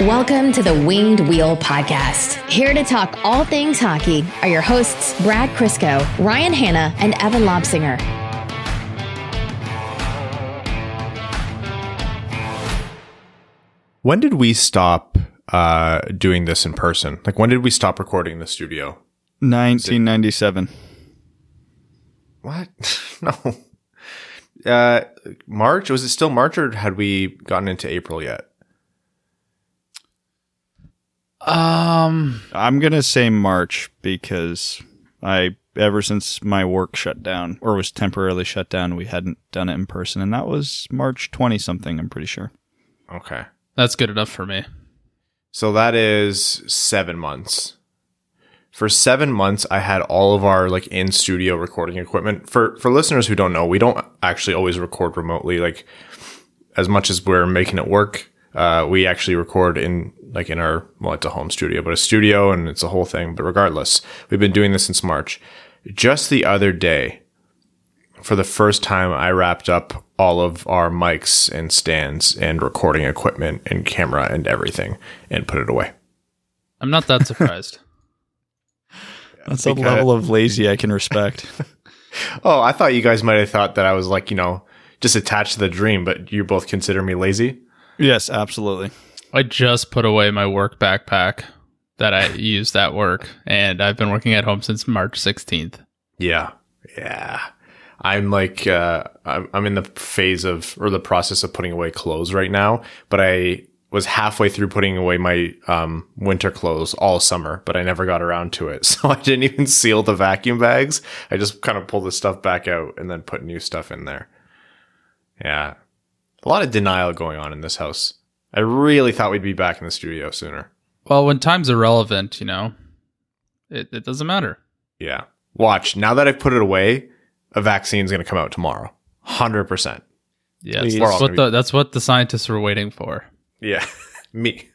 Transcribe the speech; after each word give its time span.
Welcome 0.00 0.50
to 0.52 0.62
the 0.62 0.72
Winged 0.72 1.20
Wheel 1.28 1.58
Podcast. 1.58 2.42
Here 2.48 2.72
to 2.72 2.82
talk 2.82 3.18
all 3.22 3.44
things 3.44 3.78
hockey 3.78 4.24
are 4.40 4.48
your 4.48 4.62
hosts, 4.62 5.20
Brad 5.20 5.50
Crisco, 5.50 6.00
Ryan 6.18 6.54
Hanna, 6.54 6.94
and 6.96 7.12
Evan 7.22 7.42
Lobsinger. 7.42 8.00
When 14.00 14.20
did 14.20 14.32
we 14.32 14.54
stop 14.54 15.18
uh, 15.52 16.00
doing 16.16 16.46
this 16.46 16.64
in 16.64 16.72
person? 16.72 17.20
Like, 17.26 17.38
when 17.38 17.50
did 17.50 17.62
we 17.62 17.70
stop 17.70 17.98
recording 17.98 18.32
in 18.32 18.38
the 18.38 18.46
studio? 18.46 18.92
1997. 19.40 20.70
What? 22.40 22.70
no. 23.20 23.34
Uh, 24.64 25.04
March? 25.46 25.90
Was 25.90 26.02
it 26.04 26.08
still 26.08 26.30
March 26.30 26.56
or 26.56 26.70
had 26.74 26.96
we 26.96 27.36
gotten 27.44 27.68
into 27.68 27.86
April 27.86 28.22
yet? 28.22 28.49
Um, 31.42 32.42
I'm 32.52 32.78
gonna 32.80 33.02
say 33.02 33.30
March 33.30 33.90
because 34.02 34.82
I 35.22 35.56
ever 35.76 36.02
since 36.02 36.42
my 36.42 36.64
work 36.64 36.96
shut 36.96 37.22
down 37.22 37.58
or 37.60 37.74
was 37.74 37.90
temporarily 37.90 38.44
shut 38.44 38.68
down, 38.68 38.96
we 38.96 39.06
hadn't 39.06 39.38
done 39.50 39.68
it 39.68 39.74
in 39.74 39.86
person, 39.86 40.20
and 40.20 40.32
that 40.34 40.46
was 40.46 40.86
March 40.90 41.30
20 41.30 41.58
something. 41.58 41.98
I'm 41.98 42.10
pretty 42.10 42.26
sure. 42.26 42.52
Okay. 43.12 43.44
That's 43.76 43.96
good 43.96 44.10
enough 44.10 44.28
for 44.28 44.44
me. 44.44 44.64
So 45.52 45.72
that 45.72 45.94
is 45.94 46.62
seven 46.66 47.18
months. 47.18 47.76
For 48.70 48.88
seven 48.88 49.32
months, 49.32 49.66
I 49.70 49.80
had 49.80 50.02
all 50.02 50.34
of 50.34 50.44
our 50.44 50.68
like 50.68 50.86
in 50.88 51.10
studio 51.10 51.56
recording 51.56 51.96
equipment. 51.96 52.48
For 52.48 52.76
for 52.76 52.90
listeners 52.90 53.26
who 53.26 53.34
don't 53.34 53.52
know, 53.52 53.66
we 53.66 53.78
don't 53.78 54.04
actually 54.22 54.54
always 54.54 54.78
record 54.78 55.16
remotely. 55.16 55.58
Like 55.58 55.84
as 56.76 56.88
much 56.88 57.10
as 57.10 57.24
we're 57.24 57.46
making 57.46 57.78
it 57.78 57.88
work, 57.88 58.29
uh, 58.54 58.86
we 58.88 59.06
actually 59.06 59.36
record 59.36 59.78
in 59.78 60.12
like 60.32 60.50
in 60.50 60.58
our 60.58 60.86
well, 61.00 61.14
it's 61.14 61.26
a 61.26 61.30
home 61.30 61.50
studio, 61.50 61.82
but 61.82 61.92
a 61.92 61.96
studio 61.96 62.52
and 62.52 62.68
it's 62.68 62.82
a 62.82 62.88
whole 62.88 63.04
thing. 63.04 63.34
But 63.34 63.44
regardless, 63.44 64.00
we've 64.28 64.40
been 64.40 64.52
doing 64.52 64.72
this 64.72 64.86
since 64.86 65.02
March. 65.02 65.40
Just 65.86 66.30
the 66.30 66.44
other 66.44 66.72
day, 66.72 67.22
for 68.22 68.36
the 68.36 68.44
first 68.44 68.82
time, 68.82 69.12
I 69.12 69.30
wrapped 69.30 69.68
up 69.68 70.04
all 70.18 70.40
of 70.40 70.66
our 70.66 70.90
mics 70.90 71.50
and 71.50 71.72
stands 71.72 72.36
and 72.36 72.60
recording 72.60 73.04
equipment 73.04 73.62
and 73.66 73.86
camera 73.86 74.30
and 74.30 74.46
everything 74.46 74.98
and 75.30 75.48
put 75.48 75.58
it 75.60 75.70
away. 75.70 75.92
I'm 76.80 76.90
not 76.90 77.06
that 77.06 77.26
surprised. 77.26 77.78
That's 79.46 79.64
a 79.64 79.72
level 79.72 80.10
of 80.10 80.28
lazy 80.28 80.68
I 80.68 80.76
can 80.76 80.92
respect. 80.92 81.46
Oh, 82.44 82.60
I 82.60 82.72
thought 82.72 82.94
you 82.94 83.02
guys 83.02 83.22
might 83.22 83.38
have 83.38 83.50
thought 83.50 83.76
that 83.76 83.86
I 83.86 83.92
was 83.92 84.08
like, 84.08 84.30
you 84.30 84.36
know, 84.36 84.64
just 85.00 85.16
attached 85.16 85.54
to 85.54 85.58
the 85.60 85.68
dream, 85.68 86.04
but 86.04 86.32
you 86.32 86.44
both 86.44 86.66
consider 86.66 87.02
me 87.02 87.14
lazy? 87.14 87.60
Yes, 88.00 88.28
absolutely. 88.30 88.90
I 89.32 89.42
just 89.44 89.90
put 89.90 90.04
away 90.04 90.30
my 90.30 90.46
work 90.46 90.80
backpack 90.80 91.44
that 91.98 92.14
I 92.14 92.28
used 92.32 92.74
at 92.74 92.94
work, 92.94 93.28
and 93.46 93.82
I've 93.82 93.96
been 93.96 94.10
working 94.10 94.34
at 94.34 94.44
home 94.44 94.62
since 94.62 94.88
March 94.88 95.20
16th. 95.20 95.74
Yeah. 96.18 96.52
Yeah. 96.96 97.40
I'm 98.00 98.30
like, 98.30 98.66
uh, 98.66 99.04
I'm, 99.26 99.48
I'm 99.52 99.66
in 99.66 99.74
the 99.74 99.84
phase 99.84 100.44
of, 100.44 100.76
or 100.80 100.88
the 100.90 100.98
process 100.98 101.42
of 101.42 101.52
putting 101.52 101.72
away 101.72 101.90
clothes 101.90 102.32
right 102.32 102.50
now, 102.50 102.82
but 103.10 103.20
I 103.20 103.64
was 103.90 104.06
halfway 104.06 104.48
through 104.48 104.68
putting 104.68 104.96
away 104.96 105.18
my, 105.18 105.52
um, 105.68 106.08
winter 106.16 106.50
clothes 106.50 106.94
all 106.94 107.20
summer, 107.20 107.62
but 107.66 107.76
I 107.76 107.82
never 107.82 108.06
got 108.06 108.22
around 108.22 108.52
to 108.54 108.68
it. 108.68 108.86
So 109.02 109.10
I 109.10 109.16
didn't 109.16 109.42
even 109.42 109.66
seal 109.66 110.02
the 110.02 110.14
vacuum 110.14 110.58
bags. 110.58 111.02
I 111.30 111.36
just 111.36 111.60
kind 111.60 111.76
of 111.76 111.86
pulled 111.86 112.04
the 112.04 112.12
stuff 112.12 112.40
back 112.40 112.66
out 112.66 112.94
and 112.98 113.10
then 113.10 113.22
put 113.22 113.44
new 113.44 113.60
stuff 113.60 113.90
in 113.92 114.06
there. 114.06 114.28
Yeah. 115.44 115.74
A 116.42 116.48
lot 116.48 116.62
of 116.62 116.70
denial 116.70 117.12
going 117.12 117.38
on 117.38 117.52
in 117.52 117.60
this 117.60 117.76
house. 117.76 118.14
I 118.54 118.60
really 118.60 119.12
thought 119.12 119.30
we'd 119.30 119.42
be 119.42 119.52
back 119.52 119.78
in 119.78 119.84
the 119.84 119.90
studio 119.90 120.30
sooner. 120.30 120.72
Well, 121.06 121.26
when 121.26 121.38
time's 121.38 121.68
irrelevant, 121.68 122.40
you 122.40 122.46
know, 122.46 122.74
it, 123.68 123.88
it 123.92 124.04
doesn't 124.04 124.26
matter. 124.26 124.58
Yeah. 124.98 125.24
Watch. 125.54 125.96
Now 125.96 126.14
that 126.14 126.26
I've 126.26 126.38
put 126.38 126.52
it 126.52 126.62
away, 126.62 127.08
a 127.52 127.60
vaccine's 127.60 128.10
going 128.10 128.22
to 128.22 128.28
come 128.28 128.38
out 128.38 128.52
tomorrow. 128.52 128.92
100%. 129.26 130.02
Yeah, 130.62 130.82
that's 130.82 131.20
what 131.20 131.36
the 131.36 131.48
that's 131.48 131.72
what 131.72 131.92
the 131.92 132.02
scientists 132.02 132.46
were 132.46 132.60
waiting 132.60 132.90
for. 132.90 133.24
Yeah. 133.60 133.84
Me. 134.34 134.68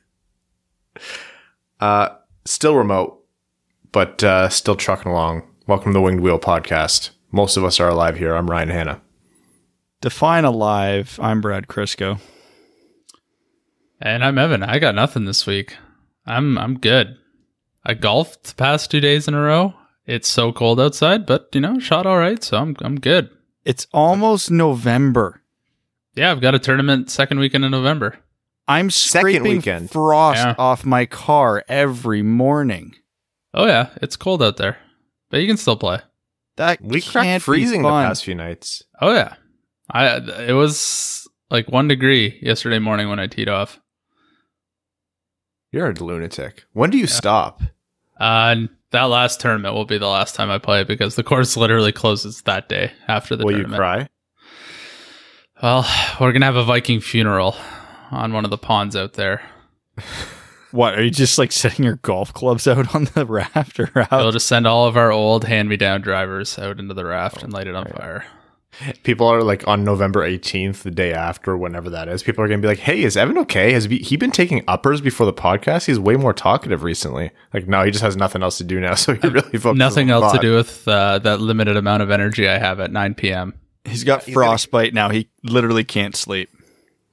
Uh, 1.80 2.10
still 2.44 2.76
remote, 2.76 3.24
but 3.92 4.24
uh, 4.24 4.50
still 4.50 4.76
trucking 4.76 5.12
along. 5.12 5.44
Welcome 5.68 5.92
to 5.92 5.98
the 5.98 6.02
Winged 6.02 6.22
Wheel 6.22 6.40
podcast. 6.40 7.12
Most 7.32 7.56
of 7.56 7.64
us 7.64 7.80
are 7.80 7.90
alive 7.90 8.18
here. 8.18 8.34
I'm 8.36 8.50
Ryan 8.50 8.70
Hanna. 8.70 9.02
Define 10.02 10.46
alive. 10.46 11.20
I'm 11.22 11.42
Brad 11.42 11.68
Crisco. 11.68 12.20
And 14.02 14.24
I'm 14.24 14.38
Evan. 14.38 14.62
I 14.64 14.80
got 14.80 14.96
nothing 14.96 15.26
this 15.26 15.48
week. 15.48 15.78
I'm 16.26 16.58
I'm 16.58 16.80
good. 16.80 17.18
I 17.84 17.94
golfed 17.94 18.44
the 18.44 18.56
past 18.56 18.92
two 18.92 19.00
days 19.00 19.28
in 19.28 19.34
a 19.34 19.42
row. 19.42 19.74
It's 20.06 20.28
so 20.28 20.52
cold 20.52 20.80
outside, 20.80 21.26
but 21.26 21.50
you 21.54 21.62
know, 21.62 21.80
shot 21.80 22.06
all 22.06 22.18
right, 22.18 22.44
so 22.44 22.58
I'm 22.58 22.76
I'm 22.82 23.00
good. 23.00 23.30
It's 23.64 23.88
almost 23.94 24.52
November. 24.52 25.42
Yeah, 26.14 26.32
I've 26.32 26.42
got 26.42 26.56
a 26.56 26.60
tournament 26.60 27.10
second 27.10 27.40
weekend 27.40 27.66
in 27.66 27.72
November. 27.72 28.20
I'm 28.68 28.90
Second 28.90 29.22
scraping 29.30 29.58
weekend. 29.58 29.92
frost 29.92 30.40
Yeah. 30.44 30.56
off 30.58 30.86
my 30.86 31.06
car 31.06 31.64
every 31.68 32.22
morning. 32.22 32.96
Oh 33.54 33.66
yeah, 33.66 33.90
it's 34.02 34.16
cold 34.16 34.42
out 34.44 34.58
there, 34.58 34.78
but 35.30 35.40
you 35.42 35.48
can 35.48 35.58
still 35.58 35.78
play. 35.78 36.00
That 36.58 36.82
We 36.82 37.02
can't 37.02 37.12
cracked 37.12 37.36
be 37.36 37.40
freezing 37.40 37.82
the 37.84 37.90
past 37.90 38.24
few 38.26 38.36
nights. 38.36 38.84
Oh 39.02 39.14
yeah, 39.14 39.36
I 39.90 40.18
it 40.48 40.54
was 40.54 41.28
like 41.50 41.70
one 41.72 41.88
degree 41.88 42.40
yesterday 42.42 42.80
morning 42.80 43.10
when 43.10 43.20
I 43.20 43.28
teed 43.28 43.50
off. 43.50 43.80
You're 45.72 45.90
a 45.90 45.94
lunatic. 45.94 46.64
When 46.74 46.90
do 46.90 46.98
you 46.98 47.08
stop? 47.08 47.62
Uh, 48.20 48.56
that 48.92 49.04
last 49.04 49.42
tournament 49.42 49.74
will 49.74 49.86
be 49.86 49.98
the 49.98 50.08
last 50.08 50.36
time 50.36 50.50
I 50.50 50.58
play 50.58 50.84
because 50.86 51.16
the 51.16 51.24
course 51.24 51.58
literally 51.58 51.92
closes 51.92 52.42
that 52.44 52.70
day 52.70 52.94
after 53.08 53.36
the 53.36 53.44
Will 53.44 53.52
you 53.52 53.64
tournament. 53.64 53.80
cry? 53.80 54.10
Well, 55.62 55.86
we're 56.20 56.32
gonna 56.32 56.46
have 56.46 56.56
a 56.56 56.64
Viking 56.64 57.02
funeral 57.02 57.56
on 58.12 58.32
one 58.34 58.46
of 58.46 58.52
the 58.52 58.58
ponds 58.58 58.96
out 58.96 59.14
there. 59.14 59.42
What 60.72 61.00
are 61.00 61.04
you 61.04 61.10
just 61.10 61.38
like 61.38 61.54
setting 61.54 61.86
your 61.86 61.96
golf 62.02 62.34
clubs 62.34 62.68
out 62.68 62.94
on 62.94 63.06
the 63.06 63.26
raft 63.30 63.80
or 63.80 63.90
out? 63.96 64.12
We'll 64.12 64.34
just 64.34 64.48
send 64.48 64.68
all 64.68 64.88
of 64.88 64.98
our 64.98 65.10
old 65.10 65.46
hand-me-down 65.46 66.02
drivers 66.02 66.60
out 66.60 66.80
into 66.82 66.94
the 66.94 67.06
raft 67.06 67.44
and 67.44 67.54
light 67.54 67.68
it 67.68 67.76
on 67.76 67.86
fire. 67.86 68.26
People 69.04 69.28
are 69.28 69.42
like 69.44 69.68
on 69.68 69.84
November 69.84 70.28
18th, 70.28 70.84
the 70.84 70.92
day 70.92 71.14
after, 71.14 71.56
whenever 71.58 71.90
that 71.90 72.08
is. 72.08 72.24
People 72.24 72.44
are 72.44 72.48
going 72.48 72.62
to 72.62 72.66
be 72.66 72.68
like, 72.68 72.80
hey, 72.80 73.04
is 73.04 73.16
Evan 73.16 73.38
okay? 73.40 73.72
Has 73.72 73.86
he 73.86 73.98
he 74.00 74.18
been 74.18 74.32
taking 74.32 74.64
uppers 74.68 75.02
before 75.02 75.26
the 75.26 75.34
podcast? 75.34 75.86
He's 75.86 76.00
way 76.00 76.16
more 76.16 76.34
talkative 76.34 76.84
recently. 76.84 77.32
Like, 77.54 77.68
no, 77.68 77.84
he 77.84 77.92
just 77.92 78.04
has 78.04 78.16
nothing 78.16 78.44
else 78.44 78.58
to 78.58 78.64
do 78.64 78.80
now. 78.80 78.96
So 79.06 79.14
he 79.14 79.28
really 79.28 79.60
focuses 79.60 79.78
Nothing 79.78 80.10
on 80.10 80.24
else 80.24 80.34
to 80.34 80.40
do 80.40 80.56
with 80.56 80.88
uh, 80.88 81.20
that 81.20 81.40
limited 81.40 81.78
amount 81.78 82.02
of 82.02 82.10
energy 82.10 82.48
I 82.50 82.58
have 82.58 82.80
at 82.80 82.92
9 82.92 83.14
p.m. 83.14 83.54
He's 83.84 84.04
got 84.04 84.24
frostbite 84.24 84.96
now. 84.96 85.10
He 85.10 85.30
literally 85.44 85.84
can't 85.84 86.16
sleep. 86.16 86.50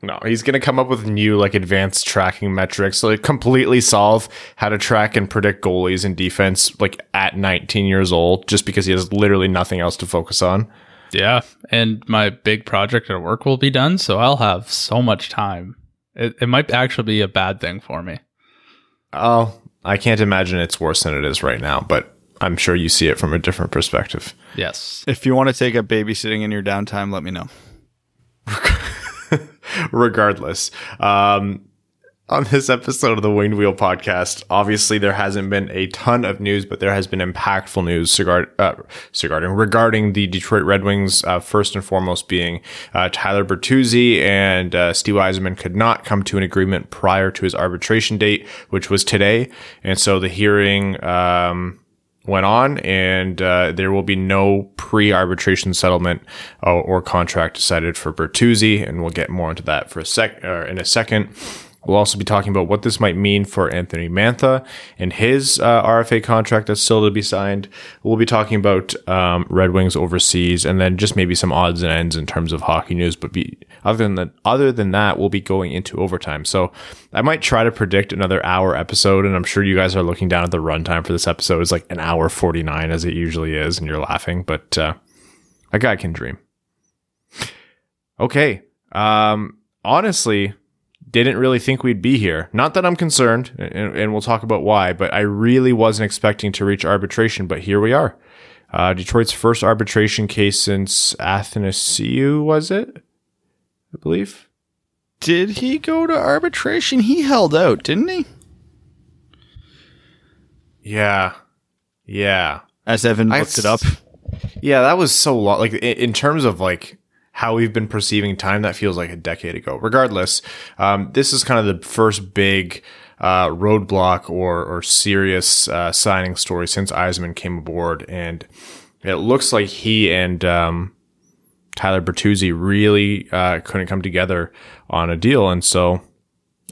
No, 0.05 0.19
he's 0.25 0.43
going 0.43 0.55
to 0.55 0.61
come 0.61 0.81
up 0.81 0.89
with 0.89 1.07
new, 1.07 1.37
like, 1.37 1.55
advanced 1.55 2.07
tracking 2.07 2.53
metrics. 2.53 2.99
So, 2.99 3.09
like, 3.09 3.23
completely 3.23 3.81
solve 3.81 4.29
how 4.57 4.69
to 4.69 4.77
track 4.77 5.17
and 5.17 5.31
predict 5.31 5.63
goalies 5.63 6.05
and 6.05 6.17
defense, 6.17 6.79
like, 6.81 7.01
at 7.15 7.37
19 7.37 7.87
years 7.87 8.11
old, 8.11 8.49
just 8.49 8.67
because 8.67 8.87
he 8.87 8.93
has 8.93 9.13
literally 9.13 9.47
nothing 9.47 9.79
else 9.79 9.97
to 9.99 10.07
focus 10.07 10.43
on. 10.43 10.69
Yeah, 11.13 11.43
and 11.71 12.07
my 12.09 12.31
big 12.31 12.65
project 12.65 13.11
at 13.11 13.21
work 13.23 13.45
will 13.45 13.59
be 13.59 13.71
done, 13.71 13.99
so 13.99 14.19
I'll 14.19 14.39
have 14.39 14.71
so 14.71 15.03
much 15.03 15.29
time. 15.29 15.77
It, 16.15 16.35
it 16.41 16.49
might 16.49 16.71
actually 16.71 17.05
be 17.05 17.21
a 17.21 17.29
bad 17.29 17.61
thing 17.61 17.81
for 17.81 18.03
me. 18.03 18.19
Oh, 19.13 19.61
I 19.85 19.97
can't 19.97 20.21
imagine 20.21 20.59
it's 20.59 20.81
worse 20.81 21.03
than 21.03 21.15
it 21.15 21.25
is 21.25 21.43
right 21.43 21.61
now, 21.61 21.81
but 21.81 22.17
I'm 22.41 22.57
sure 22.57 22.75
you 22.75 22.89
see 22.89 23.09
it 23.09 23.19
from 23.19 23.33
a 23.33 23.39
different 23.39 23.73
perspective. 23.73 24.35
Yes. 24.57 25.05
If 25.07 25.27
you 25.27 25.35
want 25.35 25.49
to 25.49 25.55
take 25.55 25.77
up 25.77 25.87
babysitting 25.87 26.43
in 26.43 26.51
your 26.51 26.63
downtime, 26.63 27.13
let 27.13 27.23
me 27.23 27.31
know. 27.31 27.49
regardless. 29.93 30.71
Um, 31.01 31.69
on 32.33 32.45
this 32.45 32.71
episode 32.71 33.19
of 33.19 33.23
the 33.23 33.31
Winged 33.31 33.57
Wheel 33.59 33.75
podcast, 33.75 34.43
obviously 34.49 34.97
there 34.97 35.13
hasn't 35.13 35.51
been 35.51 35.71
a 35.71 35.87
ton 35.89 36.25
of 36.25 36.41
news, 36.41 36.65
but 36.65 36.81
there 36.81 36.93
has 36.93 37.07
been 37.07 37.21
impactful 37.21 37.85
news 37.85 38.19
uh, 38.19 38.75
regarding 39.23 39.51
regarding 39.51 40.13
the 40.15 40.27
Detroit 40.29 40.65
Red 40.65 40.83
Wings. 40.83 41.23
Uh, 41.25 41.41
first 41.41 41.75
and 41.75 41.85
foremost, 41.85 42.29
being 42.29 42.63
uh, 42.95 43.11
Tyler 43.13 43.45
Bertuzzi 43.45 44.23
and 44.23 44.75
uh, 44.75 44.95
Steve 44.95 45.17
Yzerman 45.17 45.59
could 45.59 45.77
not 45.77 46.07
come 46.07 46.23
to 46.23 46.39
an 46.39 46.43
agreement 46.43 46.89
prior 46.89 47.31
to 47.31 47.45
his 47.45 47.55
arbitration 47.55 48.17
date, 48.17 48.49
which 48.71 48.89
was 48.89 49.05
today, 49.05 49.51
and 49.85 50.01
so 50.01 50.19
the 50.19 50.29
hearing. 50.29 51.03
Um, 51.05 51.79
went 52.25 52.47
on, 52.47 52.79
and 52.79 53.43
uh, 53.43 53.73
there 53.73 53.91
will 53.91 54.05
be 54.05 54.15
no 54.15 54.71
pre-arbitration 54.77 55.75
settlement 55.75 56.23
uh, 56.65 56.73
or 56.73 57.03
contract 57.03 57.57
decided 57.57 57.97
for 57.97 58.13
Bertuzzi, 58.13 58.89
and 58.89 59.01
we'll 59.01 59.11
get 59.11 59.29
more 59.29 59.51
into 59.51 59.65
that 59.65 59.91
for 59.91 59.99
a 59.99 60.07
sec 60.07 60.39
uh, 60.45 60.65
in 60.67 60.79
a 60.79 60.85
second. 60.85 61.35
We'll 61.85 61.97
also 61.97 62.17
be 62.17 62.25
talking 62.25 62.51
about 62.51 62.69
what 62.69 62.83
this 62.83 63.01
might 63.01 63.17
mean 63.17 63.45
for 63.45 63.69
Anthony 63.73 64.09
Mantha 64.09 64.65
and 64.99 65.13
his 65.13 65.59
uh, 65.59 65.83
RFA 65.83 66.23
contract 66.23 66.69
that's 66.69 66.81
still 66.81 67.05
to 67.05 67.11
be 67.11 67.23
signed. 67.23 67.69
We'll 68.03 68.17
be 68.17 68.27
talking 68.27 68.57
about 68.57 68.95
um, 69.09 69.47
Red 69.51 69.73
Wings 69.73 69.97
overseas, 69.97 70.65
and 70.65 70.81
then 70.81 70.97
just 70.97 71.17
maybe 71.17 71.35
some 71.35 71.53
odds 71.53 71.83
and 71.83 71.91
ends 71.91 72.15
in 72.15 72.27
terms 72.27 72.53
of 72.53 72.63
hockey 72.63 72.95
news. 72.95 73.17
But 73.17 73.33
be, 73.33 73.59
other 73.85 74.05
than 74.05 74.15
that, 74.15 74.31
other 74.45 74.71
than 74.71 74.93
that, 74.93 75.19
we'll 75.19 75.29
be 75.29 75.41
going 75.41 75.73
into 75.73 75.99
overtime. 75.99 76.45
So 76.45 76.71
I 77.13 77.23
might 77.23 77.43
try 77.43 77.65
to 77.65 77.73
predict 77.73 78.13
another 78.13 78.45
hour 78.47 78.77
episode, 78.77 79.27
and 79.27 79.35
I'm 79.35 79.45
sure 79.45 79.65
you 79.65 79.75
guys 79.75 79.97
are 79.97 80.05
looking 80.05 80.29
down 80.29 80.45
at 80.45 80.53
the 80.53 80.59
runtime 80.59 81.05
for 81.05 81.13
this 81.13 81.27
episode. 81.27 81.63
It's 81.63 81.73
like 81.73 81.87
an 81.91 81.99
hour 81.99 82.29
forty 82.29 82.63
nine, 82.63 82.93
as 82.93 83.05
it 83.05 83.15
usually 83.15 83.57
is, 83.57 83.79
and 83.79 83.89
you're 83.89 83.99
laughing. 83.99 84.45
But 84.45 84.79
uh, 84.79 84.95
a 85.73 85.81
guy 85.81 85.97
can 85.97 86.13
dream. 86.13 86.39
Okay. 88.21 88.63
Um, 88.93 89.59
honestly 89.85 90.55
didn't 91.13 91.37
really 91.37 91.59
think 91.59 91.83
we'd 91.83 92.03
be 92.03 92.19
here. 92.19 92.49
Not 92.53 92.75
that 92.75 92.85
I'm 92.85 92.97
concerned, 92.97 93.53
and, 93.59 93.97
and, 93.97 94.13
we'll 94.13 94.23
talk 94.23 94.43
about 94.43 94.63
why, 94.63 94.93
but 94.93 95.13
I 95.13 95.21
really 95.21 95.73
wasn't 95.73 96.07
expecting 96.07 96.53
to 96.53 96.65
reach 96.65 96.85
arbitration, 96.85 97.47
but 97.47 97.61
here 97.61 97.81
we 97.81 97.93
are. 97.93 98.17
Uh, 98.73 98.95
Detroit's 98.95 99.33
first 99.33 99.63
arbitration 99.63 100.27
case 100.27 100.59
since 100.59 101.15
Athanasiou, 101.15 102.43
was 102.43 102.71
it? 102.71 102.97
I 103.95 103.99
believe. 104.03 104.49
Did 105.21 105.51
he 105.59 105.79
go 105.79 106.07
to 106.07 106.15
arbitration? 106.15 107.01
He 107.01 107.23
held 107.23 107.55
out, 107.55 107.83
didn't 107.83 108.09
he? 108.09 108.27
Yeah. 110.83 111.35
Yeah. 112.07 112.61
As 112.87 113.05
Evan 113.05 113.29
looked 113.29 113.59
it 113.59 113.67
up. 113.67 113.81
Yeah, 114.63 114.81
that 114.81 114.99
was 114.99 115.15
so 115.15 115.39
long. 115.39 115.59
Like, 115.59 115.75
in 115.75 116.13
terms 116.13 116.45
of 116.45 116.59
like 116.59 116.99
how 117.33 117.57
we've 117.57 117.73
been 117.73 117.89
perceiving 117.89 118.37
time, 118.37 118.63
that 118.63 118.77
feels 118.77 118.97
like 118.97 119.11
a 119.11 119.17
decade 119.17 119.55
ago. 119.55 119.77
Regardless, 119.77 120.43
um, 120.79 121.11
this 121.13 121.33
is 121.33 121.43
kind 121.43 121.59
of 121.67 121.81
the 121.81 121.87
first 121.87 122.35
big 122.35 122.83
uh, 123.19 123.49
roadblock 123.49 124.29
or 124.29 124.65
or 124.65 124.83
serious 124.83 125.69
uh, 125.69 125.93
signing 125.93 126.37
story 126.37 126.69
since 126.69 126.93
Yzerman 126.93 127.35
came 127.35 127.59
aboard, 127.59 128.05
and 128.09 128.47
it 129.03 129.17
looks 129.17 129.53
like 129.53 129.69
he 129.69 130.13
and 130.13 130.45
um, 130.45 130.95
Tyler 131.75 132.03
Bertuzzi 132.03 132.53
really 132.55 133.29
uh, 133.33 133.61
couldn't 133.61 133.87
come 133.87 134.03
together 134.03 134.53
on 134.91 135.09
a 135.09 135.17
deal, 135.17 135.49
and 135.49 135.65
so 135.65 136.03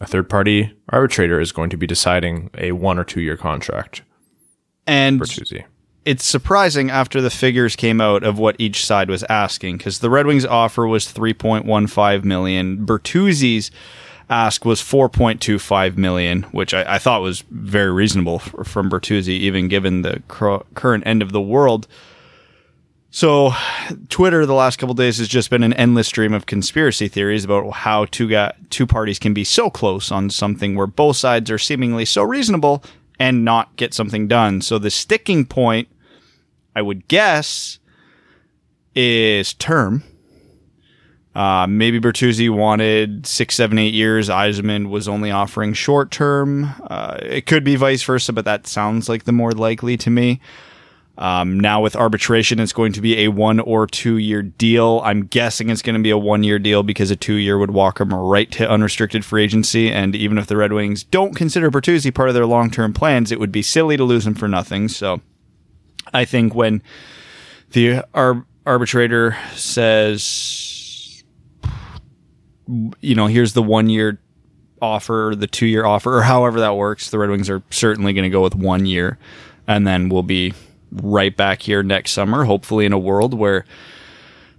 a 0.00 0.06
third 0.06 0.28
party 0.28 0.76
arbitrator 0.90 1.40
is 1.40 1.52
going 1.52 1.70
to 1.70 1.76
be 1.76 1.86
deciding 1.86 2.50
a 2.58 2.72
one 2.72 2.98
or 2.98 3.04
two 3.04 3.20
year 3.20 3.36
contract. 3.36 4.02
And 4.86 5.20
Bertuzzi 5.20 5.64
it's 6.10 6.24
surprising 6.24 6.90
after 6.90 7.20
the 7.20 7.30
figures 7.30 7.76
came 7.76 8.00
out 8.00 8.24
of 8.24 8.36
what 8.36 8.56
each 8.58 8.84
side 8.84 9.08
was 9.08 9.22
asking 9.28 9.76
because 9.76 10.00
the 10.00 10.10
Red 10.10 10.26
Wings 10.26 10.44
offer 10.44 10.84
was 10.84 11.06
3.15 11.06 12.24
million. 12.24 12.84
Bertuzzi's 12.84 13.70
ask 14.28 14.64
was 14.64 14.80
4.25 14.80 15.96
million, 15.96 16.42
which 16.50 16.74
I, 16.74 16.94
I 16.94 16.98
thought 16.98 17.22
was 17.22 17.44
very 17.52 17.92
reasonable 17.92 18.40
for, 18.40 18.64
from 18.64 18.90
Bertuzzi, 18.90 19.28
even 19.28 19.68
given 19.68 20.02
the 20.02 20.20
cr- 20.26 20.64
current 20.74 21.06
end 21.06 21.22
of 21.22 21.30
the 21.30 21.40
world. 21.40 21.86
So, 23.12 23.52
Twitter 24.08 24.44
the 24.46 24.52
last 24.54 24.80
couple 24.80 24.94
days 24.96 25.18
has 25.18 25.28
just 25.28 25.48
been 25.48 25.62
an 25.62 25.74
endless 25.74 26.08
stream 26.08 26.34
of 26.34 26.46
conspiracy 26.46 27.06
theories 27.06 27.44
about 27.44 27.70
how 27.70 28.06
two 28.06 28.28
got, 28.28 28.56
two 28.70 28.86
parties 28.86 29.20
can 29.20 29.32
be 29.32 29.44
so 29.44 29.70
close 29.70 30.10
on 30.10 30.28
something 30.30 30.74
where 30.74 30.88
both 30.88 31.18
sides 31.18 31.52
are 31.52 31.58
seemingly 31.58 32.04
so 32.04 32.24
reasonable 32.24 32.82
and 33.20 33.44
not 33.44 33.76
get 33.76 33.94
something 33.94 34.26
done. 34.26 34.60
So 34.60 34.76
the 34.76 34.90
sticking 34.90 35.44
point, 35.44 35.86
I 36.74 36.82
would 36.82 37.08
guess, 37.08 37.78
is 38.94 39.54
term. 39.54 40.04
Uh, 41.34 41.66
maybe 41.68 42.00
Bertuzzi 42.00 42.50
wanted 42.50 43.24
six, 43.24 43.54
seven, 43.54 43.78
eight 43.78 43.94
years. 43.94 44.28
Yzerman 44.28 44.88
was 44.90 45.06
only 45.06 45.30
offering 45.30 45.72
short 45.74 46.10
term. 46.10 46.70
Uh, 46.82 47.18
it 47.22 47.46
could 47.46 47.62
be 47.62 47.76
vice 47.76 48.02
versa, 48.02 48.32
but 48.32 48.44
that 48.44 48.66
sounds 48.66 49.08
like 49.08 49.24
the 49.24 49.32
more 49.32 49.52
likely 49.52 49.96
to 49.98 50.10
me. 50.10 50.40
Um, 51.18 51.60
now 51.60 51.82
with 51.82 51.96
arbitration, 51.96 52.58
it's 52.60 52.72
going 52.72 52.92
to 52.94 53.00
be 53.00 53.24
a 53.24 53.28
one 53.28 53.60
or 53.60 53.86
two 53.86 54.16
year 54.16 54.42
deal. 54.42 55.02
I'm 55.04 55.26
guessing 55.26 55.68
it's 55.68 55.82
going 55.82 55.94
to 55.94 56.02
be 56.02 56.10
a 56.10 56.18
one 56.18 56.42
year 56.42 56.58
deal 56.58 56.82
because 56.82 57.10
a 57.10 57.16
two 57.16 57.34
year 57.34 57.58
would 57.58 57.72
walk 57.72 58.00
him 58.00 58.12
right 58.12 58.50
to 58.52 58.68
unrestricted 58.68 59.24
free 59.24 59.44
agency. 59.44 59.92
And 59.92 60.16
even 60.16 60.38
if 60.38 60.46
the 60.46 60.56
Red 60.56 60.72
Wings 60.72 61.04
don't 61.04 61.36
consider 61.36 61.70
Bertuzzi 61.70 62.12
part 62.12 62.30
of 62.30 62.34
their 62.34 62.46
long 62.46 62.70
term 62.70 62.94
plans, 62.94 63.30
it 63.30 63.38
would 63.38 63.52
be 63.52 63.62
silly 63.62 63.98
to 63.98 64.04
lose 64.04 64.26
him 64.26 64.34
for 64.34 64.48
nothing. 64.48 64.88
So 64.88 65.20
I 66.12 66.24
think 66.24 66.54
when 66.54 66.82
the 67.70 68.04
ar- 68.14 68.44
arbitrator 68.66 69.36
says, 69.54 71.22
you 73.00 73.14
know, 73.14 73.26
here's 73.26 73.52
the 73.52 73.62
one 73.62 73.88
year 73.88 74.20
offer, 74.82 75.34
the 75.36 75.46
two 75.46 75.66
year 75.66 75.84
offer, 75.84 76.18
or 76.18 76.22
however 76.22 76.60
that 76.60 76.76
works, 76.76 77.10
the 77.10 77.18
Red 77.18 77.30
Wings 77.30 77.50
are 77.50 77.62
certainly 77.70 78.12
going 78.12 78.24
to 78.24 78.30
go 78.30 78.42
with 78.42 78.54
one 78.54 78.86
year. 78.86 79.18
And 79.66 79.86
then 79.86 80.08
we'll 80.08 80.22
be 80.22 80.54
right 80.90 81.36
back 81.36 81.62
here 81.62 81.82
next 81.82 82.12
summer, 82.12 82.44
hopefully 82.44 82.86
in 82.86 82.92
a 82.92 82.98
world 82.98 83.34
where 83.34 83.64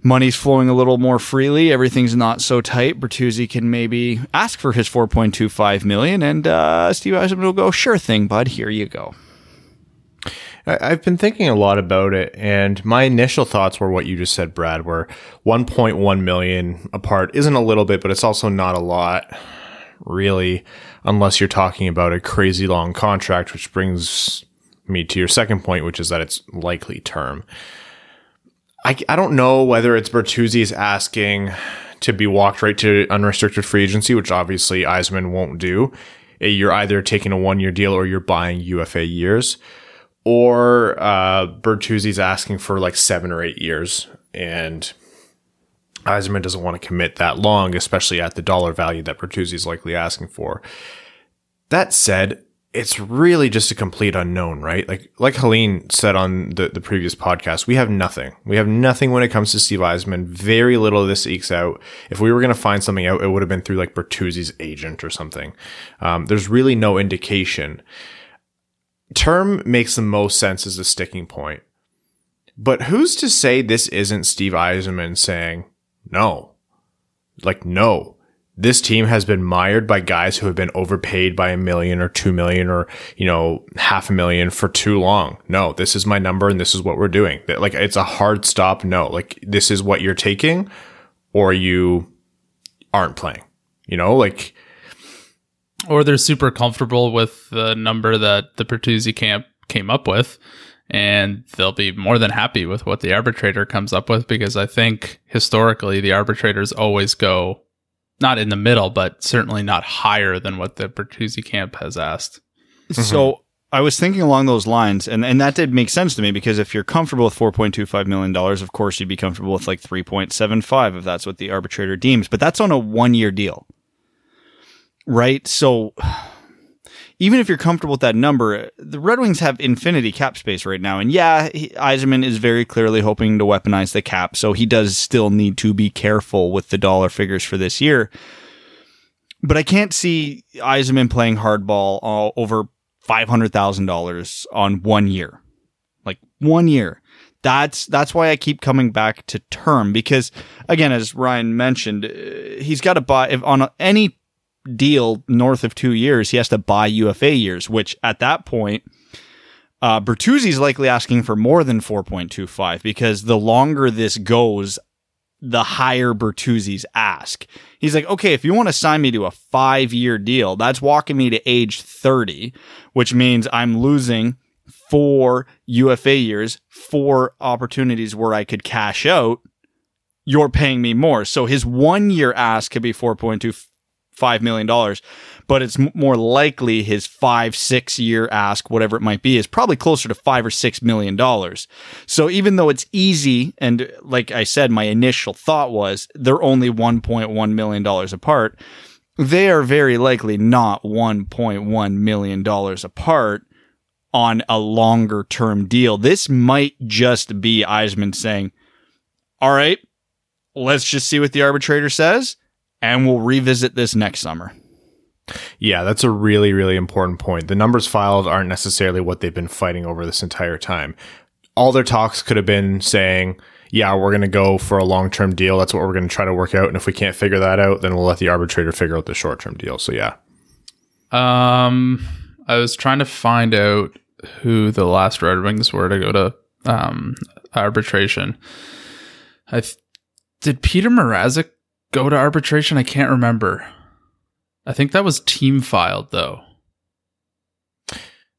money's 0.02 0.36
flowing 0.36 0.68
a 0.68 0.74
little 0.74 0.98
more 0.98 1.18
freely, 1.18 1.72
everything's 1.72 2.16
not 2.16 2.40
so 2.40 2.60
tight. 2.60 3.00
Bertuzzi 3.00 3.48
can 3.48 3.70
maybe 3.70 4.20
ask 4.32 4.58
for 4.58 4.72
his 4.72 4.88
4.25 4.88 5.84
million, 5.84 6.22
and 6.22 6.46
uh, 6.46 6.92
Steve 6.92 7.14
Yzerman 7.14 7.42
will 7.42 7.52
go, 7.52 7.70
"Sure 7.70 7.98
thing, 7.98 8.26
bud. 8.26 8.48
Here 8.48 8.70
you 8.70 8.86
go." 8.86 9.14
I've 10.66 11.02
been 11.02 11.16
thinking 11.16 11.48
a 11.48 11.56
lot 11.56 11.78
about 11.78 12.14
it, 12.14 12.32
and 12.36 12.84
my 12.84 13.02
initial 13.02 13.44
thoughts 13.44 13.80
were 13.80 13.90
what 13.90 14.06
you 14.06 14.16
just 14.16 14.34
said, 14.34 14.54
Brad. 14.54 14.84
Where 14.84 15.08
1.1 15.44 16.20
million 16.22 16.88
apart 16.92 17.34
isn't 17.34 17.54
a 17.54 17.62
little 17.62 17.84
bit, 17.84 18.00
but 18.00 18.10
it's 18.10 18.22
also 18.22 18.48
not 18.48 18.76
a 18.76 18.80
lot, 18.80 19.36
really, 20.04 20.64
unless 21.04 21.40
you're 21.40 21.48
talking 21.48 21.88
about 21.88 22.12
a 22.12 22.20
crazy 22.20 22.68
long 22.68 22.92
contract, 22.92 23.52
which 23.52 23.72
brings 23.72 24.44
me 24.86 25.04
to 25.04 25.18
your 25.18 25.28
second 25.28 25.64
point, 25.64 25.84
which 25.84 25.98
is 25.98 26.08
that 26.10 26.20
it's 26.20 26.42
likely 26.52 27.00
term. 27.00 27.44
I, 28.84 28.96
I 29.08 29.16
don't 29.16 29.36
know 29.36 29.62
whether 29.64 29.96
it's 29.96 30.08
Bertuzzi's 30.08 30.72
asking 30.72 31.50
to 32.00 32.12
be 32.12 32.26
walked 32.26 32.62
right 32.62 32.76
to 32.78 33.06
unrestricted 33.10 33.64
free 33.64 33.84
agency, 33.84 34.14
which 34.14 34.30
obviously 34.30 34.82
Yzerman 34.82 35.30
won't 35.30 35.58
do. 35.58 35.92
You're 36.40 36.72
either 36.72 37.00
taking 37.02 37.30
a 37.30 37.36
one 37.36 37.60
year 37.60 37.70
deal 37.70 37.92
or 37.92 38.06
you're 38.06 38.20
buying 38.20 38.60
UFA 38.60 39.04
years, 39.04 39.58
or 40.24 41.00
uh, 41.02 41.46
Bertuzzi's 41.46 42.18
asking 42.18 42.58
for 42.58 42.78
like 42.78 42.96
seven 42.96 43.32
or 43.32 43.42
eight 43.42 43.60
years, 43.60 44.08
and 44.32 44.92
Yzerman 46.04 46.42
doesn't 46.42 46.62
want 46.62 46.80
to 46.80 46.86
commit 46.86 47.16
that 47.16 47.38
long, 47.38 47.74
especially 47.74 48.20
at 48.20 48.34
the 48.34 48.42
dollar 48.42 48.72
value 48.72 49.02
that 49.02 49.18
Bertuzzi's 49.18 49.66
likely 49.66 49.94
asking 49.94 50.28
for. 50.28 50.62
That 51.68 51.92
said, 51.92 52.44
it's 52.72 52.98
really 52.98 53.50
just 53.50 53.70
a 53.70 53.74
complete 53.74 54.16
unknown, 54.16 54.62
right? 54.62 54.88
Like, 54.88 55.12
like 55.18 55.36
Helene 55.36 55.88
said 55.90 56.16
on 56.16 56.50
the, 56.50 56.70
the 56.70 56.80
previous 56.80 57.14
podcast, 57.14 57.66
we 57.66 57.74
have 57.74 57.90
nothing. 57.90 58.34
We 58.44 58.56
have 58.56 58.66
nothing 58.66 59.10
when 59.10 59.22
it 59.22 59.28
comes 59.28 59.52
to 59.52 59.60
Steve 59.60 59.80
Yzerman. 59.80 60.24
Very 60.24 60.78
little 60.78 61.02
of 61.02 61.08
this 61.08 61.26
ekes 61.26 61.52
out. 61.52 61.82
If 62.08 62.18
we 62.18 62.32
were 62.32 62.40
going 62.40 62.54
to 62.54 62.58
find 62.58 62.82
something 62.82 63.06
out, 63.06 63.22
it 63.22 63.28
would 63.28 63.42
have 63.42 63.48
been 63.48 63.60
through 63.60 63.76
like 63.76 63.94
Bertuzzi's 63.94 64.54
agent 64.58 65.04
or 65.04 65.10
something. 65.10 65.52
Um, 66.00 66.26
there's 66.26 66.48
really 66.48 66.74
no 66.74 66.96
indication. 66.96 67.82
Term 69.14 69.62
makes 69.64 69.96
the 69.96 70.02
most 70.02 70.38
sense 70.38 70.66
as 70.66 70.78
a 70.78 70.84
sticking 70.84 71.26
point. 71.26 71.62
But 72.56 72.82
who's 72.82 73.16
to 73.16 73.30
say 73.30 73.62
this 73.62 73.88
isn't 73.88 74.24
Steve 74.24 74.52
Yzerman 74.52 75.16
saying, 75.16 75.64
no, 76.10 76.52
like, 77.42 77.64
no, 77.64 78.16
this 78.56 78.80
team 78.82 79.06
has 79.06 79.24
been 79.24 79.42
mired 79.42 79.86
by 79.86 80.00
guys 80.00 80.36
who 80.36 80.46
have 80.46 80.54
been 80.54 80.70
overpaid 80.74 81.34
by 81.34 81.50
a 81.50 81.56
million 81.56 82.00
or 82.00 82.08
two 82.08 82.32
million 82.32 82.68
or, 82.68 82.86
you 83.16 83.24
know, 83.24 83.64
half 83.76 84.10
a 84.10 84.12
million 84.12 84.50
for 84.50 84.68
too 84.68 85.00
long. 85.00 85.38
No, 85.48 85.72
this 85.72 85.96
is 85.96 86.04
my 86.04 86.18
number 86.18 86.48
and 86.48 86.60
this 86.60 86.74
is 86.74 86.82
what 86.82 86.98
we're 86.98 87.08
doing. 87.08 87.40
Like, 87.48 87.74
it's 87.74 87.96
a 87.96 88.04
hard 88.04 88.44
stop. 88.44 88.84
No, 88.84 89.08
like, 89.08 89.38
this 89.42 89.70
is 89.70 89.82
what 89.82 90.02
you're 90.02 90.14
taking 90.14 90.70
or 91.32 91.52
you 91.54 92.12
aren't 92.92 93.16
playing, 93.16 93.42
you 93.86 93.96
know, 93.96 94.14
like, 94.14 94.54
or 95.88 96.04
they're 96.04 96.16
super 96.16 96.50
comfortable 96.50 97.12
with 97.12 97.50
the 97.50 97.74
number 97.74 98.16
that 98.18 98.56
the 98.56 98.64
Bertuzzi 98.64 99.14
camp 99.14 99.46
came 99.68 99.90
up 99.90 100.06
with 100.06 100.38
and 100.90 101.44
they'll 101.56 101.72
be 101.72 101.92
more 101.92 102.18
than 102.18 102.30
happy 102.30 102.66
with 102.66 102.84
what 102.84 103.00
the 103.00 103.12
arbitrator 103.12 103.64
comes 103.64 103.92
up 103.92 104.10
with 104.10 104.26
because 104.26 104.56
I 104.56 104.66
think 104.66 105.20
historically 105.24 106.00
the 106.00 106.12
arbitrators 106.12 106.70
always 106.70 107.14
go 107.14 107.62
not 108.20 108.38
in 108.38 108.50
the 108.50 108.56
middle, 108.56 108.90
but 108.90 109.22
certainly 109.22 109.62
not 109.62 109.82
higher 109.82 110.38
than 110.38 110.58
what 110.58 110.76
the 110.76 110.88
Bertuzzi 110.88 111.44
camp 111.44 111.76
has 111.76 111.96
asked. 111.96 112.40
So 112.92 113.02
mm-hmm. 113.02 113.42
I 113.72 113.80
was 113.80 113.98
thinking 113.98 114.20
along 114.20 114.46
those 114.46 114.66
lines, 114.66 115.08
and, 115.08 115.24
and 115.24 115.40
that 115.40 115.54
did 115.54 115.72
make 115.72 115.88
sense 115.88 116.14
to 116.14 116.22
me 116.22 116.30
because 116.30 116.58
if 116.58 116.74
you're 116.74 116.84
comfortable 116.84 117.24
with 117.24 117.38
$4.25 117.38 118.06
million, 118.06 118.36
of 118.36 118.72
course 118.72 119.00
you'd 119.00 119.08
be 119.08 119.16
comfortable 119.16 119.54
with 119.54 119.66
like 119.66 119.80
3.75 119.80 120.98
if 120.98 121.04
that's 121.04 121.26
what 121.26 121.38
the 121.38 121.50
arbitrator 121.50 121.96
deems, 121.96 122.28
but 122.28 122.38
that's 122.38 122.60
on 122.60 122.70
a 122.70 122.78
one 122.78 123.14
year 123.14 123.30
deal. 123.30 123.66
Right? 125.06 125.46
So 125.46 125.94
even 127.18 127.38
if 127.38 127.48
you're 127.48 127.58
comfortable 127.58 127.92
with 127.92 128.00
that 128.00 128.16
number, 128.16 128.70
the 128.78 128.98
Red 128.98 129.20
Wings 129.20 129.40
have 129.40 129.58
infinity 129.60 130.10
cap 130.10 130.36
space 130.36 130.66
right 130.66 130.80
now. 130.80 130.98
And 130.98 131.12
yeah, 131.12 131.50
he, 131.54 131.68
Yzerman 131.70 132.24
is 132.24 132.38
very 132.38 132.64
clearly 132.64 133.00
hoping 133.00 133.38
to 133.38 133.44
weaponize 133.44 133.92
the 133.92 134.02
cap, 134.02 134.36
so 134.36 134.52
he 134.52 134.66
does 134.66 134.96
still 134.96 135.30
need 135.30 135.56
to 135.58 135.72
be 135.72 135.88
careful 135.90 136.50
with 136.50 136.70
the 136.70 136.78
dollar 136.78 137.08
figures 137.08 137.44
for 137.44 137.56
this 137.56 137.80
year. 137.80 138.10
but 139.42 139.56
I 139.56 139.62
can't 139.62 139.92
see 139.92 140.44
Yzerman 140.54 141.10
playing 141.10 141.36
hardball 141.36 141.98
all 142.02 142.32
over 142.36 142.64
hundred 143.08 143.52
thousand 143.52 143.86
dollars 143.86 144.46
on 144.52 144.82
one 144.82 145.06
year, 145.08 145.40
like 146.04 146.18
one 146.38 146.68
year. 146.68 147.02
That's 147.42 147.86
that's 147.86 148.14
why 148.14 148.30
I 148.30 148.36
keep 148.36 148.60
coming 148.60 148.92
back 148.92 149.26
to 149.26 149.40
term 149.50 149.92
because 149.92 150.30
again, 150.68 150.92
as 150.92 151.14
Ryan 151.14 151.56
mentioned, 151.56 152.04
uh, 152.04 152.62
he's 152.62 152.80
got 152.80 152.94
to 152.94 153.00
buy 153.00 153.28
if 153.30 153.42
on 153.42 153.68
any 153.80 154.16
deal 154.76 155.24
north 155.28 155.64
of 155.64 155.74
two 155.74 155.92
years, 155.92 156.30
he 156.30 156.36
has 156.36 156.48
to 156.48 156.58
buy 156.58 156.86
UFA 156.86 157.34
years, 157.34 157.68
which 157.68 157.96
at 158.02 158.20
that 158.20 158.46
point. 158.46 158.82
Uh, 159.80 160.00
Bertuzzi's 160.00 160.60
likely 160.60 160.88
asking 160.88 161.24
for 161.24 161.34
more 161.34 161.64
than 161.64 161.80
4.25 161.80 162.82
because 162.82 163.22
the 163.22 163.36
longer 163.36 163.90
this 163.90 164.16
goes, 164.16 164.78
the 165.40 165.64
higher 165.64 166.14
Bertuzzi's 166.14 166.86
ask. 166.94 167.46
He's 167.80 167.94
like, 167.94 168.06
okay, 168.06 168.32
if 168.32 168.44
you 168.44 168.54
want 168.54 168.68
to 168.68 168.72
sign 168.72 169.00
me 169.02 169.10
to 169.10 169.26
a 169.26 169.32
five 169.32 169.92
year 169.92 170.16
deal, 170.18 170.54
that's 170.54 170.80
walking 170.80 171.16
me 171.16 171.30
to 171.30 171.42
age 171.44 171.82
30, 171.82 172.54
which 172.92 173.12
means 173.12 173.48
I'm 173.52 173.78
losing 173.78 174.36
four 174.88 175.48
UFA 175.66 176.14
years, 176.14 176.60
four 176.68 177.34
opportunities 177.40 178.14
where 178.14 178.34
I 178.34 178.44
could 178.44 178.62
cash 178.62 179.04
out. 179.04 179.40
You're 180.24 180.48
paying 180.48 180.80
me 180.80 180.94
more. 180.94 181.24
So 181.24 181.46
his 181.46 181.66
one 181.66 182.10
year 182.10 182.32
ask 182.34 182.70
could 182.70 182.82
be 182.82 182.92
4.25 182.92 183.66
million 184.40 184.66
dollars 184.66 185.02
but 185.52 185.60
it's 185.60 185.78
more 185.94 186.16
likely 186.16 186.82
his 186.82 187.06
five, 187.06 187.54
six 187.54 187.98
year 187.98 188.26
ask, 188.32 188.70
whatever 188.70 188.96
it 188.96 189.02
might 189.02 189.20
be, 189.20 189.36
is 189.36 189.46
probably 189.46 189.76
closer 189.76 190.08
to 190.08 190.14
five 190.14 190.46
or 190.46 190.50
six 190.50 190.80
million 190.80 191.14
dollars. 191.14 191.68
So 192.06 192.30
even 192.30 192.56
though 192.56 192.70
it's 192.70 192.86
easy, 192.90 193.52
and 193.58 193.92
like 194.00 194.30
I 194.30 194.44
said, 194.44 194.70
my 194.70 194.84
initial 194.84 195.34
thought 195.34 195.70
was 195.70 196.08
they're 196.14 196.42
only 196.42 196.70
$1.1 196.70 197.52
million 197.52 197.86
apart, 197.86 198.58
they 199.18 199.50
are 199.50 199.62
very 199.62 199.98
likely 199.98 200.38
not 200.38 200.82
$1.1 200.82 201.94
million 201.98 202.46
apart 202.46 203.42
on 204.14 204.42
a 204.48 204.58
longer 204.58 205.26
term 205.28 205.68
deal. 205.68 205.98
This 205.98 206.30
might 206.30 206.74
just 206.86 207.42
be 207.42 207.62
Yzerman 207.62 208.14
saying, 208.14 208.52
all 209.40 209.52
right, 209.52 209.78
let's 210.54 210.84
just 210.84 211.08
see 211.08 211.20
what 211.20 211.32
the 211.32 211.42
arbitrator 211.42 211.90
says, 211.90 212.36
and 212.82 213.06
we'll 213.06 213.20
revisit 213.20 213.74
this 213.74 213.94
next 213.94 214.20
summer. 214.20 214.52
Yeah, 215.58 215.84
that's 215.84 216.04
a 216.04 216.10
really, 216.10 216.52
really 216.52 216.76
important 216.76 217.20
point. 217.20 217.48
The 217.48 217.54
numbers 217.54 217.86
filed 217.86 218.26
aren't 218.26 218.48
necessarily 218.48 219.00
what 219.00 219.20
they've 219.20 219.32
been 219.32 219.48
fighting 219.48 219.86
over 219.86 220.04
this 220.04 220.22
entire 220.22 220.58
time. 220.58 220.96
All 221.56 221.70
their 221.70 221.84
talks 221.84 222.22
could 222.22 222.36
have 222.36 222.46
been 222.46 222.80
saying, 222.80 223.40
yeah, 223.70 223.94
we're 223.94 224.10
going 224.10 224.22
to 224.22 224.28
go 224.28 224.58
for 224.58 224.78
a 224.78 224.84
long 224.84 225.10
term 225.10 225.34
deal. 225.34 225.58
That's 225.58 225.72
what 225.72 225.82
we're 225.86 225.92
going 225.92 226.08
to 226.08 226.14
try 226.14 226.24
to 226.24 226.34
work 226.34 226.54
out. 226.54 226.66
And 226.66 226.76
if 226.76 226.86
we 226.86 226.92
can't 226.92 227.16
figure 227.16 227.38
that 227.38 227.60
out, 227.60 227.82
then 227.82 227.94
we'll 227.94 228.04
let 228.04 228.18
the 228.18 228.28
arbitrator 228.28 228.72
figure 228.72 228.96
out 228.96 229.06
the 229.06 229.14
short 229.14 229.40
term 229.40 229.54
deal. 229.54 229.78
So, 229.78 229.92
yeah. 229.92 230.16
Um, 231.12 232.04
I 232.48 232.56
was 232.56 232.74
trying 232.74 232.98
to 232.98 233.04
find 233.04 233.54
out 233.54 233.96
who 234.40 234.70
the 234.70 234.84
last 234.84 235.22
Red 235.22 235.40
Wings 235.40 235.72
were 235.72 235.88
to 235.88 235.98
go 235.98 236.12
to 236.12 236.34
um, 236.64 237.14
arbitration. 237.54 238.36
I 239.48 239.60
th- 239.60 239.76
did 240.40 240.62
Peter 240.62 240.90
Mrazek 240.90 241.50
go 241.92 242.08
to 242.08 242.16
arbitration? 242.16 242.76
I 242.76 242.82
can't 242.82 243.10
remember. 243.10 243.66
I 244.66 244.72
think 244.72 244.92
that 244.92 245.04
was 245.04 245.20
team 245.20 245.60
filed 245.60 246.10
though. 246.10 246.42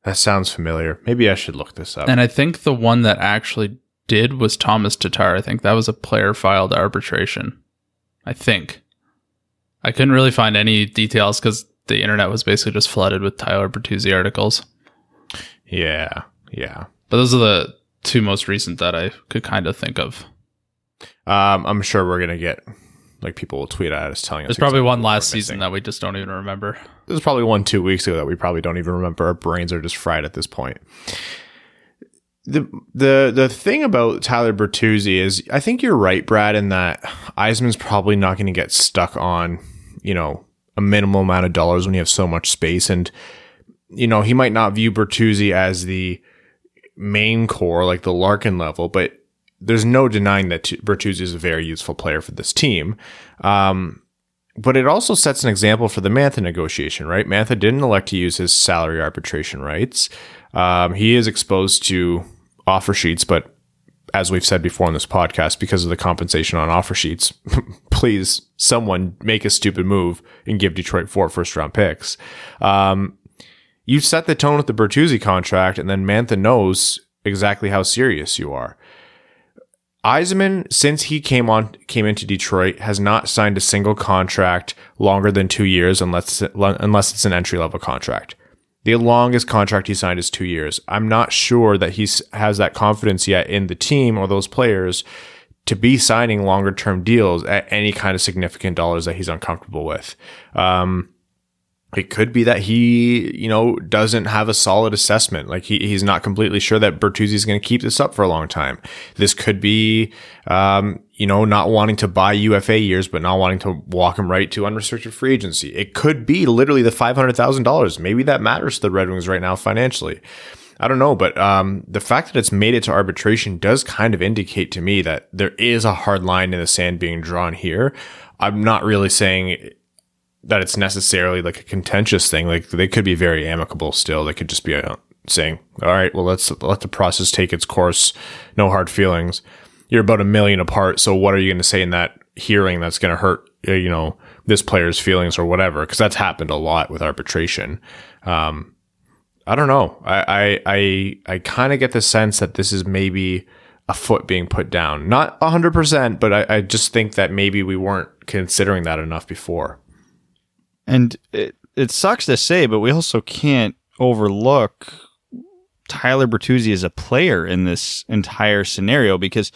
That 0.04 0.18
sounds 0.18 0.52
familiar. 0.52 1.00
Maybe 1.06 1.30
I 1.30 1.36
should 1.36 1.56
look 1.56 1.76
this 1.76 1.98
up. 1.98 2.10
And 2.10 2.20
I 2.20 2.28
think 2.28 2.64
the 2.64 2.74
one 2.74 3.04
that 3.04 3.20
actually 3.20 3.78
did 4.08 4.34
was 4.34 4.58
Thomas 4.58 4.98
Tatar. 4.98 5.36
I 5.36 5.42
think 5.42 5.62
that 5.62 5.72
was 5.72 5.88
a 5.88 5.94
player 5.94 6.34
filed 6.34 6.74
arbitration. 6.74 7.60
I 8.26 8.34
think. 8.34 8.82
I 9.84 9.92
couldn't 9.92 10.14
really 10.14 10.32
find 10.32 10.56
any 10.56 10.86
details 10.86 11.40
because 11.40 11.66
the 11.88 12.02
internet 12.02 12.30
was 12.30 12.44
basically 12.44 12.72
just 12.74 12.90
flooded 12.90 13.22
with 13.22 13.38
Tyler 13.38 13.70
Bertuzzi 13.70 14.14
articles. 14.14 14.66
Yeah, 15.66 16.24
yeah. 16.52 16.86
But 17.10 17.18
those 17.18 17.34
are 17.34 17.40
the 17.40 17.76
two 18.04 18.22
most 18.22 18.48
recent 18.48 18.80
that 18.80 18.96
I 18.96 19.10
could 19.30 19.44
kind 19.44 19.68
of 19.68 19.76
think 19.76 20.00
of. 20.00 20.26
Um, 21.26 21.66
I'm 21.66 21.82
sure 21.82 22.06
we're 22.06 22.20
gonna 22.20 22.38
get 22.38 22.64
like 23.24 23.36
people 23.36 23.60
will 23.60 23.68
tweet 23.68 23.92
at 23.92 24.12
us 24.12 24.22
telling 24.22 24.46
us. 24.46 24.50
There's 24.50 24.58
probably 24.58 24.82
one 24.82 25.02
last 25.02 25.30
season 25.30 25.60
that 25.60 25.72
we 25.72 25.82
just 25.82 26.02
don't 26.02 26.16
even 26.18 26.30
remember. 26.30 26.78
There's 27.08 27.22
probably 27.22 27.44
one 27.44 27.64
two 27.64 27.82
weeks 27.82 28.08
ago 28.08 28.16
that 28.18 28.26
we 28.26 28.36
probably 28.36 28.62
don't 28.62 28.78
even 28.78 28.94
remember. 28.94 29.26
Our 29.26 29.34
brains 29.34 29.72
are 29.74 29.82
just 29.82 29.96
fried 29.96 30.26
at 30.26 30.34
this 30.34 30.48
point. 30.48 30.78
The 32.46 32.68
the 32.94 33.32
the 33.34 33.48
thing 33.48 33.84
about 33.84 34.22
Tyler 34.22 34.54
Bertuzzi 34.54 35.16
is 35.16 35.42
I 35.52 35.60
think 35.60 35.82
you're 35.82 35.96
right, 35.96 36.26
Brad, 36.26 36.56
in 36.56 36.70
that 36.70 37.02
Yzerman's 37.38 37.78
probably 37.78 38.16
not 38.16 38.38
going 38.38 38.48
to 38.48 38.52
get 38.52 38.72
stuck 38.72 39.16
on, 39.16 39.60
you 40.02 40.14
know, 40.14 40.46
a 40.76 40.82
minimal 40.82 41.22
amount 41.22 41.46
of 41.46 41.54
dollars 41.54 41.86
when 41.86 41.94
you 41.94 42.00
have 42.00 42.10
so 42.10 42.28
much 42.28 42.50
space. 42.50 42.90
And, 42.90 43.10
you 43.90 44.08
know, 44.08 44.22
he 44.22 44.34
might 44.34 44.52
not 44.52 44.74
view 44.74 44.92
Bertuzzi 44.92 45.54
as 45.54 45.86
the 45.86 46.22
main 46.98 47.48
core, 47.48 47.86
like 47.86 48.02
the 48.02 48.14
Larkin 48.14 48.58
level, 48.58 48.90
but 48.90 49.14
there's 49.66 49.86
no 49.86 50.08
denying 50.08 50.50
that 50.50 50.64
Bertuzzi 50.64 51.22
is 51.22 51.34
a 51.34 51.40
very 51.40 51.66
useful 51.66 51.96
player 51.96 52.22
for 52.22 52.32
this 52.32 52.54
team. 52.54 52.98
Um, 53.42 54.02
but 54.56 54.78
it 54.78 54.86
also 54.86 55.16
sets 55.16 55.44
an 55.44 55.50
example 55.50 55.90
for 55.90 56.02
the 56.02 56.10
Mantha 56.10 56.42
negotiation, 56.42 57.08
right? 57.08 57.26
Mantha 57.26 57.58
didn't 57.58 57.82
elect 57.82 58.10
to 58.10 58.18
use 58.18 58.38
his 58.38 58.54
salary 58.54 59.02
arbitration 59.02 59.62
rights. 59.62 60.10
Um, 60.54 60.94
he 60.94 61.16
is 61.16 61.28
exposed 61.28 61.84
to 61.86 62.24
offer 62.68 62.94
sheets, 62.94 63.24
but 63.24 63.56
as 64.14 64.30
we've 64.30 64.46
said 64.46 64.62
before 64.62 64.86
on 64.86 64.94
this 64.94 65.08
podcast, 65.08 65.60
because 65.60 65.84
of 65.84 65.90
the 65.90 65.98
compensation 65.98 66.60
on 66.60 66.70
offer 66.70 66.94
sheets, 66.94 67.34
please 67.92 68.42
someone 68.58 69.16
make 69.24 69.44
a 69.44 69.50
stupid 69.50 69.88
move 69.88 70.22
and 70.46 70.60
give 70.60 70.76
Detroit 70.76 71.10
four 71.10 71.30
first 71.30 71.56
round 71.56 71.74
picks. 71.74 72.16
Um, 72.62 73.18
you 73.86 74.00
set 74.00 74.28
the 74.28 74.36
tone 74.36 74.58
with 74.58 74.68
the 74.68 74.74
Bertuzzi 74.74 75.20
contract, 75.20 75.80
and 75.80 75.90
then 75.90 76.06
Mantha 76.06 76.38
knows 76.38 77.00
exactly 77.26 77.70
how 77.70 77.82
serious 77.82 78.38
you 78.38 78.54
are. 78.54 78.78
Yzerman, 80.04 80.72
since 80.72 81.04
he 81.04 81.22
came 81.22 81.50
on 81.50 81.76
came 81.88 82.06
into 82.06 82.26
Detroit, 82.26 82.80
has 82.80 83.00
not 83.00 83.30
signed 83.30 83.58
a 83.58 83.62
single 83.62 83.96
contract 83.96 84.76
longer 85.00 85.32
than 85.32 85.48
two 85.48 85.64
years, 85.64 86.02
unless 86.02 86.42
unless 86.42 87.14
it's 87.14 87.26
an 87.26 87.34
entry 87.34 87.58
level 87.58 87.80
contract. 87.80 88.36
The 88.84 88.96
longest 88.98 89.48
contract 89.48 89.88
he 89.88 89.94
signed 89.94 90.20
is 90.20 90.30
two 90.30 90.46
years. 90.46 90.82
I'm 90.90 91.08
not 91.08 91.32
sure 91.32 91.78
that 91.78 91.94
he 91.94 92.08
has 92.34 92.58
that 92.58 92.74
confidence 92.74 93.30
yet 93.30 93.48
in 93.50 93.68
the 93.68 93.76
team 93.76 94.18
or 94.18 94.28
those 94.28 94.48
players 94.48 95.06
to 95.68 95.76
be 95.76 95.98
signing 95.98 96.44
longer 96.44 96.74
term 96.74 97.04
deals 97.04 97.46
at 97.46 97.66
any 97.72 97.94
kind 97.94 98.14
of 98.14 98.22
significant 98.22 98.76
dollars 98.76 99.06
that 99.06 99.16
he's 99.16 99.30
uncomfortable 99.30 99.86
with. 99.86 100.18
Um, 100.54 101.13
it 101.96 102.10
could 102.10 102.34
be 102.34 102.44
that 102.44 102.60
he, 102.60 103.36
you 103.38 103.48
know, 103.48 103.76
doesn't 103.76 104.26
have 104.26 104.50
a 104.50 104.54
solid 104.54 104.94
assessment. 104.94 105.50
Like 105.50 105.64
he, 105.64 105.80
he's 105.80 106.04
not 106.04 106.24
completely 106.24 106.60
sure 106.60 106.80
that 106.80 107.00
Bertuzzi 107.00 107.34
is 107.34 107.46
going 107.46 107.60
to 107.60 107.66
keep 107.66 107.82
this 107.82 108.00
up 108.00 108.14
for 108.14 108.24
a 108.24 108.28
long 108.28 108.48
time. 108.48 108.80
This 109.16 109.34
could 109.34 109.60
be, 109.60 110.12
um, 110.48 111.00
you 111.14 111.28
know, 111.28 111.46
not 111.46 111.70
wanting 111.70 111.96
to 111.98 112.08
buy 112.08 112.34
UFA 112.34 112.80
years, 112.80 113.08
but 113.08 113.22
not 113.22 113.38
wanting 113.38 113.60
to 113.60 113.82
walk 113.88 114.18
him 114.18 114.30
right 114.30 114.52
to 114.52 114.66
unrestricted 114.66 115.14
free 115.14 115.34
agency. 115.34 115.74
It 115.76 115.94
could 115.94 116.26
be 116.26 116.46
literally 116.46 116.82
the 116.82 116.90
$500,000. 116.90 118.00
Maybe 118.00 118.24
that 118.24 118.42
matters 118.42 118.76
to 118.76 118.82
the 118.82 118.92
Red 118.92 119.10
Wings 119.10 119.28
right 119.28 119.42
now 119.42 119.56
financially. 119.56 120.22
I 120.80 120.88
don't 120.88 121.00
know, 121.00 121.16
but 121.16 121.38
um, 121.38 121.84
the 121.88 122.02
fact 122.02 122.34
that 122.34 122.40
it's 122.40 122.52
made 122.52 122.74
it 122.74 122.84
to 122.84 122.92
arbitration 122.92 123.58
does 123.60 123.84
kind 123.84 124.14
of 124.14 124.22
indicate 124.22 124.72
to 124.72 124.82
me 124.82 125.02
that 125.04 125.30
there 125.32 125.52
is 125.52 125.86
a 125.86 125.94
hard 125.94 126.24
line 126.24 126.54
in 126.54 126.60
the 126.60 126.68
sand 126.68 127.00
being 127.00 127.22
drawn 127.22 127.54
here. 127.54 127.94
I'm 128.40 128.62
not 128.62 128.84
really 128.84 129.10
saying 129.10 129.70
that 130.44 130.62
it's 130.62 130.78
necessarily 130.78 131.42
like 131.42 131.60
a 131.60 131.64
contentious 131.64 132.30
thing. 132.30 132.48
Like 132.48 132.70
they 132.70 132.88
could 132.88 133.06
be 133.06 133.16
very 133.16 133.48
amicable 133.48 133.92
still. 133.92 134.26
They 134.26 134.34
could 134.34 134.50
just 134.50 134.66
be 134.66 134.76
uh, 134.76 134.96
saying, 135.28 135.60
"All 135.82 135.90
right, 135.90 136.14
well 136.14 136.26
let's 136.26 136.52
let 136.62 136.82
the 136.82 136.88
process 136.88 137.32
take 137.32 137.54
its 137.54 137.66
course. 137.66 138.14
No 138.58 138.70
hard 138.70 138.90
feelings." 138.90 139.42
You're 139.90 140.02
about 140.02 140.22
a 140.22 140.26
million 140.26 140.60
apart, 140.60 141.00
so 141.00 141.14
what 141.14 141.34
are 141.34 141.38
you 141.38 141.52
going 141.52 141.60
to 141.60 141.64
say 141.64 141.82
in 141.82 141.92
that 141.92 142.18
hearing 142.36 142.80
that's 142.80 142.98
going 142.98 143.12
to 143.12 143.22
hurt 143.22 143.48
uh, 143.68 143.74
you 143.74 143.90
know 143.90 144.18
this 144.46 144.62
player's 144.62 145.00
feelings 145.00 145.38
or 145.38 145.46
whatever? 145.46 145.82
Because 145.82 145.98
that's 145.98 146.16
happened 146.16 146.50
a 146.50 146.56
lot 146.56 146.90
with 146.90 147.02
arbitration. 147.02 147.80
Um, 148.24 148.76
I 149.46 149.56
don't 149.56 149.68
know. 149.68 150.02
I 150.04 150.24
I 150.28 150.62
I, 150.66 151.34
I 151.34 151.40
kind 151.40 151.74
of 151.74 151.80
get 151.80 151.92
the 151.92 152.02
sense 152.02 152.40
that 152.40 152.56
this 152.56 152.72
is 152.74 152.86
maybe 152.86 153.48
a 153.90 153.94
foot 153.94 154.28
being 154.28 154.48
put 154.48 154.70
down. 154.70 155.10
Not 155.10 155.38
hundred 155.42 155.74
percent, 155.74 156.20
but 156.20 156.34
I, 156.34 156.58
I 156.58 156.62
just 156.62 156.94
think 156.94 157.16
that 157.16 157.32
maybe 157.32 157.64
we 157.64 157.76
weren't 157.76 158.10
considering 158.26 158.84
that 158.84 159.00
enough 159.00 159.28
before. 159.28 159.80
And 160.86 161.16
it, 161.32 161.56
it 161.76 161.92
sucks 161.92 162.26
to 162.26 162.38
say, 162.38 162.66
but 162.66 162.80
we 162.80 162.92
also 162.92 163.22
can't 163.22 163.76
overlook 164.00 164.94
Tyler 165.88 166.28
Bertuzzi 166.28 166.74
as 166.74 166.84
a 166.84 166.90
player 166.90 167.46
in 167.46 167.66
this 167.66 168.06
entire 168.08 168.64
scenario 168.64 169.18
because 169.18 169.52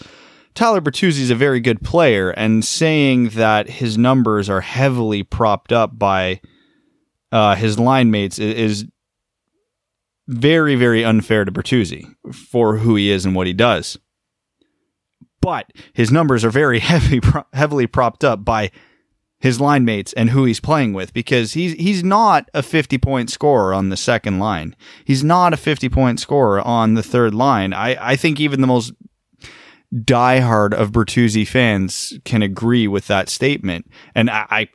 Tyler 0.55 0.81
Bertuzzi 0.81 1.19
is 1.19 1.29
a 1.29 1.36
very 1.36 1.60
good 1.60 1.84
player, 1.84 2.31
and 2.31 2.65
saying 2.65 3.29
that 3.29 3.69
his 3.69 3.96
numbers 3.96 4.50
are 4.50 4.62
heavily 4.62 5.22
propped 5.22 5.72
up 5.72 6.00
by 6.00 6.41
uh, 7.31 7.53
his 7.53 7.77
line 7.77 8.10
mates 8.10 8.39
is, 8.39 8.86
very, 10.27 10.75
very 10.75 11.05
unfair 11.05 11.46
to 11.46 11.51
Bertuzzi 11.51 12.05
for 12.34 12.77
who 12.77 12.96
he 12.96 13.10
is 13.10 13.25
and 13.25 13.36
what 13.36 13.48
he 13.48 13.53
does. 13.53 13.98
But 15.41 15.72
his 15.93 16.12
numbers 16.12 16.43
are 16.43 16.50
very 16.50 16.79
heavy, 16.81 17.22
heavily 17.53 17.88
propped 17.88 18.24
up 18.24 18.43
by 18.43 18.72
his 19.39 19.62
line 19.62 19.86
mates 19.86 20.13
and 20.13 20.32
who 20.32 20.46
he's 20.46 20.60
playing 20.60 20.94
with 20.94 21.13
because 21.13 21.53
he's 21.53 21.74
he's 21.74 22.03
not 22.03 22.50
a 22.53 22.63
50 22.63 22.98
point 22.98 23.29
scorer 23.29 23.74
on 23.74 23.89
the 23.89 23.98
second 23.98 24.39
line. 24.39 24.75
He's 25.06 25.24
not 25.24 25.53
a 25.53 25.58
50 25.58 25.89
point 25.89 26.20
scorer 26.20 26.60
on 26.62 26.96
the 26.96 27.03
third 27.03 27.34
line. 27.36 27.74
I, 27.74 28.12
I 28.12 28.15
think 28.15 28.39
even 28.39 28.62
the 28.62 28.67
most 28.67 28.94
diehard 29.94 30.74
of 30.74 30.91
Bertuzzi 30.91 31.48
fans 31.48 32.13
can 32.25 32.41
agree 32.41 32.88
with 32.88 33.08
that 33.08 33.29
statement. 33.29 33.89
And 34.15 34.29
I, 34.29 34.46
I 34.50 34.67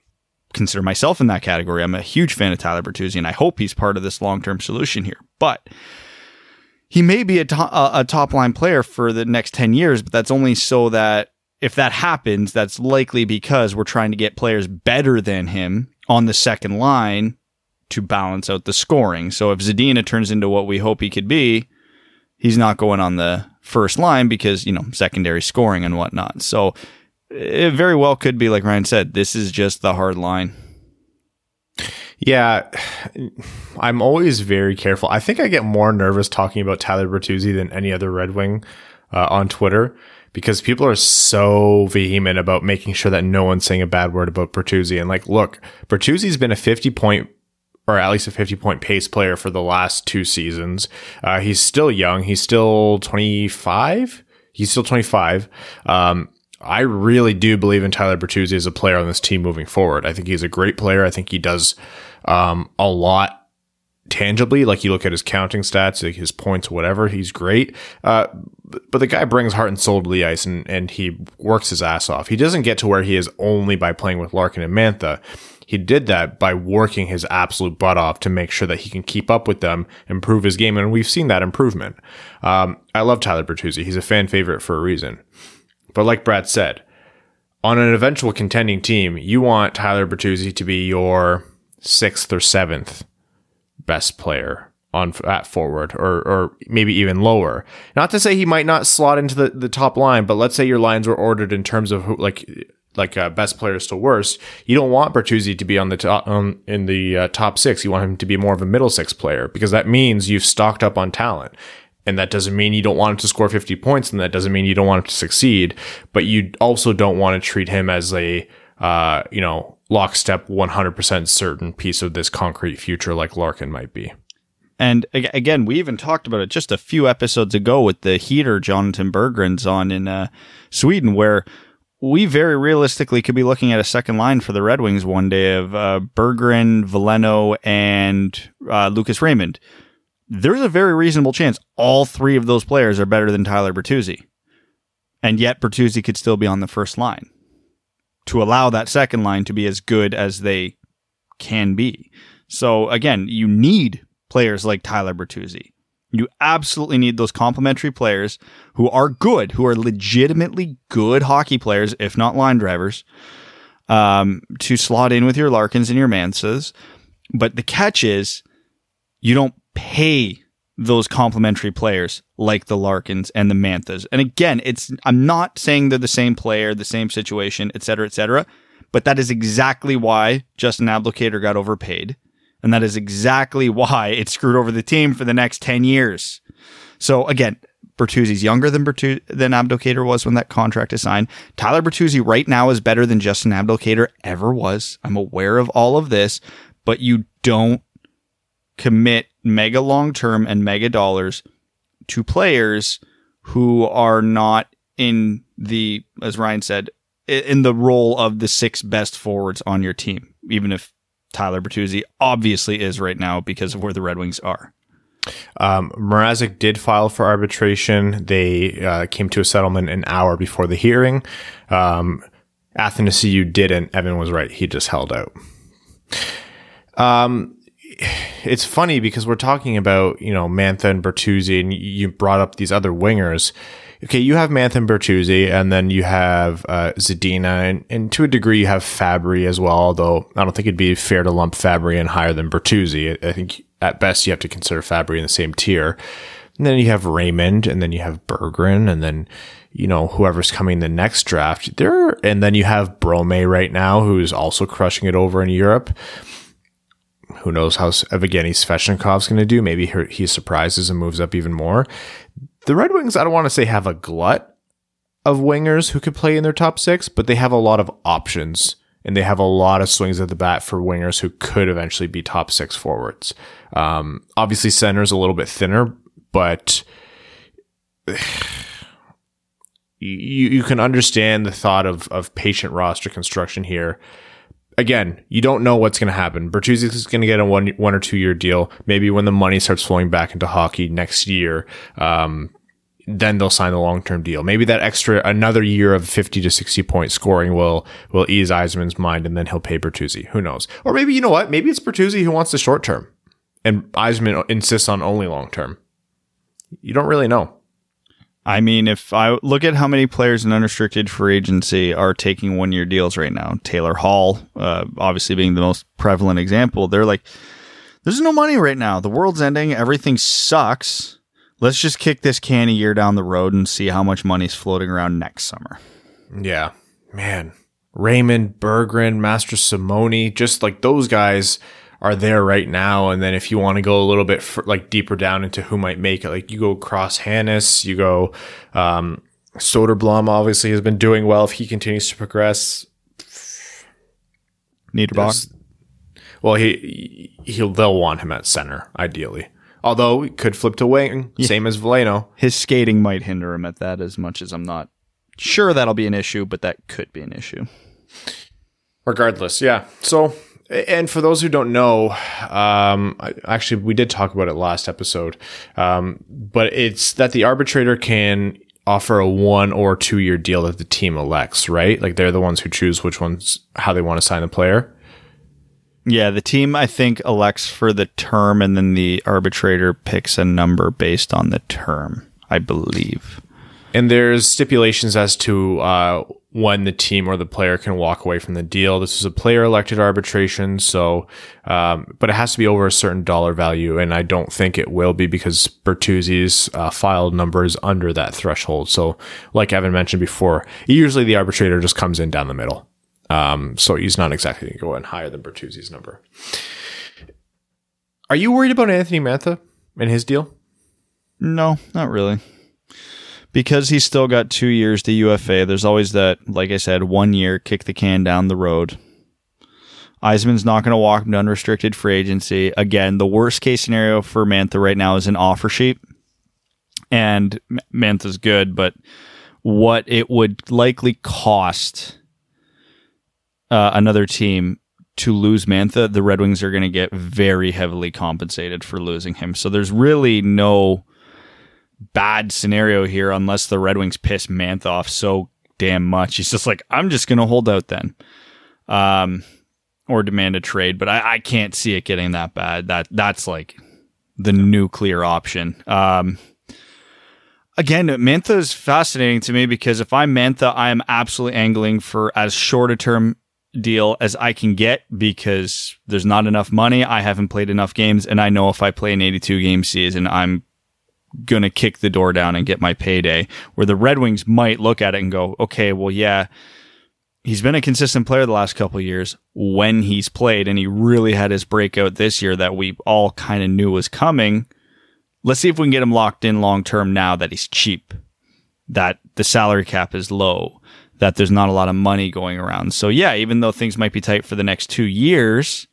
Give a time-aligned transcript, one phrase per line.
[0.54, 1.82] consider myself in that category.
[1.82, 4.42] I'm a huge fan of Tyler Bertuzzi and I hope he's part of this long
[4.42, 5.18] term solution here.
[5.38, 5.68] But
[6.88, 10.12] he may be a, to- a top line player for the next 10 years, but
[10.12, 11.31] that's only so that
[11.62, 16.26] if that happens, that's likely because we're trying to get players better than him on
[16.26, 17.38] the second line
[17.90, 19.30] to balance out the scoring.
[19.30, 21.68] So if Zadina turns into what we hope he could be,
[22.36, 26.42] he's not going on the first line because, you know, secondary scoring and whatnot.
[26.42, 26.74] So
[27.30, 30.56] it very well could be, like Ryan said, this is just the hard line.
[32.18, 32.68] Yeah,
[33.78, 35.08] I'm always very careful.
[35.10, 38.64] I think I get more nervous talking about Tyler Bertuzzi than any other Red Wing
[39.12, 39.96] uh, on Twitter
[40.32, 44.28] because people are so vehement about making sure that no one's saying a bad word
[44.28, 44.98] about Bertuzzi.
[44.98, 47.30] And like, look, Bertuzzi's been a 50 point
[47.86, 50.88] or at least a 50 point pace player for the last two seasons.
[51.22, 52.22] Uh, he's still young.
[52.22, 54.24] He's still 25.
[54.52, 55.48] He's still 25.
[55.86, 56.28] Um,
[56.60, 60.06] I really do believe in Tyler Bertuzzi as a player on this team moving forward.
[60.06, 61.04] I think he's a great player.
[61.04, 61.74] I think he does
[62.26, 63.41] um, a lot
[64.08, 67.74] tangibly, like you look at his counting stats, like his points, whatever, he's great.
[68.04, 68.26] Uh,
[68.90, 71.82] but the guy brings heart and soul to the ice and, and he works his
[71.82, 72.28] ass off.
[72.28, 75.20] He doesn't get to where he is only by playing with Larkin and Mantha.
[75.66, 79.02] He did that by working his absolute butt off to make sure that he can
[79.02, 81.96] keep up with them, improve his game, and we've seen that improvement.
[82.42, 83.84] Um, I love Tyler Bertuzzi.
[83.84, 85.20] He's a fan favorite for a reason.
[85.94, 86.82] But like Brad said,
[87.64, 91.44] on an eventual contending team, you want Tyler Bertuzzi to be your
[91.80, 93.04] sixth or seventh
[93.86, 97.64] best player on at forward or or maybe even lower.
[97.96, 100.64] Not to say he might not slot into the, the top line, but let's say
[100.64, 102.48] your lines were ordered in terms of who, like
[102.96, 104.38] like uh, best players to worst.
[104.66, 107.84] You don't want Bertuzzi to be on the top um, in the uh, top six.
[107.84, 110.44] You want him to be more of a middle six player because that means you've
[110.44, 111.54] stocked up on talent.
[112.04, 114.50] And that doesn't mean you don't want him to score 50 points, and that doesn't
[114.50, 115.76] mean you don't want him to succeed.
[116.12, 118.48] But you also don't want to treat him as a
[118.82, 124.12] uh, you know, lockstep 100% certain piece of this concrete future like Larkin might be.
[124.78, 128.58] And again, we even talked about it just a few episodes ago with the heater
[128.58, 130.28] Jonatan Berggren's on in uh,
[130.70, 131.44] Sweden, where
[132.00, 135.28] we very realistically could be looking at a second line for the Red Wings one
[135.28, 139.60] day of uh, Berggren, Veleno, and uh, Lucas Raymond.
[140.26, 144.24] There's a very reasonable chance all three of those players are better than Tyler Bertuzzi.
[145.22, 147.31] And yet Bertuzzi could still be on the first line
[148.26, 150.76] to allow that second line to be as good as they
[151.38, 152.10] can be.
[152.48, 155.72] So again, you need players like Tyler Bertuzzi.
[156.12, 158.38] You absolutely need those complementary players
[158.74, 163.02] who are good, who are legitimately good hockey players, if not line drivers,
[163.88, 166.72] um, to slot in with your Larkins and your Manthas.
[167.32, 168.42] But the catch is
[169.22, 170.41] you don't pay
[170.78, 174.06] those complementary players like the Larkins and the Manthas.
[174.10, 178.06] And again, it's I'm not saying they're the same player, the same situation, et cetera,
[178.06, 178.46] et cetera.
[178.90, 182.16] But that is exactly why Justin Abdelkader got overpaid.
[182.62, 186.40] And that is exactly why it screwed over the team for the next 10 years.
[186.98, 187.56] So again,
[187.96, 191.28] Bertuzzi's younger than Bertuzzi, than Abdelkader was when that contract is signed.
[191.56, 194.98] Tyler Bertuzzi right now is better than Justin Abdelkader ever was.
[195.04, 196.40] I'm aware of all of this,
[196.84, 197.82] but you don't
[198.78, 201.42] commit mega long term and mega dollars
[202.08, 203.00] to players
[203.42, 206.90] who are not in the, as Ryan said,
[207.28, 210.92] in the role of the six best forwards on your team, even if
[211.32, 214.74] Tyler Bertuzzi obviously is right now because of where the Red Wings are.
[215.58, 218.24] Um, Mrazek did file for arbitration.
[218.24, 221.22] They uh, came to a settlement an hour before the hearing.
[221.70, 222.24] Um,
[222.78, 223.94] Athanasiou didn't.
[223.94, 224.50] Evan was right.
[224.50, 225.32] He just held out.
[226.96, 227.56] Um,
[228.44, 232.56] it's funny because we're talking about, you know, Mantha and Bertuzzi and you brought up
[232.56, 233.52] these other wingers.
[234.04, 238.24] Okay, you have Mantha and Bertuzzi and then you have uh, Zadina and, and to
[238.24, 241.30] a degree you have Fabbri as well, although I don't think it'd be fair to
[241.30, 243.22] lump Fabbri in higher than Bertuzzi.
[243.24, 245.96] I think at best you have to consider Fabbri in the same tier.
[246.58, 249.28] And then you have Raymond and then you have Berggren and then
[249.74, 252.18] you know, whoever's coming the next draft there.
[252.22, 255.96] And then you have Brome right now, who's also crushing it over in Europe
[257.38, 259.62] who knows how Evgeny Svechnikov's going to do?
[259.62, 261.86] Maybe he surprises and moves up even more.
[262.66, 264.56] The Red Wings, I don't want to say have a glut
[265.24, 267.90] of wingers who could play in their top six, but they have a lot of
[268.04, 271.68] options and they have a lot of swings at the bat for wingers who could
[271.68, 273.34] eventually be top six forwards.
[273.74, 275.96] Um, obviously, is a little bit thinner,
[276.30, 276.84] but
[278.06, 278.16] you
[280.48, 283.98] you can understand the thought of of patient roster construction here
[284.78, 286.50] again, you don't know what's going to happen.
[286.50, 288.70] Bertuzzi is going to get a one one or two year deal.
[288.86, 292.54] Maybe when the money starts flowing back into hockey next year, um,
[293.06, 294.42] then they'll sign the long term deal.
[294.42, 298.98] Maybe that extra another year of fifty to sixty point scoring will will ease Yzerman's
[298.98, 300.26] mind, and then he'll pay Bertuzzi.
[300.28, 300.68] Who knows?
[300.84, 301.50] Or maybe you know what?
[301.50, 303.08] Maybe it's Bertuzzi who wants the short term,
[303.64, 305.78] and Yzerman insists on only long term.
[306.80, 307.54] You don't really know.
[308.44, 312.56] I mean, if I look at how many players in unrestricted free agency are taking
[312.56, 317.04] one year deals right now, Taylor Hall, uh, obviously being the most prevalent example, they're
[317.04, 317.22] like,
[318.02, 318.98] there's no money right now.
[318.98, 319.72] The world's ending.
[319.72, 321.18] Everything sucks.
[321.60, 324.54] Let's just kick this can a year down the road and see how much money's
[324.54, 325.78] floating around next summer.
[326.36, 326.72] Yeah,
[327.12, 327.52] man.
[327.94, 331.60] Raymond, Berggren, Mastrosimone, just like those guys
[332.02, 333.10] are there right now.
[333.10, 335.62] And then if you want to go a little bit for, like deeper down into
[335.62, 338.32] who might make it, like you go Cross Hanas, you go
[338.74, 339.22] um,
[339.56, 340.28] Soderblom.
[340.28, 342.84] Obviously, has been doing well if he continues to progress.
[344.92, 345.50] Niederbach.
[346.42, 349.48] Well, he he'll they'll want him at center ideally.
[349.84, 351.46] Although he could flip to wing, yeah.
[351.46, 352.26] same as Veleno.
[352.36, 354.90] His skating might hinder him at that as much as I'm not
[355.38, 357.66] sure that'll be an issue, but that could be an issue.
[359.04, 359.84] Regardless, yeah.
[360.00, 360.34] So
[360.72, 362.16] and for those who don't know,
[362.48, 365.36] um, actually, we did talk about it last episode,
[365.76, 370.78] um, but it's that the arbitrator can offer a one or two year deal that
[370.78, 372.00] the team elects, right?
[372.00, 374.92] Like they're the ones who choose which ones, how they want to sign the player.
[376.04, 380.44] Yeah, the team, I think, elects for the term, and then the arbitrator picks a
[380.44, 383.40] number based on the term, I believe.
[383.94, 388.38] And there's stipulations as to uh, when the team or the player can walk away
[388.38, 389.00] from the deal.
[389.00, 391.26] This is a player elected arbitration, so
[391.64, 394.76] um, but it has to be over a certain dollar value, and I don't think
[394.76, 398.88] it will be because Bertuzzi's uh, filed number is under that threshold.
[398.88, 399.16] So,
[399.54, 402.88] like Evan mentioned before, usually the arbitrator just comes in down the middle,
[403.30, 406.20] um, so he's not exactly going higher than Bertuzzi's number.
[408.28, 409.58] Are you worried about Anthony Mantha
[409.98, 410.54] and his deal?
[411.40, 412.40] No, not really
[413.52, 417.32] because he's still got two years to UFA, there's always that, like I said, one
[417.32, 418.98] year kick the can down the road.
[420.22, 422.72] Yzerman's not going to walk unrestricted free agency.
[422.76, 425.98] Again, the worst case scenario for Mantha right now is an offer sheet.
[427.10, 427.60] And
[427.92, 428.94] Mantha's good, but
[429.62, 432.18] what it would likely cost
[433.70, 434.78] uh, another team
[435.16, 439.34] to lose Mantha, the Red Wings are going to get very heavily compensated for losing
[439.34, 439.54] him.
[439.54, 441.04] So there's really no
[442.12, 446.36] bad scenario here unless the Red Wings piss Mantha off so damn much.
[446.36, 448.14] He's just like, I'm just going to hold out then.
[448.88, 449.44] Um,
[450.08, 452.88] or demand a trade, but I, I, can't see it getting that bad.
[452.88, 453.76] That that's like
[454.36, 455.82] the nuclear option.
[455.86, 456.38] Um,
[457.78, 462.32] again, Mantha is fascinating to me because if I'm Mantha, I am absolutely angling for
[462.36, 463.36] as short a term
[463.80, 467.04] deal as I can get because there's not enough money.
[467.04, 470.26] I haven't played enough games, and I know if I play an 82 game season,
[470.26, 470.64] I'm
[471.44, 473.48] going to kick the door down and get my payday.
[473.74, 476.46] Where the Red Wings might look at it and go, okay, well, yeah,
[477.44, 481.34] he's been a consistent player the last couple years when he's played, and he really
[481.34, 484.66] had his breakout this year that we all kind of knew was coming.
[485.42, 488.14] Let's see if we can get him locked in long term now that he's cheap,
[488.88, 490.80] that the salary cap is low,
[491.18, 492.94] that there's not a lot of money going around.
[492.94, 495.88] So, yeah, even though things might be tight for the next two years,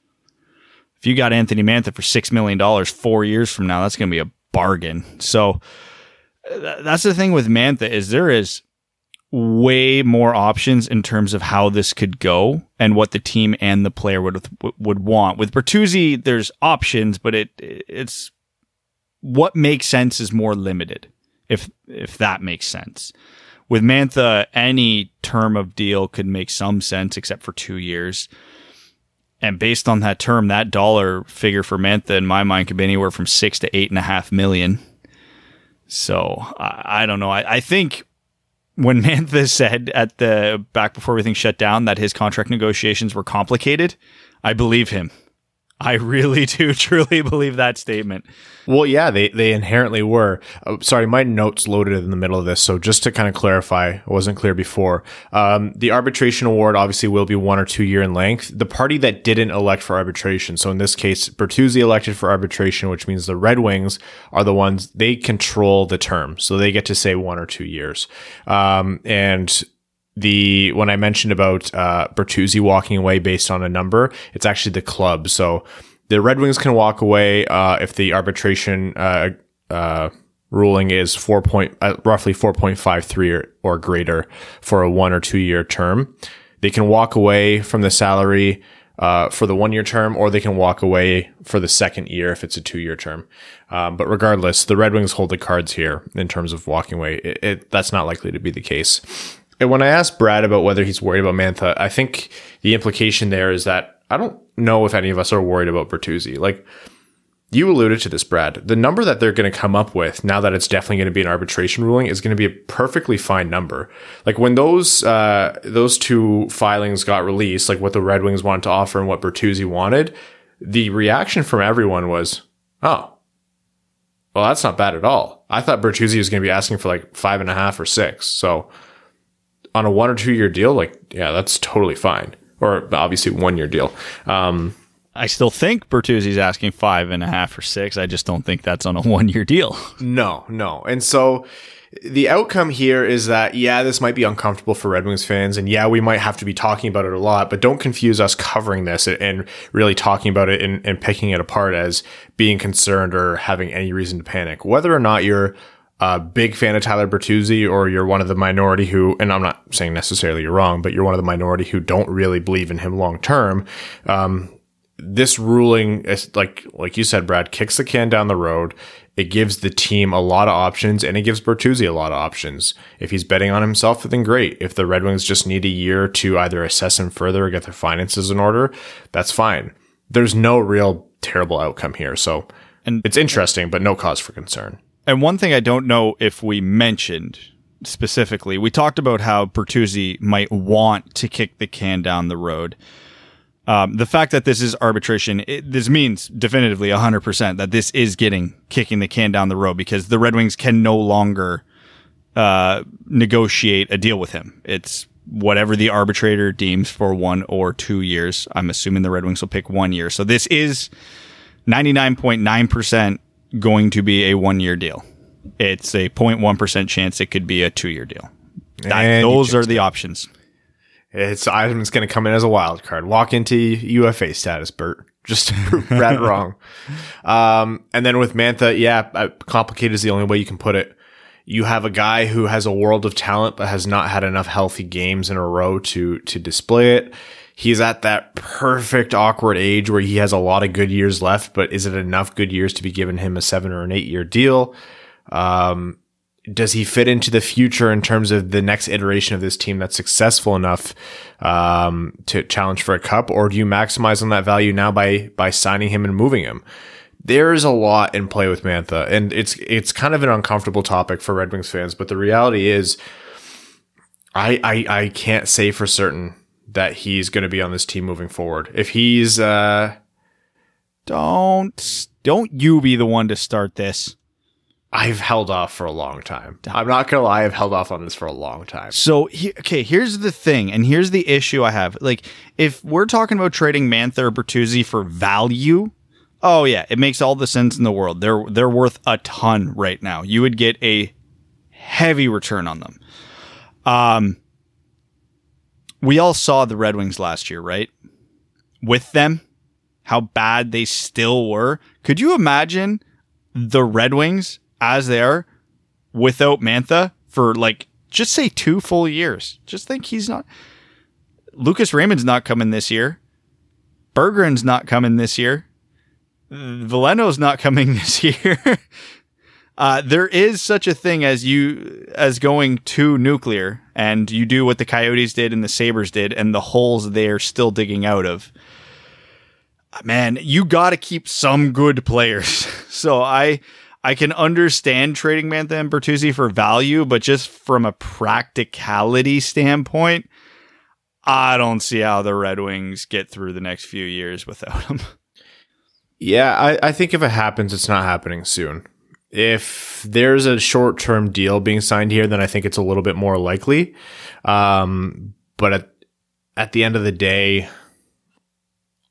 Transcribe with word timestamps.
if 0.97 1.07
you 1.07 1.15
got 1.15 1.33
Anthony 1.33 1.63
Mantha 1.63 1.93
for 1.93 2.01
$6 2.01 2.31
million 2.31 2.85
four 2.85 3.23
years 3.23 3.49
from 3.51 3.67
now, 3.67 3.81
that's 3.81 3.95
going 3.95 4.09
to 4.09 4.13
be 4.13 4.19
a 4.19 4.31
bargain. 4.51 5.03
So 5.19 5.61
uh, 6.49 6.81
that's 6.81 7.03
the 7.03 7.13
thing 7.13 7.31
with 7.31 7.47
Mantha 7.47 7.89
is 7.89 8.09
there 8.09 8.29
is 8.29 8.61
way 9.31 10.01
more 10.01 10.33
options 10.33 10.87
in 10.87 11.03
terms 11.03 11.33
of 11.33 11.41
how 11.43 11.69
this 11.69 11.93
could 11.93 12.19
go 12.19 12.63
and 12.79 12.95
what 12.95 13.11
the 13.11 13.19
team 13.19 13.55
and 13.61 13.85
the 13.85 13.91
player 13.91 14.21
would 14.21 14.47
would 14.79 14.99
want. 14.99 15.37
With 15.37 15.51
Bertuzzi, 15.51 16.23
there's 16.23 16.51
options, 16.61 17.17
but 17.17 17.35
it 17.35 17.49
it's 17.57 18.31
what 19.21 19.55
makes 19.55 19.85
sense 19.85 20.19
is 20.19 20.31
more 20.31 20.55
limited. 20.55 21.11
If 21.47 21.69
if 21.87 22.17
that 22.17 22.41
makes 22.41 22.67
sense. 22.67 23.13
With 23.67 23.83
Mantha, 23.83 24.47
any 24.53 25.13
term 25.21 25.55
of 25.55 25.75
deal 25.75 26.07
could 26.07 26.25
make 26.25 26.49
some 26.49 26.81
sense 26.81 27.17
except 27.17 27.43
for 27.43 27.53
two 27.53 27.77
years. 27.77 28.27
And 29.41 29.57
based 29.57 29.87
on 29.87 30.01
that 30.01 30.19
term, 30.19 30.47
that 30.47 30.69
dollar 30.69 31.23
figure 31.23 31.63
for 31.63 31.77
Mantha 31.77 32.17
in 32.17 32.25
my 32.25 32.43
mind 32.43 32.67
could 32.67 32.77
be 32.77 32.83
anywhere 32.83 33.11
from 33.11 33.25
six 33.25 33.57
to 33.59 33.75
eight 33.75 33.89
and 33.89 33.97
a 33.97 34.01
half 34.03 34.31
million. 34.31 34.79
So 35.87 36.43
I, 36.57 37.03
I 37.03 37.05
don't 37.05 37.19
know. 37.19 37.29
I, 37.29 37.55
I 37.55 37.59
think 37.59 38.05
when 38.75 39.01
Mantha 39.03 39.49
said 39.49 39.89
at 39.95 40.17
the 40.17 40.63
back 40.73 40.93
before 40.93 41.13
everything 41.13 41.33
shut 41.33 41.57
down 41.57 41.85
that 41.85 41.97
his 41.97 42.13
contract 42.13 42.49
negotiations 42.49 43.15
were 43.15 43.23
complicated, 43.23 43.95
I 44.43 44.53
believe 44.53 44.89
him. 44.89 45.11
I 45.79 45.93
really 45.93 46.45
do 46.45 46.73
truly 46.73 47.21
believe 47.21 47.55
that 47.55 47.77
statement. 47.77 48.25
Well, 48.67 48.85
yeah, 48.85 49.09
they, 49.09 49.29
they 49.29 49.53
inherently 49.53 50.03
were. 50.03 50.41
Oh, 50.65 50.79
sorry, 50.79 51.07
my 51.07 51.23
notes 51.23 51.67
loaded 51.67 52.03
in 52.03 52.11
the 52.11 52.17
middle 52.17 52.37
of 52.37 52.45
this. 52.45 52.61
So 52.61 52.77
just 52.77 53.01
to 53.03 53.11
kind 53.11 53.27
of 53.27 53.33
clarify, 53.33 53.93
it 53.93 54.07
wasn't 54.07 54.37
clear 54.37 54.53
before. 54.53 55.03
Um, 55.31 55.73
the 55.75 55.91
arbitration 55.91 56.47
award 56.47 56.75
obviously 56.75 57.09
will 57.09 57.25
be 57.25 57.35
one 57.35 57.57
or 57.57 57.65
two 57.65 57.83
year 57.83 58.01
in 58.01 58.13
length. 58.13 58.51
The 58.53 58.65
party 58.65 58.97
that 58.99 59.23
didn't 59.23 59.51
elect 59.51 59.81
for 59.81 59.95
arbitration. 59.95 60.57
So 60.57 60.69
in 60.69 60.77
this 60.77 60.95
case, 60.95 61.29
Bertuzzi 61.29 61.81
elected 61.81 62.15
for 62.15 62.29
arbitration, 62.29 62.89
which 62.89 63.07
means 63.07 63.25
the 63.25 63.35
Red 63.35 63.59
Wings 63.59 63.97
are 64.31 64.43
the 64.43 64.53
ones 64.53 64.91
they 64.91 65.15
control 65.15 65.85
the 65.85 65.97
term. 65.97 66.37
So 66.37 66.57
they 66.57 66.71
get 66.71 66.85
to 66.85 66.95
say 66.95 67.15
one 67.15 67.39
or 67.39 67.45
two 67.45 67.65
years. 67.65 68.07
Um, 68.45 68.99
and 69.03 69.63
the 70.19 70.71
when 70.73 70.89
I 70.89 70.95
mentioned 70.95 71.31
about 71.31 71.73
uh, 71.73 72.07
Bertuzzi 72.15 72.59
walking 72.59 72.97
away 72.97 73.19
based 73.19 73.49
on 73.51 73.63
a 73.63 73.69
number, 73.69 74.11
it's 74.33 74.45
actually 74.45 74.73
the 74.73 74.81
club. 74.81 75.29
So 75.29 75.63
the 76.09 76.21
Red 76.21 76.39
Wings 76.39 76.57
can 76.57 76.73
walk 76.73 77.01
away 77.01 77.45
uh, 77.45 77.77
if 77.77 77.93
the 77.93 78.13
arbitration 78.13 78.93
uh, 78.95 79.29
uh 79.69 80.09
ruling 80.51 80.89
is 80.89 81.15
four 81.15 81.41
point 81.41 81.77
uh, 81.81 81.95
roughly 82.03 82.33
four 82.33 82.53
point 82.53 82.77
five 82.77 83.05
three 83.05 83.31
or, 83.31 83.53
or 83.63 83.77
greater 83.77 84.25
for 84.61 84.81
a 84.81 84.89
one 84.89 85.13
or 85.13 85.19
two 85.19 85.37
year 85.37 85.63
term. 85.63 86.15
They 86.61 86.69
can 86.69 86.87
walk 86.87 87.15
away 87.15 87.61
from 87.61 87.81
the 87.81 87.91
salary 87.91 88.61
uh, 88.99 89.29
for 89.29 89.47
the 89.47 89.55
one 89.55 89.71
year 89.71 89.83
term, 89.83 90.15
or 90.17 90.29
they 90.29 90.41
can 90.41 90.57
walk 90.57 90.81
away 90.81 91.31
for 91.43 91.59
the 91.59 91.69
second 91.69 92.09
year 92.09 92.31
if 92.31 92.43
it's 92.43 92.57
a 92.57 92.61
two 92.61 92.79
year 92.79 92.97
term. 92.97 93.27
Um, 93.71 93.95
but 93.95 94.09
regardless, 94.09 94.65
the 94.65 94.75
Red 94.75 94.93
Wings 94.93 95.13
hold 95.13 95.29
the 95.29 95.37
cards 95.37 95.73
here 95.73 96.03
in 96.15 96.27
terms 96.27 96.51
of 96.51 96.67
walking 96.67 96.97
away. 96.97 97.15
It, 97.23 97.39
it, 97.41 97.71
that's 97.71 97.93
not 97.93 98.05
likely 98.05 98.31
to 98.31 98.39
be 98.39 98.51
the 98.51 98.61
case. 98.61 99.38
And 99.59 99.69
when 99.69 99.81
I 99.81 99.87
asked 99.87 100.17
Brad 100.17 100.43
about 100.43 100.63
whether 100.63 100.83
he's 100.83 101.01
worried 101.01 101.19
about 101.19 101.35
Mantha, 101.35 101.73
I 101.77 101.89
think 101.89 102.29
the 102.61 102.73
implication 102.73 103.29
there 103.29 103.51
is 103.51 103.65
that 103.65 104.01
I 104.09 104.17
don't 104.17 104.39
know 104.57 104.85
if 104.85 104.93
any 104.93 105.09
of 105.09 105.19
us 105.19 105.33
are 105.33 105.41
worried 105.41 105.67
about 105.67 105.89
Bertuzzi. 105.89 106.37
Like, 106.37 106.65
you 107.51 107.69
alluded 107.69 107.99
to 108.01 108.09
this, 108.09 108.23
Brad. 108.23 108.55
The 108.67 108.75
number 108.75 109.03
that 109.03 109.19
they're 109.19 109.31
going 109.31 109.51
to 109.51 109.57
come 109.57 109.75
up 109.75 109.95
with 109.95 110.23
now 110.23 110.39
that 110.39 110.53
it's 110.53 110.67
definitely 110.67 110.97
going 110.97 111.07
to 111.07 111.11
be 111.11 111.21
an 111.21 111.27
arbitration 111.27 111.83
ruling 111.83 112.05
is 112.05 112.21
going 112.21 112.35
to 112.35 112.35
be 112.35 112.45
a 112.45 112.55
perfectly 112.67 113.17
fine 113.17 113.49
number. 113.49 113.89
Like 114.25 114.37
when 114.37 114.53
those 114.53 115.03
uh, 115.03 115.59
those 115.63 115.97
two 115.97 116.47
filings 116.49 117.03
got 117.03 117.25
released, 117.25 117.67
like 117.67 117.79
what 117.79 117.93
the 117.93 118.01
Red 118.01 118.21
Wings 118.21 118.43
wanted 118.43 118.63
to 118.63 118.69
offer 118.69 118.99
and 118.99 119.07
what 119.07 119.21
Bertuzzi 119.21 119.65
wanted, 119.65 120.15
the 120.61 120.91
reaction 120.91 121.41
from 121.41 121.61
everyone 121.61 122.07
was, 122.07 122.43
"Oh, 122.83 123.17
well, 124.35 124.45
that's 124.45 124.63
not 124.63 124.77
bad 124.77 124.93
at 124.93 125.03
all." 125.03 125.45
I 125.49 125.61
thought 125.61 125.81
Bertuzzi 125.81 126.19
was 126.19 126.29
going 126.29 126.43
to 126.43 126.45
be 126.45 126.51
asking 126.51 126.77
for 126.77 126.89
like 126.89 127.15
five 127.15 127.41
and 127.41 127.49
a 127.49 127.55
half 127.55 127.79
or 127.79 127.85
six. 127.85 128.27
So 128.27 128.69
on 129.75 129.85
a 129.85 129.91
one 129.91 130.09
or 130.09 130.15
two 130.15 130.33
year 130.33 130.49
deal, 130.49 130.73
like 130.73 130.99
yeah, 131.11 131.31
that's 131.31 131.59
totally 131.59 131.95
fine. 131.95 132.35
Or 132.61 132.93
obviously 132.93 133.31
one 133.31 133.57
year 133.57 133.67
deal. 133.67 133.93
Um, 134.25 134.75
I 135.15 135.27
still 135.27 135.49
think 135.49 135.89
Bertuzzi's 135.89 136.37
asking 136.37 136.71
five 136.71 137.09
and 137.09 137.23
a 137.23 137.27
half 137.27 137.57
or 137.57 137.61
six. 137.61 137.97
I 137.97 138.05
just 138.05 138.25
don't 138.25 138.43
think 138.43 138.61
that's 138.61 138.85
on 138.85 138.95
a 138.95 139.01
one 139.07 139.29
year 139.29 139.45
deal. 139.45 139.77
No, 139.99 140.45
no. 140.47 140.81
And 140.83 141.03
so 141.03 141.45
the 142.03 142.29
outcome 142.29 142.69
here 142.69 143.03
is 143.03 143.25
that, 143.27 143.55
yeah, 143.55 143.81
this 143.81 143.99
might 143.99 144.13
be 144.13 144.23
uncomfortable 144.23 144.75
for 144.75 144.89
Red 144.89 145.05
Wings 145.05 145.25
fans. 145.25 145.57
And 145.57 145.67
yeah, 145.67 145.87
we 145.87 145.99
might 145.99 146.19
have 146.19 146.37
to 146.37 146.45
be 146.45 146.53
talking 146.53 146.87
about 146.87 147.05
it 147.05 147.13
a 147.13 147.19
lot, 147.19 147.49
but 147.49 147.61
don't 147.61 147.79
confuse 147.79 148.21
us 148.21 148.35
covering 148.35 148.85
this 148.85 149.07
and 149.07 149.45
really 149.71 149.95
talking 149.95 150.29
about 150.29 150.49
it 150.49 150.61
and, 150.61 150.85
and 150.85 151.01
picking 151.01 151.31
it 151.31 151.39
apart 151.39 151.73
as 151.73 152.03
being 152.37 152.59
concerned 152.59 153.15
or 153.15 153.37
having 153.37 153.73
any 153.73 153.91
reason 153.91 154.19
to 154.19 154.23
panic. 154.23 154.63
Whether 154.63 154.93
or 154.93 154.99
not 154.99 155.23
you're 155.23 155.55
a 155.99 156.19
big 156.19 156.55
fan 156.55 156.75
of 156.75 156.83
Tyler 156.83 157.07
Bertuzzi 157.07 157.69
or 157.69 157.89
you're 157.89 158.05
one 158.05 158.21
of 158.21 158.27
the 158.27 158.35
minority 158.35 158.85
who, 158.85 159.17
and 159.19 159.33
I'm 159.33 159.41
not 159.41 159.63
saying 159.73 159.93
necessarily 159.93 160.43
you're 160.43 160.51
wrong, 160.51 160.81
but 160.81 160.93
you're 160.93 161.03
one 161.03 161.13
of 161.13 161.17
the 161.17 161.23
minority 161.23 161.65
who 161.65 161.79
don't 161.79 162.09
really 162.09 162.39
believe 162.39 162.71
in 162.71 162.77
him 162.77 162.97
long 162.97 163.19
term. 163.19 163.65
Um, 164.05 164.53
this 164.97 165.39
ruling, 165.39 166.03
is 166.03 166.33
like 166.35 166.65
like 166.73 166.97
you 166.97 167.03
said, 167.03 167.25
Brad, 167.25 167.51
kicks 167.51 167.77
the 167.77 167.83
can 167.83 168.09
down 168.09 168.27
the 168.27 168.35
road. 168.35 168.73
It 169.15 169.25
gives 169.25 169.57
the 169.57 169.69
team 169.69 170.13
a 170.13 170.21
lot 170.21 170.47
of 170.47 170.53
options, 170.53 171.03
and 171.03 171.17
it 171.17 171.23
gives 171.23 171.41
Bertuzzi 171.41 171.87
a 171.87 171.91
lot 171.91 172.11
of 172.11 172.17
options. 172.17 172.73
If 172.99 173.11
he's 173.11 173.23
betting 173.25 173.51
on 173.51 173.61
himself, 173.61 174.03
then 174.03 174.23
great. 174.23 174.57
If 174.61 174.75
the 174.75 174.85
Red 174.85 175.03
Wings 175.03 175.25
just 175.25 175.47
need 175.47 175.65
a 175.65 175.69
year 175.69 176.07
to 176.07 176.39
either 176.39 176.63
assess 176.63 176.99
him 176.99 177.09
further 177.09 177.45
or 177.45 177.49
get 177.49 177.63
their 177.63 177.73
finances 177.73 178.31
in 178.31 178.39
order, 178.39 178.73
that's 179.11 179.31
fine. 179.31 179.73
There's 180.09 180.35
no 180.35 180.59
real 180.59 181.07
terrible 181.21 181.59
outcome 181.59 181.95
here, 181.95 182.15
so 182.15 182.47
and 182.85 183.01
it's 183.03 183.17
interesting, 183.17 183.69
but 183.69 183.81
no 183.81 183.95
cause 183.95 184.19
for 184.19 184.31
concern. 184.31 184.79
And 185.09 185.23
one 185.23 185.39
thing 185.39 185.55
I 185.55 185.59
don't 185.59 185.87
know 185.87 186.15
if 186.19 186.43
we 186.43 186.61
mentioned 186.61 187.39
specifically, 187.83 188.59
we 188.59 188.69
talked 188.69 188.99
about 188.99 189.21
how 189.21 189.47
Bertuzzi 189.47 190.21
might 190.21 190.51
want 190.51 191.15
to 191.15 191.27
kick 191.27 191.57
the 191.57 191.65
can 191.65 192.03
down 192.03 192.27
the 192.27 192.37
road. 192.37 192.75
Um, 193.65 193.93
the 193.93 194.05
fact 194.05 194.31
that 194.33 194.45
this 194.45 194.61
is 194.61 194.75
arbitration, 194.81 195.43
it, 195.47 195.71
this 195.71 195.89
means 195.89 196.27
definitively 196.27 196.89
100% 196.89 197.57
that 197.57 197.71
this 197.71 197.89
is 197.89 198.15
getting 198.15 198.53
kicking 198.69 198.99
the 198.99 199.07
can 199.07 199.31
down 199.31 199.49
the 199.49 199.55
road 199.55 199.77
because 199.77 200.09
the 200.09 200.19
Red 200.19 200.35
Wings 200.35 200.55
can 200.55 200.83
no 200.83 200.95
longer 200.95 201.63
uh, 202.35 202.83
negotiate 203.07 203.87
a 203.89 203.97
deal 203.97 204.19
with 204.19 204.33
him. 204.33 204.61
It's 204.63 205.07
whatever 205.25 205.75
the 205.75 205.89
arbitrator 205.89 206.51
deems 206.51 206.91
for 206.91 207.15
one 207.15 207.45
or 207.49 207.73
two 207.73 208.01
years. 208.01 208.47
I'm 208.51 208.69
assuming 208.69 209.01
the 209.01 209.09
Red 209.09 209.25
Wings 209.25 209.41
will 209.41 209.47
pick 209.47 209.71
one 209.71 209.91
year. 209.91 210.11
So 210.11 210.23
this 210.23 210.45
is 210.47 210.91
99.9% 211.67 213.17
going 213.57 213.89
to 213.91 214.01
be 214.01 214.29
a 214.29 214.35
one 214.35 214.59
year 214.59 214.75
deal. 214.75 215.03
It's 215.57 215.95
a 215.95 216.09
0.1% 216.09 216.87
chance 216.87 217.19
it 217.19 217.27
could 217.27 217.47
be 217.47 217.63
a 217.63 217.69
two 217.69 217.89
year 217.89 218.05
deal. 218.05 218.29
That, 218.83 219.21
those 219.21 219.53
are 219.55 219.65
the 219.65 219.79
options. 219.79 220.27
It's 221.11 221.47
Ivan's 221.47 221.89
going 221.89 222.07
to 222.07 222.13
come 222.13 222.27
in 222.27 222.33
as 222.33 222.43
a 222.43 222.47
wild 222.47 222.83
card. 222.83 223.05
Walk 223.05 223.33
into 223.33 223.55
UFA 223.55 224.33
status, 224.33 224.71
Bert. 224.71 225.05
Just 225.25 225.49
to 225.49 225.83
wrong. 226.19 226.55
Um, 227.23 227.83
and 227.93 228.05
then 228.05 228.19
with 228.19 228.33
Mantha, 228.33 228.77
yeah, 228.77 229.27
complicated 229.45 229.93
is 229.93 230.01
the 230.01 230.11
only 230.11 230.25
way 230.25 230.37
you 230.37 230.45
can 230.45 230.57
put 230.57 230.75
it. 230.75 230.95
You 231.45 231.63
have 231.65 231.83
a 231.83 231.89
guy 231.89 232.25
who 232.25 232.45
has 232.45 232.65
a 232.65 232.71
world 232.71 233.05
of 233.05 233.15
talent, 233.15 233.57
but 233.57 233.67
has 233.67 233.85
not 233.85 234.09
had 234.09 234.23
enough 234.23 234.47
healthy 234.47 234.83
games 234.83 235.29
in 235.29 235.37
a 235.37 235.45
row 235.45 235.79
to 235.79 236.19
to 236.19 236.39
display 236.39 236.95
it. 236.97 237.13
He's 237.59 237.81
at 237.81 238.03
that 238.03 238.35
perfect 238.35 239.13
awkward 239.13 239.57
age 239.57 239.89
where 239.89 239.99
he 239.99 240.15
has 240.15 240.31
a 240.31 240.37
lot 240.37 240.63
of 240.63 240.71
good 240.71 240.89
years 240.89 241.21
left, 241.21 241.53
but 241.53 241.73
is 241.73 241.85
it 241.85 241.93
enough 241.93 242.33
good 242.33 242.53
years 242.53 242.71
to 242.75 242.83
be 242.83 242.89
given 242.89 243.17
him 243.17 243.35
a 243.35 243.41
seven 243.41 243.73
or 243.73 243.83
an 243.83 243.91
eight 243.91 244.07
year 244.07 244.23
deal? 244.23 244.73
Um, 245.29 245.99
does 246.53 246.71
he 246.71 246.85
fit 246.85 247.09
into 247.09 247.29
the 247.29 247.41
future 247.41 247.91
in 247.91 248.01
terms 248.01 248.31
of 248.31 248.51
the 248.51 248.61
next 248.61 248.87
iteration 248.87 249.35
of 249.35 249.41
this 249.41 249.57
team 249.57 249.77
that's 249.77 249.97
successful 249.97 250.55
enough 250.55 250.95
um, 251.41 252.13
to 252.27 252.43
challenge 252.43 252.81
for 252.81 252.95
a 252.95 252.99
cup, 252.99 253.29
or 253.29 253.49
do 253.49 253.57
you 253.57 253.65
maximize 253.65 254.21
on 254.21 254.29
that 254.29 254.45
value 254.45 254.71
now 254.71 254.89
by 254.89 255.29
by 255.35 255.49
signing 255.49 255.89
him 255.89 256.05
and 256.05 256.15
moving 256.15 256.45
him? 256.45 256.63
There's 257.21 257.65
a 257.65 257.71
lot 257.71 258.15
in 258.15 258.29
play 258.29 258.47
with 258.47 258.63
Mantha, 258.63 259.05
and 259.11 259.33
it's 259.33 259.57
it's 259.67 259.91
kind 259.91 260.15
of 260.15 260.23
an 260.23 260.29
uncomfortable 260.29 260.81
topic 260.81 261.19
for 261.19 261.35
Red 261.35 261.51
Wings 261.51 261.69
fans. 261.69 261.93
But 261.93 262.07
the 262.07 262.15
reality 262.15 262.67
is, 262.67 262.97
I 264.33 264.61
I, 264.63 265.01
I 265.01 265.09
can't 265.09 265.49
say 265.49 265.71
for 265.71 265.85
certain 265.85 266.35
that 266.73 266.93
he's 266.93 267.29
going 267.29 267.43
to 267.43 267.49
be 267.49 267.61
on 267.61 267.71
this 267.71 267.85
team 267.85 268.05
moving 268.05 268.29
forward. 268.29 268.71
If 268.73 268.89
he's 268.89 269.39
uh, 269.39 269.95
don't 271.05 272.07
don't 272.23 272.61
you 272.61 272.81
be 272.81 272.95
the 272.95 273.05
one 273.05 273.27
to 273.29 273.35
start 273.35 273.75
this. 273.75 274.15
I've 274.91 275.19
held 275.19 275.51
off 275.51 275.71
for 275.71 275.85
a 275.85 275.91
long 275.91 276.21
time. 276.23 276.59
I'm 276.67 276.87
not 276.87 277.07
gonna 277.07 277.21
lie, 277.21 277.45
I've 277.45 277.53
held 277.53 277.73
off 277.73 277.91
on 277.91 278.03
this 278.03 278.15
for 278.15 278.25
a 278.25 278.31
long 278.31 278.65
time. 278.65 278.91
So, 278.91 279.27
he, 279.27 279.51
okay, 279.51 279.83
here's 279.83 280.17
the 280.17 280.31
thing, 280.31 280.71
and 280.71 280.83
here's 280.83 281.11
the 281.11 281.27
issue 281.27 281.63
I 281.63 281.69
have. 281.69 281.95
Like, 282.01 282.25
if 282.57 282.83
we're 282.83 283.05
talking 283.05 283.37
about 283.37 283.53
trading 283.53 283.87
Mantha 283.87 284.19
or 284.19 284.31
Bertuzzi 284.31 284.83
for 284.83 285.03
value, 285.03 285.91
oh 286.41 286.63
yeah, 286.63 286.87
it 286.89 286.97
makes 286.97 287.21
all 287.21 287.35
the 287.35 287.45
sense 287.45 287.77
in 287.77 287.83
the 287.83 287.91
world. 287.91 288.19
They're 288.21 288.43
they're 288.49 288.69
worth 288.69 288.97
a 289.05 289.19
ton 289.19 289.73
right 289.75 290.01
now. 290.01 290.23
You 290.23 290.41
would 290.41 290.57
get 290.57 290.81
a 290.81 291.13
heavy 291.69 292.27
return 292.27 292.67
on 292.67 292.79
them. 292.79 292.99
Um, 293.85 294.37
we 296.01 296.19
all 296.19 296.33
saw 296.33 296.65
the 296.65 296.77
Red 296.77 296.95
Wings 296.95 297.19
last 297.19 297.49
year, 297.49 297.61
right? 297.61 297.89
With 298.81 299.11
them, 299.11 299.41
how 300.03 300.21
bad 300.21 300.71
they 300.71 300.85
still 300.85 301.49
were. 301.49 301.79
Could 302.03 302.19
you 302.19 302.33
imagine 302.33 303.01
the 303.53 303.83
Red 303.83 304.13
Wings 304.13 304.59
as 304.79 305.07
they 305.07 305.21
are 305.21 305.45
without 306.13 306.61
Mantha 306.61 307.11
for 307.27 307.53
like 307.53 307.87
just 308.09 308.33
say 308.33 308.49
two 308.49 308.81
full 308.81 309.07
years. 309.07 309.59
Just 309.65 309.87
think 309.87 310.05
he's 310.05 310.29
not 310.29 310.45
Lucas 311.53 311.93
Raymond's 311.93 312.25
not 312.25 312.45
coming 312.45 312.71
this 312.71 312.89
year. 312.89 313.19
Berggren's 314.15 314.63
not 314.63 314.87
coming 314.87 315.17
this 315.17 315.37
year. 315.37 315.65
Veleno's 316.51 317.37
not 317.37 317.59
coming 317.59 317.93
this 317.93 318.23
year. 318.23 318.79
Uh, 319.79 320.01
there 320.03 320.27
is 320.27 320.61
such 320.61 320.87
a 320.87 320.93
thing 320.93 321.23
as 321.23 321.45
you 321.45 322.05
as 322.13 322.37
going 322.37 322.79
to 322.79 323.17
nuclear, 323.17 323.81
and 323.95 324.29
you 324.29 324.45
do 324.45 324.65
what 324.65 324.77
the 324.77 324.83
Coyotes 324.83 325.31
did 325.31 325.53
and 325.53 325.63
the 325.63 325.69
Sabres 325.69 326.11
did, 326.11 326.33
and 326.33 326.53
the 326.53 326.59
holes 326.59 327.11
they're 327.11 327.39
still 327.39 327.71
digging 327.71 328.05
out 328.05 328.25
of. 328.25 328.51
Man, 330.03 330.37
you 330.41 330.65
got 330.65 330.89
to 330.89 330.97
keep 330.97 331.29
some 331.29 331.71
good 331.71 332.05
players. 332.05 332.49
so 332.89 333.21
I 333.21 333.61
I 334.03 334.15
can 334.15 334.33
understand 334.33 335.15
trading 335.15 335.49
Mantha 335.49 335.79
and 335.79 335.89
Bertuzzi 335.89 336.35
for 336.35 336.49
value, 336.49 337.05
but 337.05 337.21
just 337.21 337.47
from 337.47 337.85
a 337.85 337.93
practicality 337.93 339.39
standpoint, 339.39 340.29
I 341.23 341.55
don't 341.55 341.79
see 341.79 341.99
how 341.99 342.21
the 342.21 342.35
Red 342.35 342.59
Wings 342.59 343.05
get 343.05 343.31
through 343.31 343.53
the 343.53 343.61
next 343.61 343.85
few 343.85 344.03
years 344.03 344.45
without 344.45 344.83
him. 344.87 344.99
Yeah, 346.19 346.53
I, 346.59 346.89
I 346.89 346.91
think 346.91 347.13
if 347.13 347.23
it 347.23 347.31
happens, 347.31 347.71
it's 347.71 347.87
not 347.87 348.03
happening 348.03 348.43
soon. 348.43 348.85
If 349.31 350.05
there's 350.07 350.45
a 350.45 350.59
short 350.59 350.99
term 350.99 351.31
deal 351.31 351.59
being 351.59 351.81
signed 351.81 352.11
here, 352.11 352.27
then 352.27 352.41
I 352.41 352.47
think 352.47 352.65
it's 352.65 352.77
a 352.77 352.81
little 352.81 353.03
bit 353.03 353.15
more 353.15 353.37
likely. 353.37 353.93
Um, 354.43 355.35
but 355.57 355.73
at, 355.73 355.89
at 356.57 356.71
the 356.71 356.83
end 356.83 356.95
of 356.95 357.03
the 357.03 357.11
day, 357.11 357.69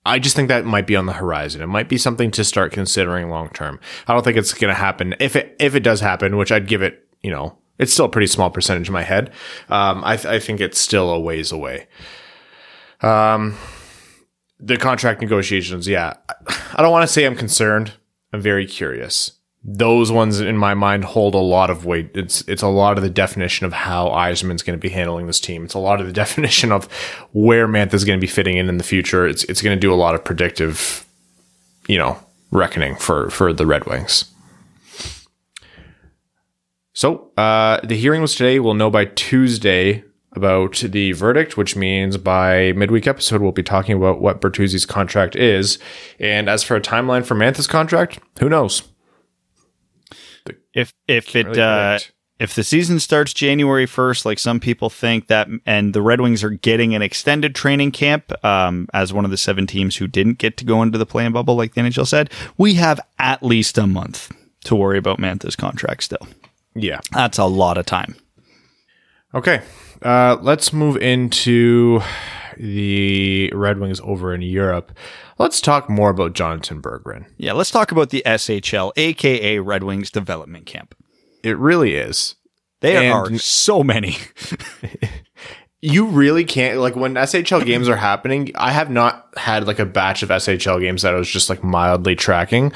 I 0.05 0.19
just 0.19 0.35
think 0.35 0.49
that 0.49 0.65
might 0.65 0.87
be 0.87 0.97
on 0.97 1.07
the 1.07 1.13
horizon. 1.13 1.61
It 1.61 1.67
might 1.67 1.89
be 1.89 1.99
something 1.99 2.31
to 2.33 2.43
start 2.43 2.73
considering 2.73 3.29
long 3.29 3.51
term. 3.51 3.79
I 4.07 4.15
don't 4.15 4.25
think 4.25 4.37
it's 4.37 4.55
going 4.55 4.73
to 4.73 4.79
happen. 4.81 5.15
If 5.21 5.37
it 5.37 5.55
if 5.61 5.75
it 5.75 5.81
does 5.83 6.01
happen, 6.01 6.37
which 6.37 6.51
I'd 6.51 6.67
give 6.67 6.83
it, 6.83 7.07
you 7.23 7.31
know, 7.31 7.59
it's 7.79 7.93
still 7.93 8.07
a 8.07 8.11
pretty 8.11 8.27
small 8.27 8.51
percentage 8.51 8.89
in 8.89 8.93
my 8.93 9.03
head. 9.03 9.31
Um, 9.69 10.03
I, 10.05 10.17
th- 10.17 10.27
I 10.27 10.39
think 10.41 10.61
it's 10.61 10.81
still 10.81 11.11
a 11.11 11.21
ways 11.21 11.53
away. 11.53 11.87
Um, 13.01 13.57
the 14.59 14.77
contract 14.77 15.21
negotiations, 15.21 15.87
yeah. 15.87 16.15
I 16.75 16.83
don't 16.83 16.91
want 16.91 17.07
to 17.07 17.13
say 17.13 17.25
I'm 17.25 17.37
concerned. 17.37 17.93
I'm 18.33 18.41
very 18.41 18.67
curious. 18.67 19.38
Those 19.65 20.13
ones 20.13 20.41
in 20.41 20.57
my 20.57 20.75
mind 20.75 21.05
hold 21.05 21.35
a 21.35 21.39
lot 21.39 21.71
of 21.71 21.85
weight. 21.85 22.11
It's 22.15 22.43
it's 22.43 22.63
a 22.63 22.69
lot 22.69 22.97
of 22.97 23.03
the 23.03 23.11
definition 23.11 23.67
of 23.67 23.73
how 23.73 24.09
Yzerman's 24.09 24.63
going 24.63 24.79
to 24.79 24.81
be 24.81 24.89
handling 24.89 25.27
this 25.27 25.41
team. 25.41 25.65
It's 25.65 25.75
a 25.75 25.79
lot 25.79 26.01
of 26.01 26.07
the 26.07 26.13
definition 26.25 26.73
of 26.73 26.85
where 27.33 27.67
Mantha's 27.67 28.05
going 28.05 28.19
to 28.19 28.21
be 28.21 28.31
fitting 28.31 28.57
in 28.57 28.69
in 28.69 28.79
the 28.79 28.85
future. 28.85 29.27
It's 29.27 29.45
it's 29.45 29.63
going 29.63 29.77
to 29.77 29.81
do 29.81 29.93
a 29.93 29.97
lot 29.97 30.15
of 30.15 30.25
predictive, 30.25 31.05
you 31.87 31.99
know, 31.99 32.19
reckoning 32.51 32.97
for 32.97 33.31
for 33.31 33.53
the 33.53 33.67
Red 33.67 33.85
Wings. 33.87 34.27
So 36.93 37.31
uh, 37.37 37.81
the 37.85 37.97
hearing 37.97 38.23
was 38.23 38.35
today. 38.35 38.59
We'll 38.59 38.75
know 38.75 38.91
by 38.91 39.05
Tuesday 39.05 40.03
about 40.33 40.77
the 40.79 41.13
verdict, 41.13 41.57
which 41.57 41.77
means 41.77 42.17
by 42.17 42.73
midweek 42.73 43.07
episode 43.07 43.41
we'll 43.41 43.53
be 43.53 43.63
talking 43.63 43.97
about 43.97 44.21
what 44.21 44.41
Bertuzzi's 44.41 44.87
contract 44.87 45.37
is. 45.37 45.79
And 46.19 46.49
as 46.49 46.63
for 46.63 46.77
a 46.77 46.81
timeline 46.81 47.25
for 47.25 47.35
Mantha's 47.35 47.67
contract, 47.67 48.19
who 48.41 48.49
knows? 48.49 48.83
If 50.75 50.93
if 51.07 51.35
it 51.35 51.47
really 51.47 51.61
uh, 51.61 51.99
if 52.39 52.55
the 52.55 52.63
season 52.63 53.01
starts 53.01 53.33
January 53.33 53.87
first, 53.87 54.25
like 54.25 54.39
some 54.39 54.61
people 54.61 54.91
think 54.91 55.27
that, 55.27 55.49
and 55.67 55.93
the 55.93 56.03
Red 56.03 56.21
Wings 56.21 56.45
are 56.45 56.51
getting 56.51 56.95
an 56.95 57.03
extended 57.03 57.55
training 57.55 57.91
camp 57.91 58.33
um, 58.45 58.89
as 58.95 59.13
one 59.13 59.25
of 59.25 59.33
the 59.33 59.37
seven 59.37 59.67
teams 59.67 59.97
who 59.97 60.07
didn't 60.07 60.39
get 60.39 60.57
to 60.59 60.65
go 60.65 60.83
into 60.83 60.99
the 60.99 61.07
play-in 61.07 61.33
bubble, 61.33 61.57
like 61.57 61.75
the 61.75 61.81
NHL 61.81 62.07
said, 62.07 62.31
we 62.57 62.75
have 62.75 63.01
at 63.19 63.43
least 63.43 63.77
a 63.77 63.87
month 63.87 64.31
to 64.65 64.77
worry 64.77 64.99
about 64.99 65.19
Mantha's 65.19 65.57
contract 65.57 66.05
still. 66.05 66.27
Yeah, 66.75 67.01
that's 67.11 67.39
a 67.39 67.45
lot 67.45 67.77
of 67.77 67.87
time. 67.87 68.15
Okay, 69.35 69.63
uh, 70.03 70.37
let's 70.41 70.73
move 70.73 70.97
into 70.97 72.01
the 72.59 73.51
Red 73.55 73.79
Wings 73.79 74.01
over 74.01 74.35
in 74.35 74.43
Europe. 74.43 74.97
Let's 75.39 75.61
talk 75.61 75.89
more 75.89 76.11
about 76.11 76.35
Jonatan 76.35 76.81
Berggren. 76.81 77.27
Yeah, 77.37 77.53
let's 77.53 77.71
talk 77.71 77.93
about 77.93 78.11
the 78.11 78.23
SHL, 78.27 78.93
aka 78.97 79.59
Red 79.59 79.85
Wings 79.85 80.11
Development 80.11 80.67
Camp. 80.67 80.95
It 81.43 81.57
really 81.59 81.95
is. 81.95 82.35
There 82.81 83.03
and 83.03 83.13
are 83.13 83.39
so 83.39 83.83
many. 83.83 84.17
you 85.81 86.07
really 86.07 86.45
can't 86.45 86.79
like 86.79 86.97
when 86.97 87.15
SHL 87.15 87.65
games 87.65 87.89
are 87.89 87.97
happening. 87.97 88.51
I 88.55 88.73
have 88.73 88.91
not 88.91 89.29
had 89.37 89.67
like 89.67 89.79
a 89.79 89.87
batch 89.87 90.23
of 90.23 90.29
SHL 90.29 90.81
games 90.81 91.03
that 91.03 91.15
I 91.15 91.19
was 91.19 91.29
just 91.29 91.49
like 91.49 91.63
mildly 91.63 92.15
tracking, 92.15 92.73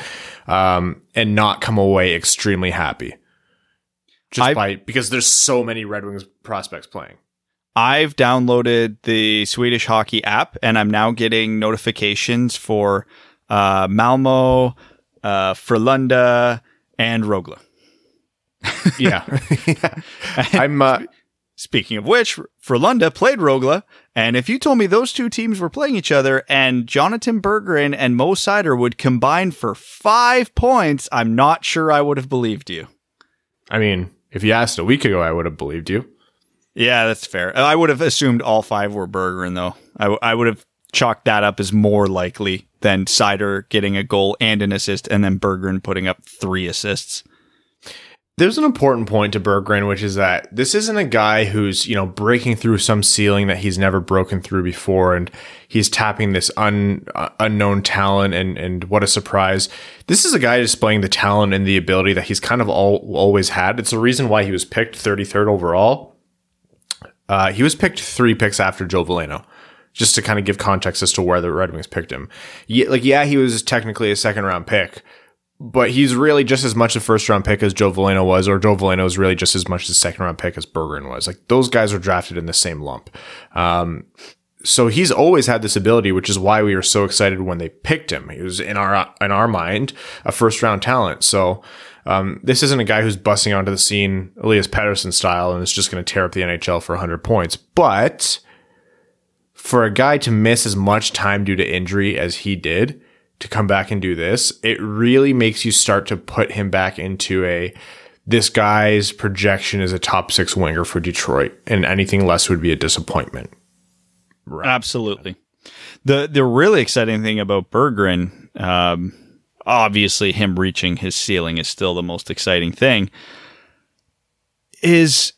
um, 0.46 1.02
and 1.14 1.34
not 1.34 1.60
come 1.60 1.78
away 1.78 2.14
extremely 2.14 2.70
happy. 2.70 3.14
Just 4.30 4.48
I've, 4.48 4.54
by 4.54 4.76
because 4.76 5.10
there's 5.10 5.26
so 5.26 5.62
many 5.62 5.84
Red 5.84 6.04
Wings 6.04 6.24
prospects 6.42 6.86
playing. 6.86 7.16
I've 7.74 8.16
downloaded 8.16 8.98
the 9.02 9.44
Swedish 9.46 9.86
hockey 9.86 10.22
app 10.24 10.56
and 10.62 10.78
I'm 10.78 10.90
now 10.90 11.10
getting 11.10 11.58
notifications 11.58 12.56
for 12.56 13.06
uh, 13.48 13.88
Malmo, 13.90 14.74
uh, 15.22 15.54
Frölunda, 15.54 16.60
and 16.98 17.24
Rögle. 17.24 17.58
yeah. 18.98 19.24
yeah. 19.66 19.94
I'm. 20.52 20.82
Uh, 20.82 21.02
Speaking 21.54 21.96
of 21.96 22.06
which, 22.06 22.40
Frölunda 22.60 23.14
played 23.14 23.38
Rögle, 23.38 23.84
and 24.16 24.36
if 24.36 24.48
you 24.48 24.58
told 24.58 24.78
me 24.78 24.86
those 24.86 25.12
two 25.12 25.28
teams 25.28 25.60
were 25.60 25.70
playing 25.70 25.94
each 25.94 26.10
other 26.10 26.42
and 26.48 26.88
Jonatan 26.88 27.40
Berggren 27.40 27.94
and 27.96 28.16
Mo 28.16 28.34
Seider 28.34 28.76
would 28.76 28.98
combine 28.98 29.52
for 29.52 29.76
five 29.76 30.52
points, 30.56 31.08
I'm 31.12 31.36
not 31.36 31.64
sure 31.64 31.92
I 31.92 32.00
would 32.00 32.16
have 32.16 32.28
believed 32.28 32.68
you. 32.68 32.88
I 33.70 33.78
mean, 33.78 34.10
if 34.32 34.42
you 34.42 34.50
asked 34.50 34.78
a 34.78 34.84
week 34.84 35.04
ago, 35.04 35.20
I 35.20 35.30
would 35.30 35.44
have 35.44 35.56
believed 35.56 35.88
you. 35.88 36.10
Yeah, 36.74 37.06
that's 37.06 37.26
fair. 37.26 37.56
I 37.56 37.74
would 37.74 37.90
have 37.90 38.00
assumed 38.00 38.40
all 38.40 38.62
five 38.62 38.94
were 38.94 39.06
Berggren, 39.06 39.54
though. 39.54 39.76
I, 39.96 40.04
w- 40.04 40.18
I 40.22 40.34
would 40.34 40.46
have 40.46 40.64
chalked 40.92 41.24
that 41.26 41.44
up 41.44 41.60
as 41.60 41.72
more 41.72 42.06
likely 42.06 42.68
than 42.80 43.04
Seider 43.04 43.68
getting 43.68 43.96
a 43.96 44.02
goal 44.02 44.36
and 44.40 44.62
an 44.62 44.72
assist, 44.72 45.08
and 45.08 45.22
then 45.22 45.38
Berggren 45.38 45.82
putting 45.82 46.06
up 46.06 46.24
three 46.24 46.66
assists. 46.66 47.24
There's 48.38 48.56
an 48.56 48.64
important 48.64 49.08
point 49.08 49.34
to 49.34 49.40
Berggren, 49.40 49.86
which 49.86 50.02
is 50.02 50.14
that 50.14 50.48
this 50.50 50.74
isn't 50.74 50.96
a 50.96 51.04
guy 51.04 51.44
who's, 51.44 51.86
you 51.86 51.94
know, 51.94 52.06
breaking 52.06 52.56
through 52.56 52.78
some 52.78 53.02
ceiling 53.02 53.46
that 53.48 53.58
he's 53.58 53.76
never 53.76 54.00
broken 54.00 54.40
through 54.40 54.62
before 54.62 55.14
and 55.14 55.30
he's 55.68 55.90
tapping 55.90 56.32
this 56.32 56.50
un, 56.56 57.04
uh, 57.14 57.28
unknown 57.38 57.82
talent 57.82 58.32
and, 58.32 58.56
and 58.56 58.84
what 58.84 59.04
a 59.04 59.06
surprise. 59.06 59.68
This 60.06 60.24
is 60.24 60.32
a 60.32 60.38
guy 60.38 60.58
displaying 60.58 61.02
the 61.02 61.10
talent 61.10 61.52
and 61.52 61.66
the 61.66 61.76
ability 61.76 62.14
that 62.14 62.24
he's 62.24 62.40
kind 62.40 62.62
of 62.62 62.70
all, 62.70 63.06
always 63.14 63.50
had. 63.50 63.78
It's 63.78 63.90
the 63.90 63.98
reason 63.98 64.30
why 64.30 64.44
he 64.44 64.50
was 64.50 64.64
picked 64.64 64.96
33rd 64.96 65.46
overall 65.46 66.11
uh, 67.32 67.50
he 67.50 67.62
was 67.62 67.74
picked 67.74 67.98
three 67.98 68.34
picks 68.34 68.60
after 68.60 68.84
Joe 68.84 69.06
Veleno, 69.06 69.42
just 69.94 70.14
to 70.14 70.20
kind 70.20 70.38
of 70.38 70.44
give 70.44 70.58
context 70.58 71.02
as 71.02 71.14
to 71.14 71.22
where 71.22 71.40
the 71.40 71.50
Red 71.50 71.72
Wings 71.72 71.86
picked 71.86 72.12
him. 72.12 72.28
Yeah, 72.66 72.90
like, 72.90 73.04
yeah, 73.04 73.24
he 73.24 73.38
was 73.38 73.62
technically 73.62 74.10
a 74.10 74.16
second 74.16 74.44
round 74.44 74.66
pick, 74.66 75.02
but 75.58 75.92
he's 75.92 76.14
really 76.14 76.44
just 76.44 76.62
as 76.62 76.74
much 76.74 76.94
a 76.94 77.00
first 77.00 77.26
round 77.30 77.46
pick 77.46 77.62
as 77.62 77.72
Joe 77.72 77.90
Veleno 77.90 78.22
was, 78.26 78.48
or 78.48 78.58
Joe 78.58 78.76
Veleno 78.76 79.06
is 79.06 79.16
really 79.16 79.34
just 79.34 79.54
as 79.54 79.66
much 79.66 79.88
a 79.88 79.94
second 79.94 80.22
round 80.22 80.36
pick 80.36 80.58
as 80.58 80.66
Berggren 80.66 81.08
was. 81.08 81.26
Like, 81.26 81.48
those 81.48 81.70
guys 81.70 81.94
were 81.94 81.98
drafted 81.98 82.36
in 82.36 82.44
the 82.44 82.52
same 82.52 82.82
lump. 82.82 83.08
Um, 83.54 84.04
so 84.62 84.88
he's 84.88 85.10
always 85.10 85.46
had 85.46 85.62
this 85.62 85.74
ability, 85.74 86.12
which 86.12 86.28
is 86.28 86.38
why 86.38 86.62
we 86.62 86.76
were 86.76 86.82
so 86.82 87.04
excited 87.04 87.40
when 87.40 87.56
they 87.56 87.70
picked 87.70 88.12
him. 88.12 88.28
He 88.28 88.42
was 88.42 88.60
in 88.60 88.76
our 88.76 89.12
in 89.22 89.32
our 89.32 89.48
mind 89.48 89.94
a 90.26 90.32
first 90.32 90.62
round 90.62 90.82
talent. 90.82 91.24
So 91.24 91.62
um, 92.06 92.40
this 92.42 92.62
isn't 92.62 92.80
a 92.80 92.84
guy 92.84 93.02
who's 93.02 93.16
busting 93.16 93.52
onto 93.52 93.70
the 93.70 93.78
scene 93.78 94.32
Elias 94.42 94.66
Pettersson 94.66 95.12
style 95.12 95.52
and 95.52 95.62
is 95.62 95.72
just 95.72 95.90
going 95.90 96.04
to 96.04 96.12
tear 96.12 96.24
up 96.24 96.32
the 96.32 96.40
NHL 96.40 96.82
for 96.82 96.94
100 96.94 97.18
points. 97.18 97.56
But 97.56 98.40
for 99.54 99.84
a 99.84 99.90
guy 99.90 100.18
to 100.18 100.30
miss 100.30 100.66
as 100.66 100.74
much 100.74 101.12
time 101.12 101.44
due 101.44 101.56
to 101.56 101.64
injury 101.64 102.18
as 102.18 102.38
he 102.38 102.56
did 102.56 103.00
to 103.38 103.48
come 103.48 103.66
back 103.66 103.90
and 103.90 104.02
do 104.02 104.14
this, 104.14 104.52
it 104.62 104.80
really 104.80 105.32
makes 105.32 105.64
you 105.64 105.70
start 105.70 106.06
to 106.08 106.16
put 106.16 106.52
him 106.52 106.70
back 106.70 106.98
into 106.98 107.44
a 107.44 107.72
this 108.26 108.48
guy's 108.48 109.10
projection 109.10 109.80
is 109.80 109.92
a 109.92 109.98
top 109.98 110.30
six 110.30 110.56
winger 110.56 110.84
for 110.84 111.00
Detroit, 111.00 111.52
and 111.66 111.84
anything 111.84 112.24
less 112.24 112.48
would 112.48 112.60
be 112.60 112.70
a 112.70 112.76
disappointment. 112.76 113.50
Right. 114.46 114.68
Absolutely. 114.68 115.36
The 116.04 116.28
the 116.30 116.44
really 116.44 116.80
exciting 116.80 117.22
thing 117.22 117.40
about 117.40 117.70
Berggren, 117.70 118.60
um, 118.60 119.12
obviously 119.66 120.32
him 120.32 120.58
reaching 120.58 120.96
his 120.96 121.14
ceiling 121.14 121.58
is 121.58 121.68
still 121.68 121.94
the 121.94 122.02
most 122.02 122.30
exciting 122.30 122.72
thing, 122.72 123.10
is 124.82 125.32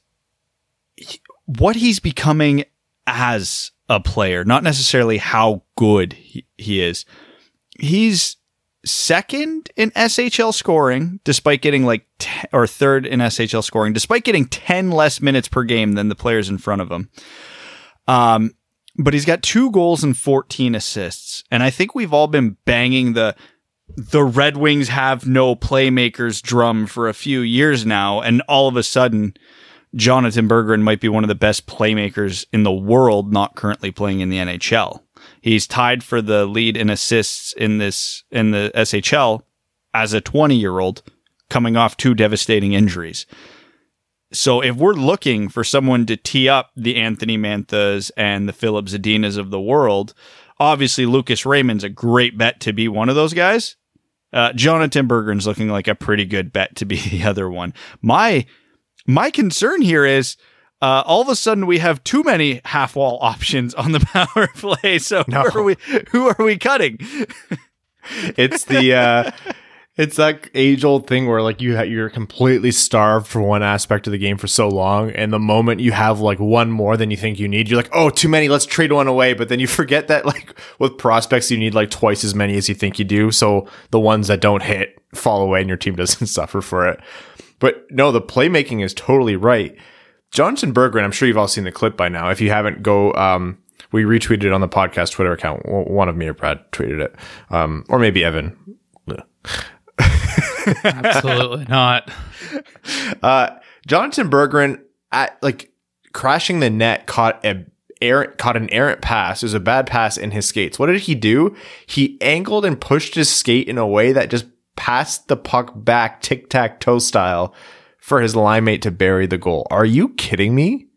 what 1.46 1.76
he's 1.76 2.00
becoming 2.00 2.64
as 3.06 3.72
a 3.88 4.00
player, 4.00 4.44
not 4.44 4.62
necessarily 4.62 5.18
how 5.18 5.62
good 5.76 6.14
he, 6.14 6.46
he 6.56 6.82
is. 6.82 7.04
He's 7.78 8.36
second 8.84 9.70
in 9.76 9.90
SHL 9.92 10.54
scoring, 10.54 11.20
despite 11.24 11.62
getting 11.62 11.84
like, 11.84 12.06
t- 12.18 12.48
or 12.52 12.66
third 12.66 13.06
in 13.06 13.20
SHL 13.20 13.64
scoring, 13.64 13.92
despite 13.92 14.24
getting 14.24 14.46
10 14.46 14.90
less 14.90 15.20
minutes 15.20 15.48
per 15.48 15.64
game 15.64 15.92
than 15.92 16.08
the 16.08 16.14
players 16.14 16.48
in 16.48 16.58
front 16.58 16.82
of 16.82 16.90
him. 16.90 17.10
Um, 18.06 18.52
but 18.96 19.12
he's 19.12 19.24
got 19.24 19.42
two 19.42 19.70
goals 19.70 20.04
and 20.04 20.16
14 20.16 20.74
assists. 20.74 21.44
And 21.50 21.62
I 21.62 21.70
think 21.70 21.94
we've 21.94 22.12
all 22.12 22.28
been 22.28 22.56
banging 22.64 23.14
the 23.14 23.34
the 23.88 24.24
Red 24.24 24.56
Wings 24.56 24.88
have 24.88 25.26
no 25.26 25.54
playmakers 25.54 26.42
drum 26.42 26.86
for 26.86 27.08
a 27.08 27.14
few 27.14 27.40
years 27.40 27.84
now, 27.84 28.20
and 28.20 28.42
all 28.48 28.68
of 28.68 28.76
a 28.76 28.82
sudden, 28.82 29.34
Jonatan 29.94 30.48
Berggren 30.48 30.82
might 30.82 31.00
be 31.00 31.08
one 31.08 31.24
of 31.24 31.28
the 31.28 31.34
best 31.34 31.66
playmakers 31.66 32.44
in 32.52 32.62
the 32.62 32.72
world, 32.72 33.32
not 33.32 33.54
currently 33.54 33.90
playing 33.90 34.20
in 34.20 34.30
the 34.30 34.38
NHL. 34.38 35.02
He's 35.40 35.66
tied 35.66 36.02
for 36.02 36.20
the 36.20 36.46
lead 36.46 36.76
in 36.76 36.90
assists 36.90 37.52
in 37.52 37.78
this 37.78 38.24
in 38.30 38.50
the 38.50 38.72
SHL 38.74 39.42
as 39.92 40.12
a 40.12 40.20
20 40.20 40.56
year 40.56 40.78
old 40.78 41.02
coming 41.48 41.76
off 41.76 41.96
two 41.96 42.14
devastating 42.14 42.72
injuries. 42.72 43.26
So 44.32 44.60
if 44.60 44.74
we're 44.74 44.94
looking 44.94 45.48
for 45.48 45.62
someone 45.62 46.06
to 46.06 46.16
tee 46.16 46.48
up 46.48 46.70
the 46.74 46.96
Anthony 46.96 47.38
Manthas 47.38 48.10
and 48.16 48.48
the 48.48 48.52
Filip 48.52 48.86
Zadinas 48.86 49.38
of 49.38 49.50
the 49.50 49.60
world, 49.60 50.14
obviously 50.58 51.06
Lucas 51.06 51.44
Raymond's 51.46 51.84
a 51.84 51.88
great 51.88 52.36
bet 52.38 52.60
to 52.60 52.72
be 52.72 52.88
one 52.88 53.08
of 53.08 53.14
those 53.14 53.34
guys. 53.34 53.76
Uh, 54.32 54.50
Jonatan 54.52 55.06
Berggren's 55.06 55.46
looking 55.46 55.68
like 55.68 55.86
a 55.86 55.94
pretty 55.94 56.24
good 56.24 56.52
bet 56.52 56.74
to 56.76 56.84
be 56.84 56.96
the 57.10 57.24
other 57.24 57.48
one. 57.48 57.72
My 58.02 58.46
my 59.06 59.30
concern 59.30 59.82
here 59.82 60.04
is 60.04 60.36
uh, 60.82 61.02
all 61.06 61.20
of 61.20 61.28
a 61.28 61.36
sudden 61.36 61.66
we 61.66 61.78
have 61.78 62.02
too 62.04 62.22
many 62.22 62.60
half 62.64 62.96
wall 62.96 63.18
options 63.22 63.74
on 63.74 63.92
the 63.92 64.00
power 64.12 64.48
play. 64.54 64.98
So 64.98 65.24
no. 65.28 65.42
who 65.42 65.58
are 65.58 65.62
we 65.62 65.76
who 66.10 66.28
are 66.28 66.44
we 66.44 66.58
cutting? 66.58 66.98
it's 68.36 68.64
the 68.64 68.94
uh, 68.94 69.30
it's 69.96 70.16
that 70.16 70.50
age 70.54 70.84
old 70.84 71.06
thing 71.06 71.26
where 71.26 71.40
like 71.40 71.60
you 71.60 71.76
ha- 71.76 71.82
you're 71.82 72.10
completely 72.10 72.72
starved 72.72 73.28
for 73.28 73.40
one 73.40 73.62
aspect 73.62 74.06
of 74.06 74.10
the 74.10 74.18
game 74.18 74.36
for 74.36 74.48
so 74.48 74.68
long, 74.68 75.10
and 75.10 75.32
the 75.32 75.38
moment 75.38 75.80
you 75.80 75.92
have 75.92 76.20
like 76.20 76.40
one 76.40 76.70
more 76.70 76.96
than 76.96 77.12
you 77.12 77.16
think 77.16 77.38
you 77.38 77.46
need, 77.46 77.68
you're 77.68 77.76
like, 77.76 77.90
oh, 77.92 78.10
too 78.10 78.28
many, 78.28 78.48
let's 78.48 78.66
trade 78.66 78.92
one 78.92 79.06
away. 79.06 79.34
But 79.34 79.48
then 79.48 79.60
you 79.60 79.66
forget 79.68 80.08
that 80.08 80.26
like 80.26 80.58
with 80.78 80.98
prospects, 80.98 81.50
you 81.50 81.58
need 81.58 81.74
like 81.74 81.90
twice 81.90 82.24
as 82.24 82.34
many 82.34 82.56
as 82.56 82.68
you 82.68 82.74
think 82.74 82.98
you 82.98 83.04
do. 83.04 83.30
So 83.30 83.68
the 83.90 84.00
ones 84.00 84.26
that 84.28 84.40
don't 84.40 84.62
hit 84.62 84.98
fall 85.14 85.42
away, 85.42 85.60
and 85.60 85.68
your 85.68 85.78
team 85.78 85.94
doesn't 85.96 86.26
suffer 86.26 86.60
for 86.60 86.88
it. 86.88 87.00
But 87.60 87.86
no, 87.90 88.10
the 88.10 88.20
playmaking 88.20 88.82
is 88.82 88.94
totally 88.94 89.36
right. 89.36 89.76
Jonatan 90.32 90.72
Berggren, 90.72 91.04
I'm 91.04 91.12
sure 91.12 91.28
you've 91.28 91.38
all 91.38 91.46
seen 91.46 91.62
the 91.62 91.70
clip 91.70 91.96
by 91.96 92.08
now. 92.08 92.30
If 92.30 92.40
you 92.40 92.50
haven't, 92.50 92.82
go. 92.82 93.12
Um, 93.14 93.58
we 93.92 94.02
retweeted 94.02 94.42
it 94.42 94.52
on 94.52 94.60
the 94.60 94.68
podcast 94.68 95.12
Twitter 95.12 95.30
account. 95.30 95.62
One 95.66 96.08
of 96.08 96.16
me 96.16 96.26
or 96.26 96.34
Brad 96.34 96.68
tweeted 96.72 97.00
it, 97.00 97.14
um, 97.50 97.84
or 97.88 98.00
maybe 98.00 98.24
Evan. 98.24 98.56
Absolutely 99.98 101.66
not. 101.68 102.10
Uh, 103.22 103.58
Jonatan 103.88 104.28
Berggren 104.28 104.80
at 105.10 105.42
like 105.42 105.72
crashing 106.12 106.60
the 106.60 106.68
net 106.68 107.06
caught 107.06 107.42
a 107.44 107.64
errant 108.02 108.38
caught 108.38 108.56
an 108.56 108.70
errant 108.70 109.00
pass. 109.00 109.42
It 109.42 109.46
was 109.46 109.54
a 109.54 109.60
bad 109.60 109.86
pass 109.86 110.16
in 110.16 110.30
his 110.30 110.46
skates. 110.46 110.78
What 110.78 110.86
did 110.86 111.00
he 111.00 111.14
do? 111.14 111.56
He 111.86 112.18
angled 112.20 112.64
and 112.64 112.80
pushed 112.80 113.14
his 113.14 113.30
skate 113.30 113.68
in 113.68 113.78
a 113.78 113.86
way 113.86 114.12
that 114.12 114.30
just 114.30 114.46
passed 114.76 115.28
the 115.28 115.36
puck 115.36 115.72
back 115.74 116.20
tic 116.20 116.50
tac 116.50 116.80
toe 116.80 116.98
style 116.98 117.54
for 117.98 118.20
his 118.20 118.36
line 118.36 118.64
mate 118.64 118.82
to 118.82 118.90
bury 118.90 119.26
the 119.26 119.38
goal. 119.38 119.66
Are 119.70 119.86
you 119.86 120.10
kidding 120.10 120.54
me? 120.54 120.88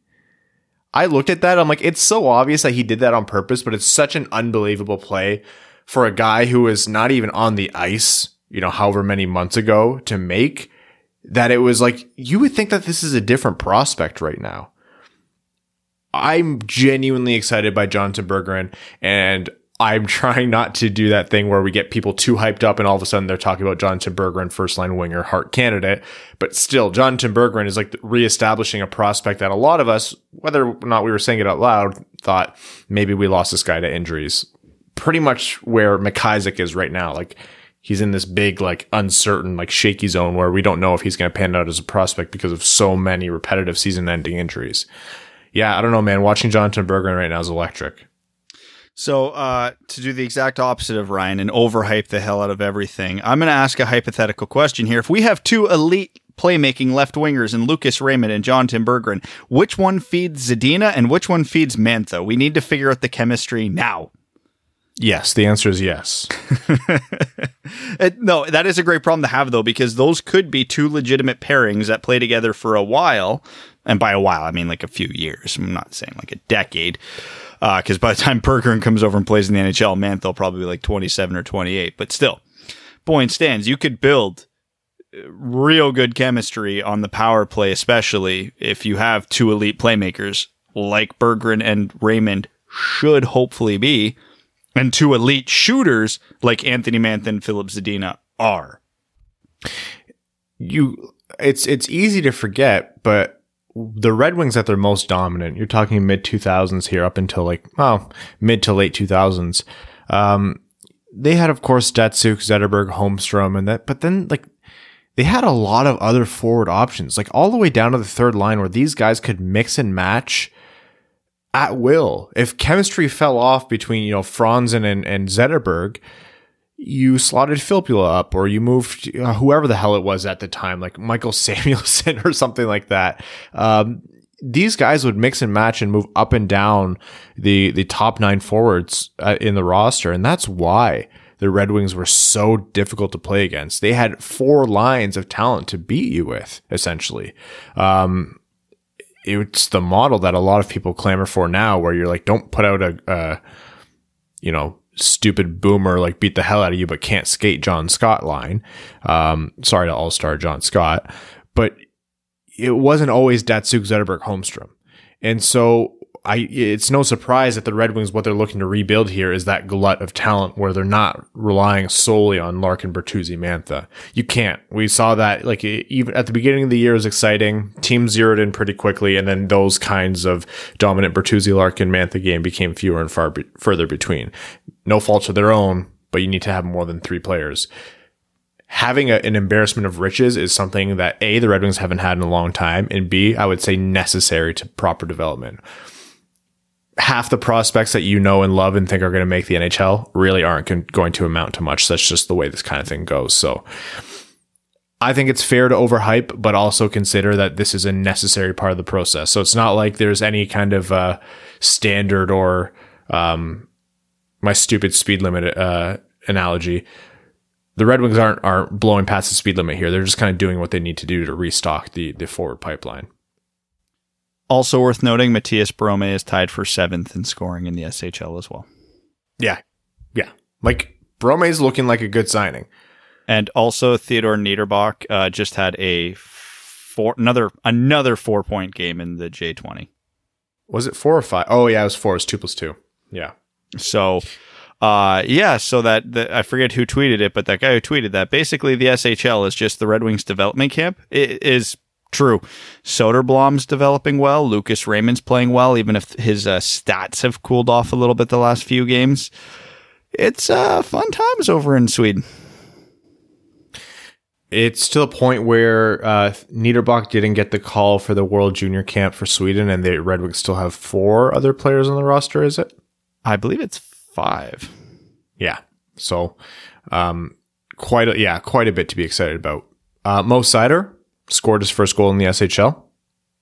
I 0.94 1.06
looked 1.06 1.30
at 1.30 1.42
that. 1.42 1.60
I'm 1.60 1.68
like, 1.68 1.82
it's 1.82 2.02
so 2.02 2.28
obvious 2.28 2.64
that 2.64 2.74
he 2.74 2.84
did 2.84 3.00
that 3.00 3.14
on 3.14 3.26
purpose, 3.26 3.64
but 3.64 3.74
it's 3.74 3.86
such 3.86 4.16
an 4.16 4.28
unbelievable 4.32 4.98
play 4.98 5.44
for 5.86 6.06
a 6.06 6.12
guy 6.12 6.46
who 6.46 6.68
is 6.68 6.88
not 6.88 7.12
even 7.12 7.30
on 7.32 7.56
the 7.56 7.74
ice, 7.74 8.30
you 8.50 8.62
know, 8.62 8.70
however 8.70 9.04
many 9.04 9.26
months 9.26 9.58
ago 9.58 10.00
to 10.00 10.18
make 10.18 10.72
that 11.24 11.52
it 11.52 11.58
was 11.58 11.82
like, 11.82 12.10
you 12.16 12.40
would 12.40 12.54
think 12.54 12.70
that 12.70 12.84
this 12.84 13.04
is 13.04 13.14
a 13.14 13.22
different 13.22 13.60
prospect 13.60 14.22
right 14.22 14.40
now. 14.40 14.72
I'm 16.14 16.62
genuinely 16.66 17.36
excited 17.36 17.76
by 17.76 17.88
Jonatan 17.88 18.28
Berggren 18.28 18.74
and 19.02 19.50
I'm 19.80 20.06
trying 20.08 20.50
not 20.50 20.76
to 20.76 20.90
do 20.90 21.10
that 21.10 21.30
thing 21.30 21.50
where 21.50 21.62
we 21.62 21.72
get 21.72 21.92
people 21.92 22.14
too 22.14 22.36
hyped 22.36 22.64
up 22.64 22.80
and 22.80 22.88
all 22.88 22.96
of 22.96 23.02
a 23.02 23.06
sudden 23.06 23.28
they're 23.28 23.38
talking 23.38 23.66
about 23.66 23.80
Jonatan 23.80 24.16
Berggren, 24.16 24.52
first 24.52 24.78
line 24.78 24.98
winger, 24.98 25.24
Hart 25.24 25.52
candidate. 25.52 26.04
But 26.40 26.56
still, 26.56 26.92
Jonatan 26.92 27.34
Berggren 27.34 27.68
is 27.68 27.78
like 27.78 27.96
reestablishing 28.02 28.82
a 28.82 28.88
prospect 28.88 29.40
that 29.40 29.52
a 29.52 29.56
lot 29.56 29.80
of 29.80 29.90
us, 29.90 30.16
whether 30.32 30.68
or 30.68 30.88
not 30.88 31.04
we 31.04 31.12
were 31.12 31.20
saying 31.20 31.40
it 31.40 31.48
out 31.48 31.60
loud, 31.60 32.04
thought 32.22 32.56
maybe 32.90 33.14
we 33.14 33.28
lost 33.28 33.52
this 33.52 33.64
guy 33.64 33.80
to 33.80 33.94
injuries. 33.94 34.46
Pretty 34.96 35.20
much 35.20 35.62
where 35.64 36.00
McIsaac 36.00 36.60
is 36.60 36.74
right 36.74 36.92
now. 36.92 37.14
Like 37.14 37.36
he's 37.82 38.02
in 38.02 38.12
this 38.12 38.26
big, 38.26 38.62
like 38.62 38.88
uncertain, 38.92 39.58
like 39.58 39.72
shaky 39.72 40.08
zone 40.08 40.36
where 40.36 40.52
we 40.52 40.62
don't 40.62 40.80
know 40.80 40.94
if 40.94 41.02
he's 41.02 41.16
going 41.16 41.32
to 41.32 41.38
pan 41.38 41.56
out 41.56 41.68
as 41.68 41.80
a 41.80 41.84
prospect 41.84 42.32
because 42.32 42.52
of 42.52 42.64
so 42.64 42.96
many 42.96 43.30
repetitive 43.30 43.78
season 43.78 44.10
ending 44.10 44.38
injuries. 44.38 44.86
Yeah, 45.54 45.78
I 45.78 45.82
don't 45.82 45.92
know, 45.92 46.02
man. 46.02 46.22
Watching 46.22 46.52
Jonatan 46.52 46.86
Berggren 46.86 47.18
right 47.18 47.30
now 47.30 47.40
is 47.40 47.50
electric. 47.50 48.06
So, 48.94 49.30
uh, 49.30 49.72
to 49.90 50.02
do 50.02 50.12
the 50.12 50.24
exact 50.24 50.60
opposite 50.60 50.98
of 50.98 51.12
Ryan 51.12 51.40
and 51.40 51.52
overhype 51.52 52.08
the 52.08 52.20
hell 52.20 52.42
out 52.42 52.50
of 52.50 52.62
everything, 52.62 53.22
I'm 53.24 53.38
going 53.40 53.48
to 53.48 53.54
ask 53.54 53.80
a 53.80 53.86
hypothetical 53.86 54.48
question 54.48 54.88
here. 54.88 54.98
If 54.98 55.10
we 55.10 55.22
have 55.22 55.44
two 55.44 55.68
elite 55.68 56.20
playmaking 56.36 56.94
left 56.94 57.16
wingers 57.16 57.54
in 57.54 57.66
Lucas 57.66 58.02
Raymond 58.02 58.34
and 58.34 58.44
Jonatan 58.44 58.84
Berggren, 58.84 59.24
which 59.50 59.78
one 59.78 60.00
feeds 60.00 60.50
Zadina 60.50 60.94
and 60.96 61.12
which 61.12 61.30
one 61.30 61.44
feeds 61.44 61.76
Mantha? 61.76 62.26
We 62.26 62.36
need 62.36 62.56
to 62.56 62.62
figure 62.62 62.90
out 62.90 63.02
the 63.02 63.10
chemistry 63.10 63.70
now. 63.70 64.12
Yes, 65.00 65.34
the 65.34 65.46
answer 65.46 65.70
is 65.70 65.80
yes. 65.80 66.28
it, 68.00 68.20
no, 68.20 68.46
that 68.46 68.66
is 68.66 68.80
a 68.80 68.84
great 68.84 69.04
problem 69.04 69.22
to 69.22 69.28
have 69.28 69.52
though, 69.52 69.64
because 69.64 69.96
those 69.96 70.22
could 70.22 70.50
be 70.50 70.66
two 70.66 70.90
legitimate 70.90 71.40
pairings 71.40 71.86
that 71.86 72.02
play 72.02 72.18
together 72.18 72.52
for 72.54 72.76
a 72.76 72.84
while. 72.84 73.44
And 73.86 74.00
by 74.00 74.12
a 74.12 74.20
while, 74.20 74.42
I 74.42 74.52
mean 74.52 74.68
like 74.68 74.84
a 74.84 74.88
few 74.88 75.10
years. 75.14 75.56
I'm 75.56 75.72
not 75.72 75.94
saying 75.94 76.14
like 76.18 76.32
a 76.32 76.38
decade 76.48 76.98
because 77.60 77.98
uh, 77.98 78.00
by 78.00 78.14
the 78.14 78.22
time 78.22 78.42
Berggren 78.42 78.82
comes 78.82 79.04
over 79.04 79.18
and 79.18 79.26
plays 79.26 79.50
in 79.50 79.56
the 79.56 79.62
NHL, 79.62 79.98
man, 79.98 80.20
they'll 80.20 80.34
probably 80.34 80.62
be 80.62 80.66
like 80.66 80.82
27 80.82 81.36
or 81.36 81.44
28. 81.44 81.96
But 81.96 82.12
still, 82.12 82.42
point 83.06 83.32
stands. 83.32 83.68
You 83.68 83.78
could 83.78 84.02
build 84.02 84.48
uh, 85.16 85.30
real 85.30 85.92
good 85.92 86.16
chemistry 86.16 86.82
on 86.82 87.02
the 87.02 87.10
power 87.10 87.46
play, 87.46 87.72
especially 87.72 88.52
if 88.60 88.86
you 88.86 88.98
have 88.98 89.30
two 89.30 89.52
elite 89.52 89.80
playmakers 89.80 90.48
like 90.76 91.18
Berggren 91.20 91.64
and 91.64 91.92
Raymond 92.02 92.48
should 92.70 93.26
hopefully 93.26 93.78
be, 93.78 94.18
and 94.78 94.94
two 94.94 95.14
elite 95.14 95.50
shooters 95.50 96.20
like 96.42 96.66
Anthony 96.66 97.00
Mantha 97.00 97.28
and 97.28 97.44
Filip 97.44 97.68
Zadina 97.68 98.18
are. 98.40 98.82
You, 100.58 101.14
it's 101.40 101.68
it's 101.68 101.90
easy 101.90 102.22
to 102.22 102.32
forget, 102.32 103.04
but 103.04 103.42
the 103.76 104.14
Red 104.14 104.36
Wings 104.36 104.58
at 104.58 104.66
their 104.66 104.78
most 104.78 105.08
dominant, 105.08 105.58
you're 105.58 105.68
talking 105.68 106.06
mid 106.06 106.24
2000s 106.24 106.88
here 106.88 107.04
up 107.04 107.18
until 107.18 107.44
like, 107.44 107.66
well, 107.78 108.12
mid 108.40 108.64
to 108.64 108.74
late 108.74 108.94
2000s. 108.94 109.64
Um, 110.10 110.62
they 111.14 111.36
had, 111.36 111.50
of 111.50 111.62
course, 111.62 111.92
Datsyuk, 111.92 112.38
Zetterberg, 112.38 112.92
Holmstrom, 112.92 113.58
and 113.58 113.68
that, 113.68 113.86
but 113.86 114.02
then 114.02 114.28
like 114.30 114.46
they 115.16 115.24
had 115.24 115.44
a 115.44 115.52
lot 115.52 115.88
of 115.88 115.98
other 115.98 116.26
forward 116.26 116.70
options, 116.70 117.18
like 117.18 117.28
all 117.32 117.50
the 117.50 117.58
way 117.58 117.70
down 117.70 117.92
to 117.92 117.98
the 117.98 118.06
third 118.06 118.36
line 118.36 118.60
where 118.60 118.70
these 118.70 118.96
guys 118.96 119.20
could 119.20 119.40
mix 119.40 119.78
and 119.78 119.94
match 119.94 120.52
at 121.58 121.78
will. 121.78 122.32
If 122.36 122.58
chemistry 122.58 123.08
fell 123.08 123.38
off 123.40 123.68
between, 123.68 124.04
you 124.04 124.12
know, 124.12 124.22
Franzen 124.22 124.86
and, 124.86 125.04
and 125.06 125.28
Zetterberg, 125.28 125.98
you 126.78 127.18
slotted 127.18 127.58
Filppula 127.58 128.20
up 128.20 128.36
or 128.36 128.48
you 128.48 128.62
moved 128.62 129.16
uh, 129.18 129.34
whoever 129.34 129.68
the 129.68 129.76
hell 129.76 129.96
it 129.96 130.04
was 130.04 130.28
at 130.28 130.40
the 130.40 130.48
time, 130.48 130.80
like 130.80 131.00
Michael 131.00 131.32
Samuelsson 131.46 132.24
or 132.24 132.32
something 132.32 132.68
like 132.68 132.90
that. 132.90 133.24
Um, 133.54 134.04
these 134.44 134.76
guys 134.76 135.04
would 135.04 135.18
mix 135.18 135.42
and 135.42 135.52
match 135.52 135.82
and 135.82 135.92
move 135.92 136.06
up 136.16 136.32
and 136.32 136.48
down 136.48 137.00
the 137.36 137.72
the 137.72 137.86
top 137.86 138.20
nine 138.20 138.40
forwards 138.40 139.10
uh, 139.18 139.36
in 139.42 139.56
the 139.56 139.64
roster, 139.64 140.12
and 140.12 140.24
that's 140.24 140.48
why 140.48 141.08
the 141.40 141.50
Red 141.50 141.72
Wings 141.72 141.96
were 141.96 142.06
so 142.06 142.58
difficult 142.58 143.12
to 143.14 143.18
play 143.18 143.44
against. 143.44 143.82
They 143.82 143.94
had 143.94 144.24
four 144.24 144.68
lines 144.68 145.18
of 145.18 145.28
talent 145.28 145.68
to 145.70 145.80
beat 145.80 146.14
you 146.14 146.26
with, 146.26 146.62
essentially. 146.70 147.34
Um, 147.76 148.40
it's 149.28 149.68
the 149.68 149.82
model 149.82 150.20
that 150.20 150.34
a 150.34 150.40
lot 150.40 150.60
of 150.60 150.70
people 150.70 150.94
clamor 150.94 151.26
for 151.26 151.48
now, 151.48 151.78
where 151.78 151.94
you're 151.94 152.08
like, 152.08 152.26
don't 152.26 152.52
put 152.52 152.66
out 152.66 152.82
a, 152.82 152.98
a 153.08 153.42
you 154.42 154.52
know, 154.52 154.80
stupid 154.96 155.62
boomer 155.62 156.00
like 156.00 156.20
beat 156.20 156.36
the 156.36 156.44
hell 156.44 156.64
out 156.64 156.74
of 156.74 156.80
you 156.80 156.88
but 156.88 157.02
can't 157.02 157.28
skate 157.28 157.62
John 157.62 157.88
Scott 157.88 158.26
line. 158.26 158.64
Um, 159.04 159.54
sorry 159.64 159.88
to 159.88 159.94
All 159.96 160.10
Star 160.10 160.38
John 160.38 160.62
Scott, 160.62 161.14
but 161.54 161.76
it 162.58 162.72
wasn't 162.72 163.12
always 163.12 163.44
Datsyuk 163.44 163.82
Zetterberg 163.82 164.22
Holmstrom, 164.22 164.70
and 165.22 165.44
so 165.44 165.97
I 166.28 166.48
it's 166.52 166.92
no 166.92 167.04
surprise 167.04 167.56
that 167.56 167.64
the 167.64 167.74
Red 167.74 167.92
Wings 167.96 168.12
what 168.12 168.26
they're 168.26 168.34
looking 168.34 168.60
to 168.60 168.66
rebuild 168.66 169.10
here 169.10 169.32
is 169.32 169.46
that 169.46 169.66
glut 169.66 170.02
of 170.02 170.14
talent 170.14 170.58
where 170.58 170.74
they're 170.74 170.84
not 170.84 171.26
relying 171.34 171.88
solely 171.88 172.38
on 172.38 172.60
Larkin, 172.60 172.92
Bertuzzi, 172.92 173.38
Mantha. 173.38 173.88
You 174.14 174.26
can't. 174.26 174.62
We 174.70 174.90
saw 174.90 175.16
that 175.16 175.46
like 175.46 175.64
even 175.64 176.14
at 176.16 176.26
the 176.26 176.34
beginning 176.34 176.66
of 176.66 176.70
the 176.70 176.78
year 176.78 176.94
was 176.94 177.06
exciting. 177.06 177.74
Teams 177.80 178.12
zeroed 178.12 178.40
in 178.40 178.52
pretty 178.52 178.74
quickly, 178.74 179.16
and 179.16 179.26
then 179.26 179.48
those 179.48 179.80
kinds 179.80 180.26
of 180.26 180.46
dominant 180.78 181.16
Bertuzzi, 181.16 181.56
Larkin, 181.56 181.90
Mantha 181.90 182.22
game 182.22 182.42
became 182.42 182.76
fewer 182.76 183.00
and 183.00 183.12
far 183.12 183.30
be- 183.30 183.46
further 183.58 183.88
between. 183.88 184.30
No 184.86 185.00
fault 185.00 185.30
of 185.30 185.36
their 185.36 185.52
own, 185.52 185.88
but 186.12 186.22
you 186.22 186.28
need 186.28 186.42
to 186.42 186.52
have 186.52 186.66
more 186.66 186.86
than 186.86 187.00
three 187.00 187.20
players 187.20 187.68
having 188.70 189.10
a, 189.10 189.16
an 189.24 189.34
embarrassment 189.34 189.86
of 189.86 190.00
riches 190.00 190.36
is 190.36 190.54
something 190.54 190.98
that 190.98 191.16
A, 191.22 191.40
the 191.40 191.48
Red 191.48 191.62
Wings 191.62 191.78
haven't 191.78 192.00
had 192.00 192.18
in 192.18 192.22
a 192.22 192.30
long 192.30 192.52
time, 192.52 192.86
and 192.92 193.10
B, 193.10 193.34
I 193.34 193.46
would 193.46 193.62
say 193.62 193.78
necessary 193.78 194.54
to 194.56 194.68
proper 194.68 195.06
development 195.06 195.62
half 196.98 197.30
the 197.30 197.38
prospects 197.38 197.94
that 197.94 198.02
you 198.02 198.20
know 198.20 198.44
and 198.44 198.56
love 198.56 198.76
and 198.76 198.90
think 198.90 199.04
are 199.04 199.12
going 199.12 199.22
to 199.22 199.26
make 199.26 199.46
the 199.46 199.56
NHL 199.56 200.10
really 200.14 200.44
aren't 200.44 200.68
con- 200.68 200.86
going 200.92 201.14
to 201.14 201.26
amount 201.26 201.54
to 201.56 201.64
much. 201.64 201.88
That's 201.88 202.08
just 202.08 202.28
the 202.28 202.36
way 202.36 202.50
this 202.50 202.62
kind 202.62 202.82
of 202.82 202.88
thing 202.88 203.06
goes. 203.06 203.34
So 203.34 203.64
I 205.00 205.14
think 205.14 205.30
it's 205.30 205.44
fair 205.44 205.68
to 205.68 205.76
overhype, 205.76 206.42
but 206.42 206.56
also 206.56 206.90
consider 206.90 207.36
that 207.36 207.58
this 207.58 207.76
is 207.76 207.86
a 207.86 207.92
necessary 207.92 208.54
part 208.54 208.72
of 208.72 208.78
the 208.78 208.84
process. 208.84 209.30
So 209.30 209.42
it's 209.42 209.56
not 209.56 209.72
like 209.72 209.98
there's 209.98 210.22
any 210.24 210.48
kind 210.48 210.74
of 210.74 210.92
uh, 210.92 211.20
standard 211.60 212.32
or 212.32 212.74
um, 213.12 213.68
my 214.42 214.54
stupid 214.54 214.96
speed 214.96 215.22
limit 215.22 215.56
uh, 215.56 215.98
analogy. 216.28 216.86
The 217.76 217.86
Red 217.86 218.02
Wings 218.02 218.18
aren't 218.18 218.44
aren't 218.44 218.80
blowing 218.80 219.06
past 219.06 219.30
the 219.30 219.36
speed 219.36 219.58
limit 219.58 219.78
here. 219.78 219.92
They're 219.92 220.04
just 220.04 220.18
kind 220.18 220.32
of 220.32 220.40
doing 220.40 220.60
what 220.60 220.72
they 220.72 220.80
need 220.80 220.98
to 220.98 221.06
do 221.06 221.26
to 221.26 221.34
restock 221.34 221.92
the 221.92 222.12
the 222.14 222.26
forward 222.26 222.58
pipeline. 222.58 223.08
Also 224.50 224.80
worth 224.80 225.04
noting, 225.04 225.32
Matthias 225.34 225.72
Brome 225.72 226.04
is 226.04 226.24
tied 226.24 226.50
for 226.50 226.64
seventh 226.64 227.16
in 227.16 227.24
scoring 227.24 227.68
in 227.68 227.74
the 227.74 227.84
SHL 227.84 228.40
as 228.40 228.50
well. 228.50 228.66
Yeah. 229.40 229.60
Yeah. 230.14 230.30
Like 230.62 230.98
Brome 231.20 231.44
is 231.44 231.62
looking 231.62 231.88
like 231.88 232.02
a 232.02 232.08
good 232.08 232.30
signing. 232.30 232.66
And 233.28 233.50
also 233.56 233.98
Theodor 233.98 234.38
Niederbach 234.38 235.06
uh, 235.10 235.30
just 235.30 235.56
had 235.56 235.76
a 235.78 236.16
four 236.98 237.14
another 237.18 237.52
another 237.64 238.16
four 238.16 238.42
point 238.44 238.74
game 238.74 239.00
in 239.02 239.18
the 239.18 239.30
J 239.30 239.54
twenty. 239.54 239.92
Was 240.68 240.88
it 240.88 240.96
four 240.96 241.18
or 241.18 241.22
five? 241.22 241.46
Oh 241.50 241.68
yeah, 241.68 241.82
it 241.82 241.86
was 241.86 241.96
four. 241.96 242.16
It's 242.16 242.26
two 242.26 242.38
plus 242.38 242.56
two. 242.56 242.76
Yeah. 243.12 243.34
So 243.78 244.22
uh 244.82 245.24
yeah, 245.28 245.58
so 245.58 245.82
that 245.82 246.12
the, 246.12 246.36
I 246.36 246.42
forget 246.42 246.72
who 246.72 246.86
tweeted 246.86 247.20
it, 247.20 247.34
but 247.34 247.46
that 247.46 247.60
guy 247.60 247.74
who 247.74 247.82
tweeted 247.82 248.14
that 248.14 248.32
basically 248.32 248.76
the 248.76 248.88
SHL 248.88 249.48
is 249.48 249.56
just 249.56 249.80
the 249.80 249.88
Red 249.88 250.04
Wings 250.04 250.24
development 250.24 250.72
camp. 250.72 251.00
It 251.12 251.44
is 251.44 251.78
True. 252.12 252.42
Soderblom's 252.84 253.66
developing 253.66 254.18
well. 254.18 254.48
Lucas 254.48 254.88
Raymond's 254.88 255.22
playing 255.22 255.52
well, 255.52 255.78
even 255.78 255.96
if 255.96 256.14
his 256.14 256.48
uh, 256.48 256.60
stats 256.60 257.22
have 257.22 257.44
cooled 257.44 257.70
off 257.70 257.92
a 257.92 257.98
little 257.98 258.16
bit 258.16 258.30
the 258.30 258.38
last 258.38 258.64
few 258.64 258.86
games. 258.86 259.30
It's 260.12 260.50
uh, 260.50 260.82
fun 260.82 261.10
times 261.12 261.50
over 261.50 261.76
in 261.76 261.88
Sweden. 261.88 262.24
It's 264.50 264.88
to 264.90 265.00
the 265.00 265.08
point 265.08 265.44
where 265.44 266.04
uh, 266.06 266.32
Niederbach 266.54 267.10
didn't 267.10 267.34
get 267.34 267.52
the 267.52 267.60
call 267.60 268.00
for 268.00 268.14
the 268.14 268.24
World 268.24 268.56
Junior 268.56 268.82
Camp 268.82 269.14
for 269.14 269.26
Sweden, 269.26 269.70
and 269.70 269.84
the 269.84 270.02
Red 270.02 270.22
Wings 270.22 270.38
still 270.38 270.56
have 270.56 270.74
four 270.74 271.36
other 271.36 271.52
players 271.52 271.90
on 271.90 271.96
the 271.96 272.04
roster. 272.04 272.44
Is 272.44 272.58
it? 272.58 272.74
I 273.26 273.36
believe 273.36 273.60
it's 273.60 273.78
five. 273.78 274.72
Yeah. 275.38 275.60
So, 275.98 276.38
um, 276.92 277.36
quite 277.76 278.08
a, 278.08 278.18
yeah, 278.18 278.40
quite 278.40 278.70
a 278.70 278.72
bit 278.72 278.88
to 278.90 278.96
be 278.96 279.04
excited 279.04 279.36
about. 279.36 279.66
Uh, 280.06 280.24
Mo 280.24 280.40
Seider 280.40 280.94
scored 281.30 281.62
his 281.62 281.70
first 281.70 281.96
goal 281.96 282.12
in 282.12 282.18
the 282.18 282.26
SHL, 282.26 282.82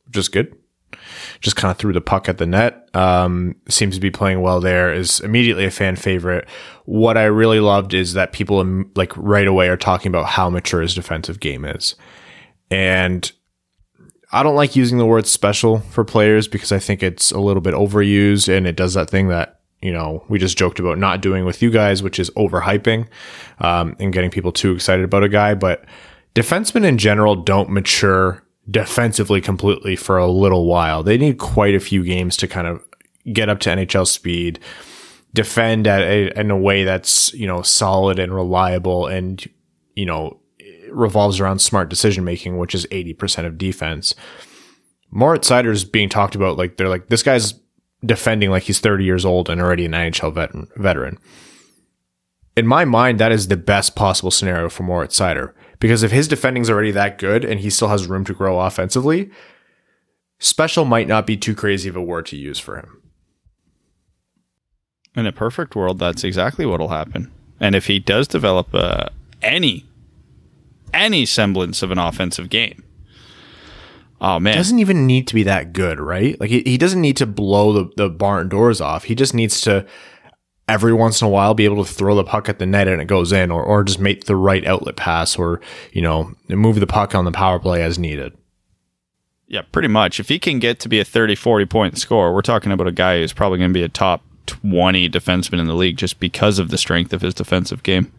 which 0.07 0.17
is 0.17 0.29
good. 0.29 0.55
Just 1.41 1.55
kind 1.55 1.71
of 1.71 1.77
threw 1.77 1.93
the 1.93 2.01
puck 2.01 2.29
at 2.29 2.37
the 2.37 2.45
net. 2.45 2.89
Um, 2.93 3.55
seems 3.67 3.95
to 3.95 4.01
be 4.01 4.11
playing 4.11 4.41
well 4.41 4.59
there. 4.59 4.93
Is 4.93 5.19
immediately 5.19 5.65
a 5.65 5.71
fan 5.71 5.95
favorite. 5.95 6.47
What 6.85 7.17
I 7.17 7.25
really 7.25 7.59
loved 7.59 7.93
is 7.93 8.13
that 8.13 8.31
people 8.31 8.85
like 8.95 9.11
right 9.15 9.47
away 9.47 9.67
are 9.67 9.77
talking 9.77 10.09
about 10.09 10.27
how 10.27 10.49
mature 10.49 10.81
his 10.81 10.95
defensive 10.95 11.39
game 11.39 11.65
is, 11.65 11.95
and 12.71 13.31
I 14.31 14.43
don't 14.43 14.55
like 14.55 14.75
using 14.75 14.97
the 14.97 15.05
word 15.05 15.27
special 15.27 15.79
for 15.79 16.03
players 16.03 16.47
because 16.47 16.71
I 16.71 16.79
think 16.79 17.03
it's 17.03 17.31
a 17.31 17.39
little 17.39 17.61
bit 17.61 17.73
overused 17.73 18.53
and 18.55 18.67
it 18.67 18.75
does 18.75 18.93
that 18.95 19.09
thing 19.09 19.27
that 19.29 19.61
you 19.81 19.93
know 19.93 20.23
we 20.29 20.39
just 20.39 20.57
joked 20.57 20.79
about 20.79 20.97
not 20.97 21.21
doing 21.21 21.45
with 21.45 21.61
you 21.61 21.69
guys, 21.71 22.01
which 22.01 22.19
is 22.19 22.29
overhyping 22.31 23.07
um, 23.59 23.95
and 23.99 24.13
getting 24.13 24.31
people 24.31 24.51
too 24.51 24.73
excited 24.73 25.05
about 25.05 25.23
a 25.23 25.29
guy. 25.29 25.53
But 25.53 25.85
defensemen 26.35 26.85
in 26.85 26.97
general 26.99 27.35
don't 27.35 27.69
mature 27.69 28.43
defensively 28.69 29.41
completely 29.41 29.95
for 29.95 30.17
a 30.17 30.27
little 30.27 30.65
while. 30.65 31.01
They 31.01 31.17
need 31.17 31.39
quite 31.39 31.73
a 31.73 31.79
few 31.79 32.03
games 32.03 32.37
to 32.37 32.47
kind 32.47 32.67
of 32.67 32.83
get 33.31 33.49
up 33.49 33.59
to 33.61 33.69
NHL 33.69 34.05
speed, 34.05 34.59
defend 35.33 35.87
at 35.87 36.01
a, 36.01 36.39
in 36.39 36.51
a 36.51 36.57
way 36.57 36.83
that's 36.83 37.33
you 37.33 37.47
know 37.47 37.61
solid 37.61 38.19
and 38.19 38.33
reliable, 38.33 39.07
and 39.07 39.43
you 39.95 40.05
know 40.05 40.39
revolves 40.91 41.39
around 41.39 41.59
smart 41.59 41.89
decision 41.89 42.23
making, 42.23 42.57
which 42.57 42.75
is 42.75 42.85
80% 42.87 43.45
of 43.45 43.57
defense. 43.57 44.15
Moritz 45.11 45.51
is 45.51 45.83
being 45.83 46.09
talked 46.09 46.35
about 46.35 46.57
like 46.57 46.77
they're 46.77 46.89
like 46.89 47.07
this 47.07 47.23
guy's 47.23 47.53
defending 48.03 48.49
like 48.49 48.63
he's 48.63 48.79
30 48.79 49.03
years 49.03 49.25
old 49.25 49.49
and 49.49 49.61
already 49.61 49.85
an 49.85 49.93
NHL 49.93 50.33
veteran. 50.33 50.67
veteran. 50.75 51.17
In 52.57 52.67
my 52.67 52.85
mind, 52.85 53.19
that 53.19 53.31
is 53.31 53.47
the 53.47 53.57
best 53.57 53.95
possible 53.95 54.31
scenario 54.31 54.69
for 54.69 54.83
Moritz 54.83 55.19
Seider 55.19 55.53
because 55.79 56.03
if 56.03 56.11
his 56.11 56.27
defending's 56.27 56.69
already 56.69 56.91
that 56.91 57.17
good 57.17 57.45
and 57.45 57.59
he 57.59 57.69
still 57.69 57.89
has 57.89 58.07
room 58.07 58.25
to 58.25 58.33
grow 58.33 58.59
offensively, 58.59 59.29
special 60.39 60.85
might 60.85 61.07
not 61.07 61.27
be 61.27 61.37
too 61.37 61.55
crazy 61.55 61.89
of 61.89 61.95
a 61.95 62.01
word 62.01 62.25
to 62.27 62.37
use 62.37 62.59
for 62.59 62.77
him. 62.77 63.01
In 65.15 65.25
a 65.25 65.31
perfect 65.31 65.75
world, 65.75 65.99
that's 65.99 66.23
exactly 66.23 66.65
what'll 66.65 66.89
happen. 66.89 67.31
And 67.59 67.73
if 67.73 67.87
he 67.87 67.99
does 67.99 68.27
develop 68.27 68.73
uh, 68.73 69.07
any 69.41 69.85
any 70.93 71.25
semblance 71.25 71.83
of 71.83 71.91
an 71.91 71.99
offensive 71.99 72.49
game. 72.49 72.83
Oh 74.21 74.39
man, 74.39 74.55
doesn't 74.55 74.79
even 74.79 75.05
need 75.05 75.27
to 75.27 75.35
be 75.35 75.43
that 75.43 75.73
good, 75.73 75.99
right? 75.99 76.39
Like 76.39 76.49
he, 76.49 76.61
he 76.61 76.77
doesn't 76.77 77.01
need 77.01 77.17
to 77.17 77.25
blow 77.25 77.73
the, 77.73 77.91
the 77.97 78.09
barn 78.09 78.49
doors 78.49 78.79
off. 78.79 79.03
He 79.03 79.15
just 79.15 79.33
needs 79.33 79.59
to 79.61 79.85
every 80.67 80.93
once 80.93 81.21
in 81.21 81.27
a 81.27 81.29
while 81.29 81.53
be 81.53 81.65
able 81.65 81.83
to 81.83 81.93
throw 81.93 82.15
the 82.15 82.23
puck 82.23 82.49
at 82.49 82.59
the 82.59 82.65
net 82.65 82.87
and 82.87 83.01
it 83.01 83.05
goes 83.05 83.31
in, 83.31 83.51
or 83.51 83.63
or 83.63 83.83
just 83.83 83.99
make 83.99 84.25
the 84.25 84.35
right 84.35 84.65
outlet 84.65 84.95
pass, 84.95 85.37
or 85.37 85.61
you 85.91 86.01
know 86.01 86.33
move 86.49 86.79
the 86.79 86.87
puck 86.87 87.15
on 87.15 87.25
the 87.25 87.31
power 87.31 87.59
play 87.59 87.81
as 87.81 87.99
needed. 87.99 88.37
Yeah, 89.47 89.61
pretty 89.71 89.89
much. 89.89 90.19
If 90.19 90.29
he 90.29 90.39
can 90.39 90.57
get 90.57 90.79
to 90.79 90.89
be 90.89 90.99
a 90.99 91.05
30, 91.05 91.35
40 91.35 91.65
point 91.65 91.97
scorer, 91.97 92.33
we're 92.33 92.41
talking 92.41 92.71
about 92.71 92.87
a 92.87 92.91
guy 92.91 93.19
who's 93.19 93.33
probably 93.33 93.59
going 93.59 93.69
to 93.69 93.77
be 93.77 93.83
a 93.83 93.89
top 93.89 94.23
20 94.47 95.07
defenseman 95.09 95.59
in 95.59 95.67
the 95.67 95.75
league 95.75 95.97
just 95.97 96.19
because 96.19 96.57
of 96.57 96.69
the 96.69 96.77
strength 96.77 97.13
of 97.13 97.21
his 97.21 97.33
defensive 97.33 97.83
game 97.83 98.11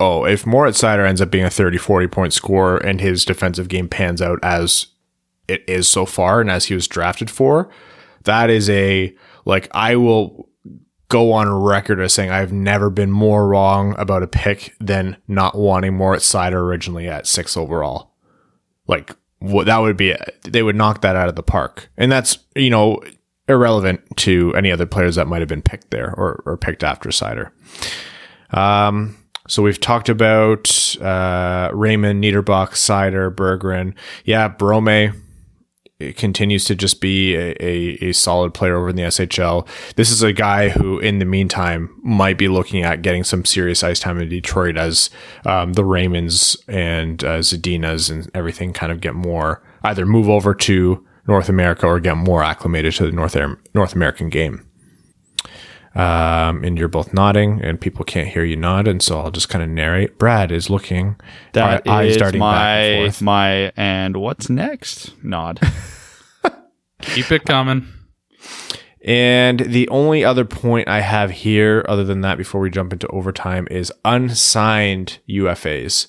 oh, 0.00 0.24
if 0.24 0.46
Moritz 0.46 0.80
Seider 0.80 1.06
ends 1.06 1.20
up 1.20 1.30
being 1.30 1.44
a 1.44 1.50
30, 1.50 1.78
40 1.78 2.06
point 2.08 2.32
scorer 2.32 2.78
and 2.78 3.00
his 3.00 3.24
defensive 3.24 3.68
game 3.68 3.88
pans 3.88 4.20
out 4.20 4.38
as 4.42 4.88
it 5.48 5.64
is 5.68 5.88
so 5.88 6.06
far 6.06 6.40
and 6.40 6.50
as 6.50 6.66
he 6.66 6.74
was 6.74 6.88
drafted 6.88 7.30
for, 7.30 7.68
that 8.24 8.50
is 8.50 8.68
a, 8.70 9.14
like, 9.44 9.68
I 9.72 9.96
will 9.96 10.48
go 11.08 11.32
on 11.32 11.48
record 11.48 12.00
as 12.00 12.12
saying 12.12 12.30
I've 12.30 12.52
never 12.52 12.90
been 12.90 13.10
more 13.10 13.46
wrong 13.46 13.94
about 13.98 14.22
a 14.22 14.26
pick 14.26 14.74
than 14.80 15.16
not 15.28 15.56
wanting 15.56 15.94
Moritz 15.94 16.30
Seider 16.30 16.54
originally 16.54 17.08
at 17.08 17.26
six 17.26 17.56
overall. 17.56 18.14
Like, 18.86 19.14
what 19.38 19.66
that 19.66 19.78
would 19.78 19.96
be, 19.96 20.14
they 20.42 20.62
would 20.62 20.76
knock 20.76 21.02
that 21.02 21.16
out 21.16 21.28
of 21.28 21.36
the 21.36 21.42
park. 21.42 21.90
And 21.96 22.10
that's, 22.10 22.38
you 22.56 22.70
know, 22.70 23.00
irrelevant 23.48 24.00
to 24.16 24.54
any 24.54 24.72
other 24.72 24.86
players 24.86 25.16
that 25.16 25.26
might 25.26 25.40
have 25.40 25.48
been 25.48 25.62
picked 25.62 25.90
there 25.90 26.14
or, 26.16 26.42
or 26.46 26.56
picked 26.56 26.82
after 26.82 27.10
Seider. 27.10 27.50
Um, 28.56 29.16
so 29.46 29.62
we've 29.62 29.80
talked 29.80 30.08
about 30.08 30.96
uh, 31.02 31.70
Raymond, 31.74 32.24
Niederbach, 32.24 32.70
Seider, 32.70 33.34
Berggren. 33.34 33.94
Yeah, 34.24 34.48
Brome 34.48 35.12
continues 36.16 36.64
to 36.64 36.74
just 36.74 37.00
be 37.00 37.36
a, 37.36 37.54
a, 37.60 37.98
a, 38.08 38.12
solid 38.12 38.52
player 38.52 38.76
over 38.76 38.88
in 38.88 38.96
the 38.96 39.02
SHL. 39.02 39.66
This 39.94 40.10
is 40.10 40.22
a 40.22 40.32
guy 40.32 40.70
who, 40.70 40.98
in 40.98 41.20
the 41.20 41.24
meantime, 41.24 41.88
might 42.02 42.36
be 42.36 42.48
looking 42.48 42.82
at 42.82 43.02
getting 43.02 43.22
some 43.22 43.44
serious 43.44 43.84
ice 43.84 44.00
time 44.00 44.20
in 44.20 44.28
Detroit 44.28 44.76
as 44.76 45.08
um, 45.46 45.74
the 45.74 45.84
Raymonds 45.84 46.56
and 46.66 47.22
uh, 47.22 47.38
Zadinas 47.38 48.10
and 48.10 48.28
everything 48.34 48.72
kind 48.72 48.90
of 48.90 49.00
get 49.00 49.14
more 49.14 49.62
either 49.84 50.04
move 50.04 50.28
over 50.28 50.52
to 50.54 51.06
North 51.28 51.48
America 51.48 51.86
or 51.86 52.00
get 52.00 52.16
more 52.16 52.42
acclimated 52.42 52.94
to 52.94 53.06
the 53.06 53.12
North 53.12 53.36
North 53.72 53.94
American 53.94 54.28
game. 54.28 54.66
Um, 55.94 56.64
and 56.64 56.76
you're 56.76 56.88
both 56.88 57.14
nodding, 57.14 57.60
and 57.62 57.80
people 57.80 58.04
can't 58.04 58.26
hear 58.26 58.42
you 58.42 58.56
nod, 58.56 58.88
and 58.88 59.00
so 59.00 59.20
I'll 59.20 59.30
just 59.30 59.48
kind 59.48 59.62
of 59.62 59.70
narrate. 59.70 60.18
Brad 60.18 60.50
is 60.50 60.68
looking. 60.68 61.16
That 61.52 61.86
eyes 61.86 62.16
darting 62.16 62.40
my 62.40 62.52
back 62.52 62.84
and 62.84 63.04
forth. 63.04 63.22
my 63.22 63.72
and 63.76 64.16
what's 64.16 64.50
next? 64.50 65.12
Nod. 65.22 65.60
Keep 67.02 67.30
it 67.30 67.44
coming. 67.44 67.86
And 69.04 69.60
the 69.60 69.88
only 69.90 70.24
other 70.24 70.44
point 70.44 70.88
I 70.88 71.00
have 71.00 71.30
here, 71.30 71.84
other 71.88 72.04
than 72.04 72.22
that, 72.22 72.38
before 72.38 72.60
we 72.60 72.70
jump 72.70 72.92
into 72.92 73.06
overtime, 73.08 73.68
is 73.70 73.92
unsigned 74.04 75.18
UFAs. 75.28 76.06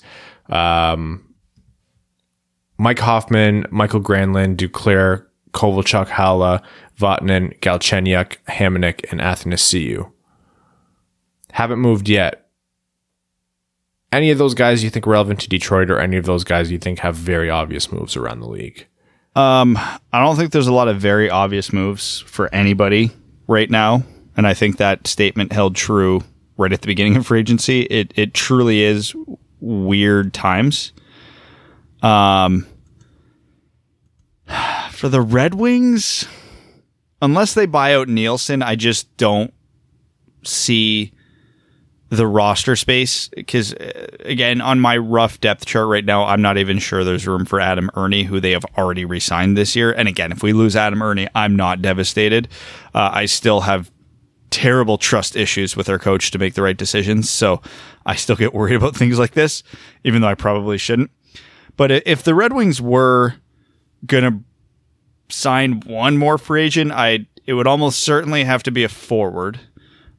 Um, 0.48 1.34
Mike 2.78 2.98
Hoffman, 2.98 3.66
Michael 3.70 4.00
Granlund, 4.00 4.56
Duclair, 4.56 5.26
Kovalchuk, 5.52 6.08
Haula, 6.08 6.62
Vatanen, 6.98 7.58
Galchenyuk, 7.60 8.36
Hamonic, 8.48 9.10
and 9.10 9.20
Athanasiou. 9.20 10.10
Haven't 11.52 11.78
moved 11.78 12.08
yet. 12.08 12.48
Any 14.12 14.30
of 14.30 14.38
those 14.38 14.54
guys 14.54 14.82
you 14.84 14.90
think 14.90 15.06
relevant 15.06 15.40
to 15.40 15.48
Detroit, 15.48 15.90
or 15.90 15.98
any 15.98 16.16
of 16.16 16.24
those 16.24 16.44
guys 16.44 16.70
you 16.70 16.78
think 16.78 17.00
have 17.00 17.16
very 17.16 17.50
obvious 17.50 17.92
moves 17.92 18.16
around 18.16 18.40
the 18.40 18.48
league? 18.48 18.86
Um, 19.34 19.76
I 20.12 20.24
don't 20.24 20.36
think 20.36 20.52
there's 20.52 20.66
a 20.66 20.72
lot 20.72 20.88
of 20.88 20.98
very 20.98 21.28
obvious 21.28 21.72
moves 21.72 22.20
for 22.20 22.52
anybody 22.54 23.10
right 23.46 23.70
now, 23.70 24.02
and 24.36 24.46
I 24.46 24.54
think 24.54 24.78
that 24.78 25.06
statement 25.06 25.52
held 25.52 25.76
true 25.76 26.22
right 26.56 26.72
at 26.72 26.80
the 26.80 26.86
beginning 26.86 27.16
of 27.16 27.26
free 27.26 27.40
agency. 27.40 27.82
It 27.82 28.12
it 28.16 28.32
truly 28.32 28.82
is 28.82 29.14
weird 29.60 30.32
times. 30.32 30.92
Um, 32.02 32.66
for 34.90 35.08
the 35.08 35.20
Red 35.20 35.54
Wings, 35.54 36.26
unless 37.22 37.54
they 37.54 37.66
buy 37.66 37.94
out 37.94 38.08
Nielsen, 38.08 38.62
I 38.62 38.76
just 38.76 39.14
don't 39.16 39.52
see 40.44 41.12
the 42.08 42.26
roster 42.26 42.76
space 42.76 43.28
because 43.28 43.74
uh, 43.74 44.06
again 44.20 44.60
on 44.60 44.78
my 44.78 44.96
rough 44.96 45.40
depth 45.40 45.66
chart 45.66 45.88
right 45.88 46.04
now 46.04 46.24
i'm 46.24 46.40
not 46.40 46.56
even 46.56 46.78
sure 46.78 47.02
there's 47.02 47.26
room 47.26 47.44
for 47.44 47.58
adam 47.58 47.90
erne 47.96 48.24
who 48.24 48.38
they 48.38 48.52
have 48.52 48.64
already 48.78 49.04
re-signed 49.04 49.56
this 49.56 49.74
year. 49.74 49.92
And 49.92 50.06
again 50.06 50.30
if 50.30 50.42
we 50.42 50.52
lose 50.52 50.76
adam 50.76 51.02
erne 51.02 51.28
i'm 51.34 51.56
not 51.56 51.82
devastated. 51.82 52.48
Uh, 52.94 53.10
i 53.12 53.26
still 53.26 53.62
have 53.62 53.90
terrible 54.50 54.98
trust 54.98 55.34
issues 55.34 55.76
with 55.76 55.88
our 55.88 55.98
coach 55.98 56.30
to 56.30 56.38
make 56.38 56.54
the 56.54 56.62
right 56.62 56.76
decisions 56.76 57.28
so 57.28 57.60
i 58.06 58.14
still 58.14 58.36
get 58.36 58.54
worried 58.54 58.76
about 58.76 58.94
things 58.94 59.18
like 59.18 59.32
this 59.32 59.64
even 60.04 60.22
though 60.22 60.28
i 60.28 60.34
probably 60.34 60.78
shouldn't. 60.78 61.10
But 61.76 61.90
if 61.90 62.22
the 62.22 62.34
red 62.34 62.52
wings 62.52 62.80
were 62.80 63.34
gonna 64.06 64.40
sign 65.28 65.80
one 65.80 66.16
more 66.16 66.38
free 66.38 66.64
agent, 66.64 66.92
I 66.92 67.26
it 67.46 67.54
would 67.54 67.66
almost 67.66 68.00
certainly 68.00 68.44
have 68.44 68.62
to 68.64 68.70
be 68.70 68.84
a 68.84 68.88
forward. 68.88 69.60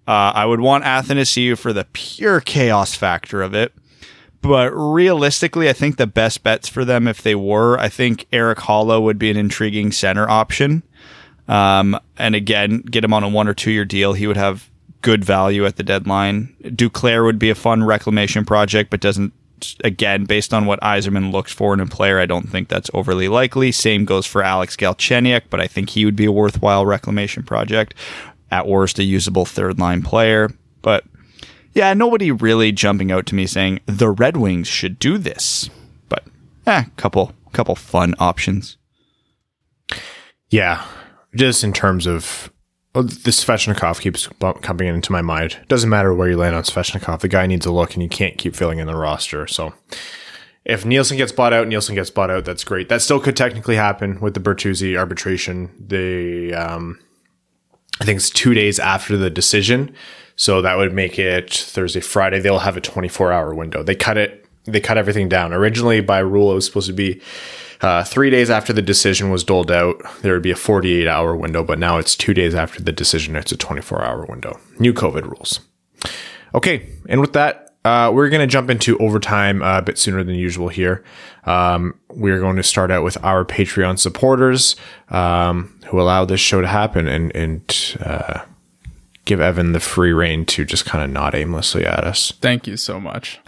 Uh, 0.08 0.32
I 0.34 0.46
would 0.46 0.62
want 0.62 0.86
Athanasiou 0.86 1.58
for 1.58 1.74
the 1.74 1.86
pure 1.92 2.40
chaos 2.40 2.96
factor 2.96 3.42
of 3.42 3.54
it. 3.54 3.74
But 4.42 4.72
realistically, 4.72 5.68
I 5.68 5.74
think 5.74 5.98
the 5.98 6.08
best 6.08 6.44
bets 6.44 6.70
for 6.70 6.86
them, 6.86 7.08
if 7.08 7.22
they 7.22 7.36
were, 7.36 7.78
I 7.80 7.90
think 7.90 8.28
Erik 8.32 8.60
Haula 8.60 9.02
would 9.02 9.20
be 9.20 9.30
an 9.30 9.36
intriguing 9.36 9.92
center 9.92 10.30
option. 10.30 10.84
Um, 11.48 12.00
and 12.18 12.36
again, 12.36 12.80
get 12.80 13.04
him 13.04 13.14
on 13.14 13.24
a 13.24 13.30
one 13.30 13.48
or 13.48 13.54
two 13.54 13.72
year 13.72 13.84
deal. 13.84 14.14
He 14.14 14.28
would 14.28 14.38
have 14.38 14.70
good 15.02 15.26
value 15.26 15.66
at 15.66 15.76
the 15.76 15.84
deadline. 15.84 16.56
Duclair 16.64 17.26
would 17.26 17.40
be 17.40 17.50
a 17.50 17.56
fun 17.56 17.84
reclamation 17.84 18.46
project, 18.46 18.90
but 18.90 19.00
doesn't 19.02 19.34
again, 19.84 20.26
based 20.26 20.54
on 20.54 20.66
what 20.66 20.80
Yzerman 20.82 21.32
looks 21.32 21.52
for 21.52 21.74
in 21.74 21.80
a 21.80 21.86
player, 21.86 22.20
I 22.20 22.26
don't 22.26 22.50
think 22.50 22.68
that's 22.68 22.90
overly 22.94 23.28
likely. 23.28 23.72
Same 23.72 24.06
goes 24.06 24.26
for 24.26 24.44
Alex 24.44 24.76
Galchenyuk, 24.76 25.44
but 25.50 25.60
I 25.60 25.68
think 25.68 25.90
he 25.90 26.06
would 26.06 26.16
be 26.16 26.26
a 26.26 26.32
worthwhile 26.32 26.86
reclamation 26.86 27.44
project. 27.44 27.94
At 28.50 28.68
worst, 28.68 29.00
a 29.00 29.04
usable 29.04 29.46
third 29.46 29.78
line 29.80 30.02
player. 30.02 30.50
But 30.82 31.04
yeah, 31.74 31.94
nobody 31.94 32.32
really 32.32 32.72
jumping 32.72 33.12
out 33.12 33.26
to 33.28 33.36
me 33.36 33.46
saying 33.46 33.82
the 33.86 34.10
Red 34.10 34.38
Wings 34.38 34.68
should 34.68 35.00
do 35.00 35.18
this. 35.18 35.70
But 36.10 36.24
eh, 36.66 36.86
couple 36.96 37.34
couple 37.52 37.76
fun 37.76 38.16
options. 38.20 38.78
Yeah, 40.50 40.86
just 41.36 41.64
in 41.64 41.74
terms 41.74 42.08
of 42.08 42.52
Oh, 42.96 43.04
this 43.04 43.44
Svechnikov 43.44 44.02
keeps 44.02 44.28
coming 44.62 44.88
into 44.88 45.12
my 45.12 45.22
mind. 45.22 45.58
Doesn't 45.68 45.90
matter 45.90 46.14
where 46.14 46.30
you 46.30 46.38
land 46.38 46.56
on 46.56 46.64
Svechnikov. 46.64 47.20
The 47.20 47.28
guy 47.28 47.46
needs 47.46 47.66
a 47.66 47.72
look, 47.72 47.94
and 47.94 48.02
you 48.02 48.10
can't 48.10 48.38
keep 48.38 48.56
filling 48.56 48.80
in 48.80 48.88
the 48.88 48.96
roster. 48.96 49.46
So 49.46 49.74
if 50.66 50.84
Nielsen 50.84 51.18
gets 51.18 51.32
bought 51.32 51.54
out, 51.54 51.68
Nielsen 51.68 51.96
gets 51.96 52.10
bought 52.10 52.30
out. 52.30 52.44
That's 52.46 52.64
great. 52.64 52.90
That 52.90 53.02
still 53.02 53.20
could 53.20 53.38
technically 53.38 53.76
happen 53.76 54.20
with 54.20 54.34
the 54.34 54.40
Bertuzzi 54.40 54.98
arbitration. 54.98 55.72
The 55.80 56.54
um, 56.54 57.00
I 58.02 58.06
think 58.06 58.18
it's 58.18 58.30
two 58.30 58.54
days 58.54 58.80
after 58.80 59.16
the 59.16 59.30
decision, 59.30 59.96
so 60.36 60.62
that 60.62 60.76
would 60.78 60.94
make 60.94 61.18
it 61.18 61.54
Thursday, 61.54 62.02
Friday. 62.02 62.40
They'll 62.40 62.60
have 62.60 62.78
a 62.78 62.82
24 62.82 63.32
hour 63.32 63.56
window. 63.56 63.82
They 63.82 63.96
cut 63.96 64.18
it. 64.18 64.46
They 64.66 64.82
cut 64.82 64.98
everything 64.98 65.30
down. 65.30 65.54
Originally, 65.54 66.02
by 66.02 66.20
rule, 66.20 66.52
it 66.52 66.56
was 66.56 66.66
supposed 66.66 66.88
to 66.88 66.94
be 66.94 67.22
uh, 67.82 68.04
three 68.04 68.30
days 68.30 68.50
after 68.50 68.74
the 68.74 68.82
decision 68.82 69.30
was 69.30 69.44
doled 69.44 69.72
out, 69.72 70.02
there 70.22 70.34
would 70.34 70.42
be 70.42 70.52
a 70.52 70.56
48 70.56 71.08
hour 71.08 71.36
window, 71.36 71.64
but 71.64 71.80
now 71.80 71.98
it's 71.98 72.16
two 72.16 72.34
days 72.34 72.56
after 72.56 72.82
the 72.82 72.92
decision. 72.92 73.36
It's 73.36 73.52
a 73.52 73.58
24 73.58 74.04
hour 74.04 74.26
window. 74.26 74.60
New 74.80 74.94
COVID 74.94 75.24
rules. 75.24 75.60
Okay. 76.54 76.90
And 77.08 77.22
with 77.22 77.34
that, 77.34 77.76
uh, 77.86 78.12
we're 78.12 78.30
going 78.30 78.42
to 78.42 78.52
jump 78.52 78.70
into 78.70 78.98
overtime 78.98 79.62
uh, 79.62 79.78
a 79.78 79.82
bit 79.82 79.98
sooner 79.98 80.24
than 80.24 80.36
usual 80.36 80.68
here. 80.68 81.04
Um, 81.46 81.98
we're 82.10 82.40
going 82.40 82.58
to 82.58 82.64
start 82.64 82.92
out 82.92 83.04
with 83.04 83.18
our 83.24 83.46
Patreon 83.46 83.98
supporters 83.98 84.76
um, 85.10 85.80
who 85.88 86.02
allow 86.02 86.26
this 86.26 86.42
show 86.42 86.60
to 86.60 86.68
happen 86.68 87.08
and, 87.08 87.34
and 87.34 87.98
uh, 88.02 88.42
give 89.28 89.40
Evan 89.42 89.74
the 89.74 89.80
free 89.80 90.14
reign 90.14 90.46
to 90.46 90.66
just 90.66 90.86
kind 90.86 91.04
of 91.04 91.10
nod 91.12 91.36
aimlessly 91.36 91.86
at 91.86 92.04
us. 92.04 92.34
Thank 92.42 92.66
you 92.66 92.78
so 92.78 93.00
much. 93.00 93.40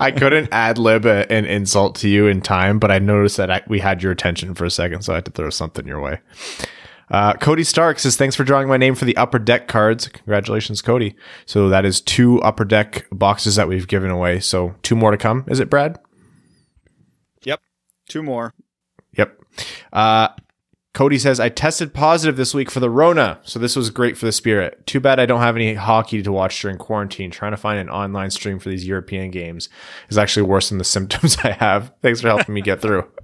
I 0.00 0.12
couldn't 0.16 0.48
ad 0.52 0.78
lib 0.78 1.04
an 1.04 1.44
insult 1.44 1.96
to 1.96 2.08
you 2.08 2.26
in 2.26 2.40
time, 2.40 2.78
but 2.78 2.90
I 2.90 2.98
noticed 2.98 3.36
that 3.36 3.50
I, 3.50 3.62
we 3.66 3.80
had 3.80 4.02
your 4.02 4.12
attention 4.12 4.54
for 4.54 4.64
a 4.64 4.70
second, 4.70 5.02
so 5.02 5.12
I 5.12 5.16
had 5.16 5.26
to 5.26 5.30
throw 5.32 5.50
something 5.50 5.86
your 5.86 6.00
way. 6.00 6.20
Uh, 7.10 7.34
Cody 7.34 7.64
Stark 7.64 7.98
says, 7.98 8.16
Thanks 8.16 8.34
for 8.34 8.44
drawing 8.44 8.68
my 8.68 8.76
name 8.76 8.94
for 8.94 9.04
the 9.04 9.16
upper 9.16 9.38
deck 9.38 9.68
cards. 9.68 10.08
Congratulations, 10.08 10.80
Cody. 10.80 11.14
So 11.44 11.68
that 11.68 11.84
is 11.84 12.00
two 12.00 12.40
upper 12.40 12.64
deck 12.64 13.06
boxes 13.12 13.56
that 13.56 13.68
we've 13.68 13.86
given 13.86 14.10
away. 14.10 14.40
So 14.40 14.74
two 14.82 14.96
more 14.96 15.10
to 15.10 15.16
come. 15.16 15.44
Is 15.48 15.60
it, 15.60 15.68
Brad? 15.68 15.98
Yep. 17.42 17.60
Two 18.08 18.22
more. 18.22 18.54
Yep. 19.16 19.38
Uh, 19.92 20.28
Cody 20.94 21.18
says, 21.18 21.40
I 21.40 21.48
tested 21.48 21.92
positive 21.92 22.36
this 22.36 22.54
week 22.54 22.70
for 22.70 22.78
the 22.78 22.88
Rona, 22.88 23.40
so 23.42 23.58
this 23.58 23.74
was 23.74 23.90
great 23.90 24.16
for 24.16 24.26
the 24.26 24.32
spirit. 24.32 24.86
Too 24.86 25.00
bad 25.00 25.18
I 25.18 25.26
don't 25.26 25.40
have 25.40 25.56
any 25.56 25.74
hockey 25.74 26.22
to 26.22 26.30
watch 26.30 26.62
during 26.62 26.78
quarantine. 26.78 27.32
Trying 27.32 27.50
to 27.50 27.56
find 27.56 27.80
an 27.80 27.90
online 27.90 28.30
stream 28.30 28.60
for 28.60 28.68
these 28.68 28.86
European 28.86 29.32
games 29.32 29.68
is 30.08 30.16
actually 30.16 30.44
worse 30.44 30.68
than 30.68 30.78
the 30.78 30.84
symptoms 30.96 31.36
I 31.42 31.50
have. 31.50 31.92
Thanks 32.00 32.20
for 32.20 32.28
helping 32.28 32.54
me 32.54 32.62
get 32.62 32.80
through. 32.80 33.06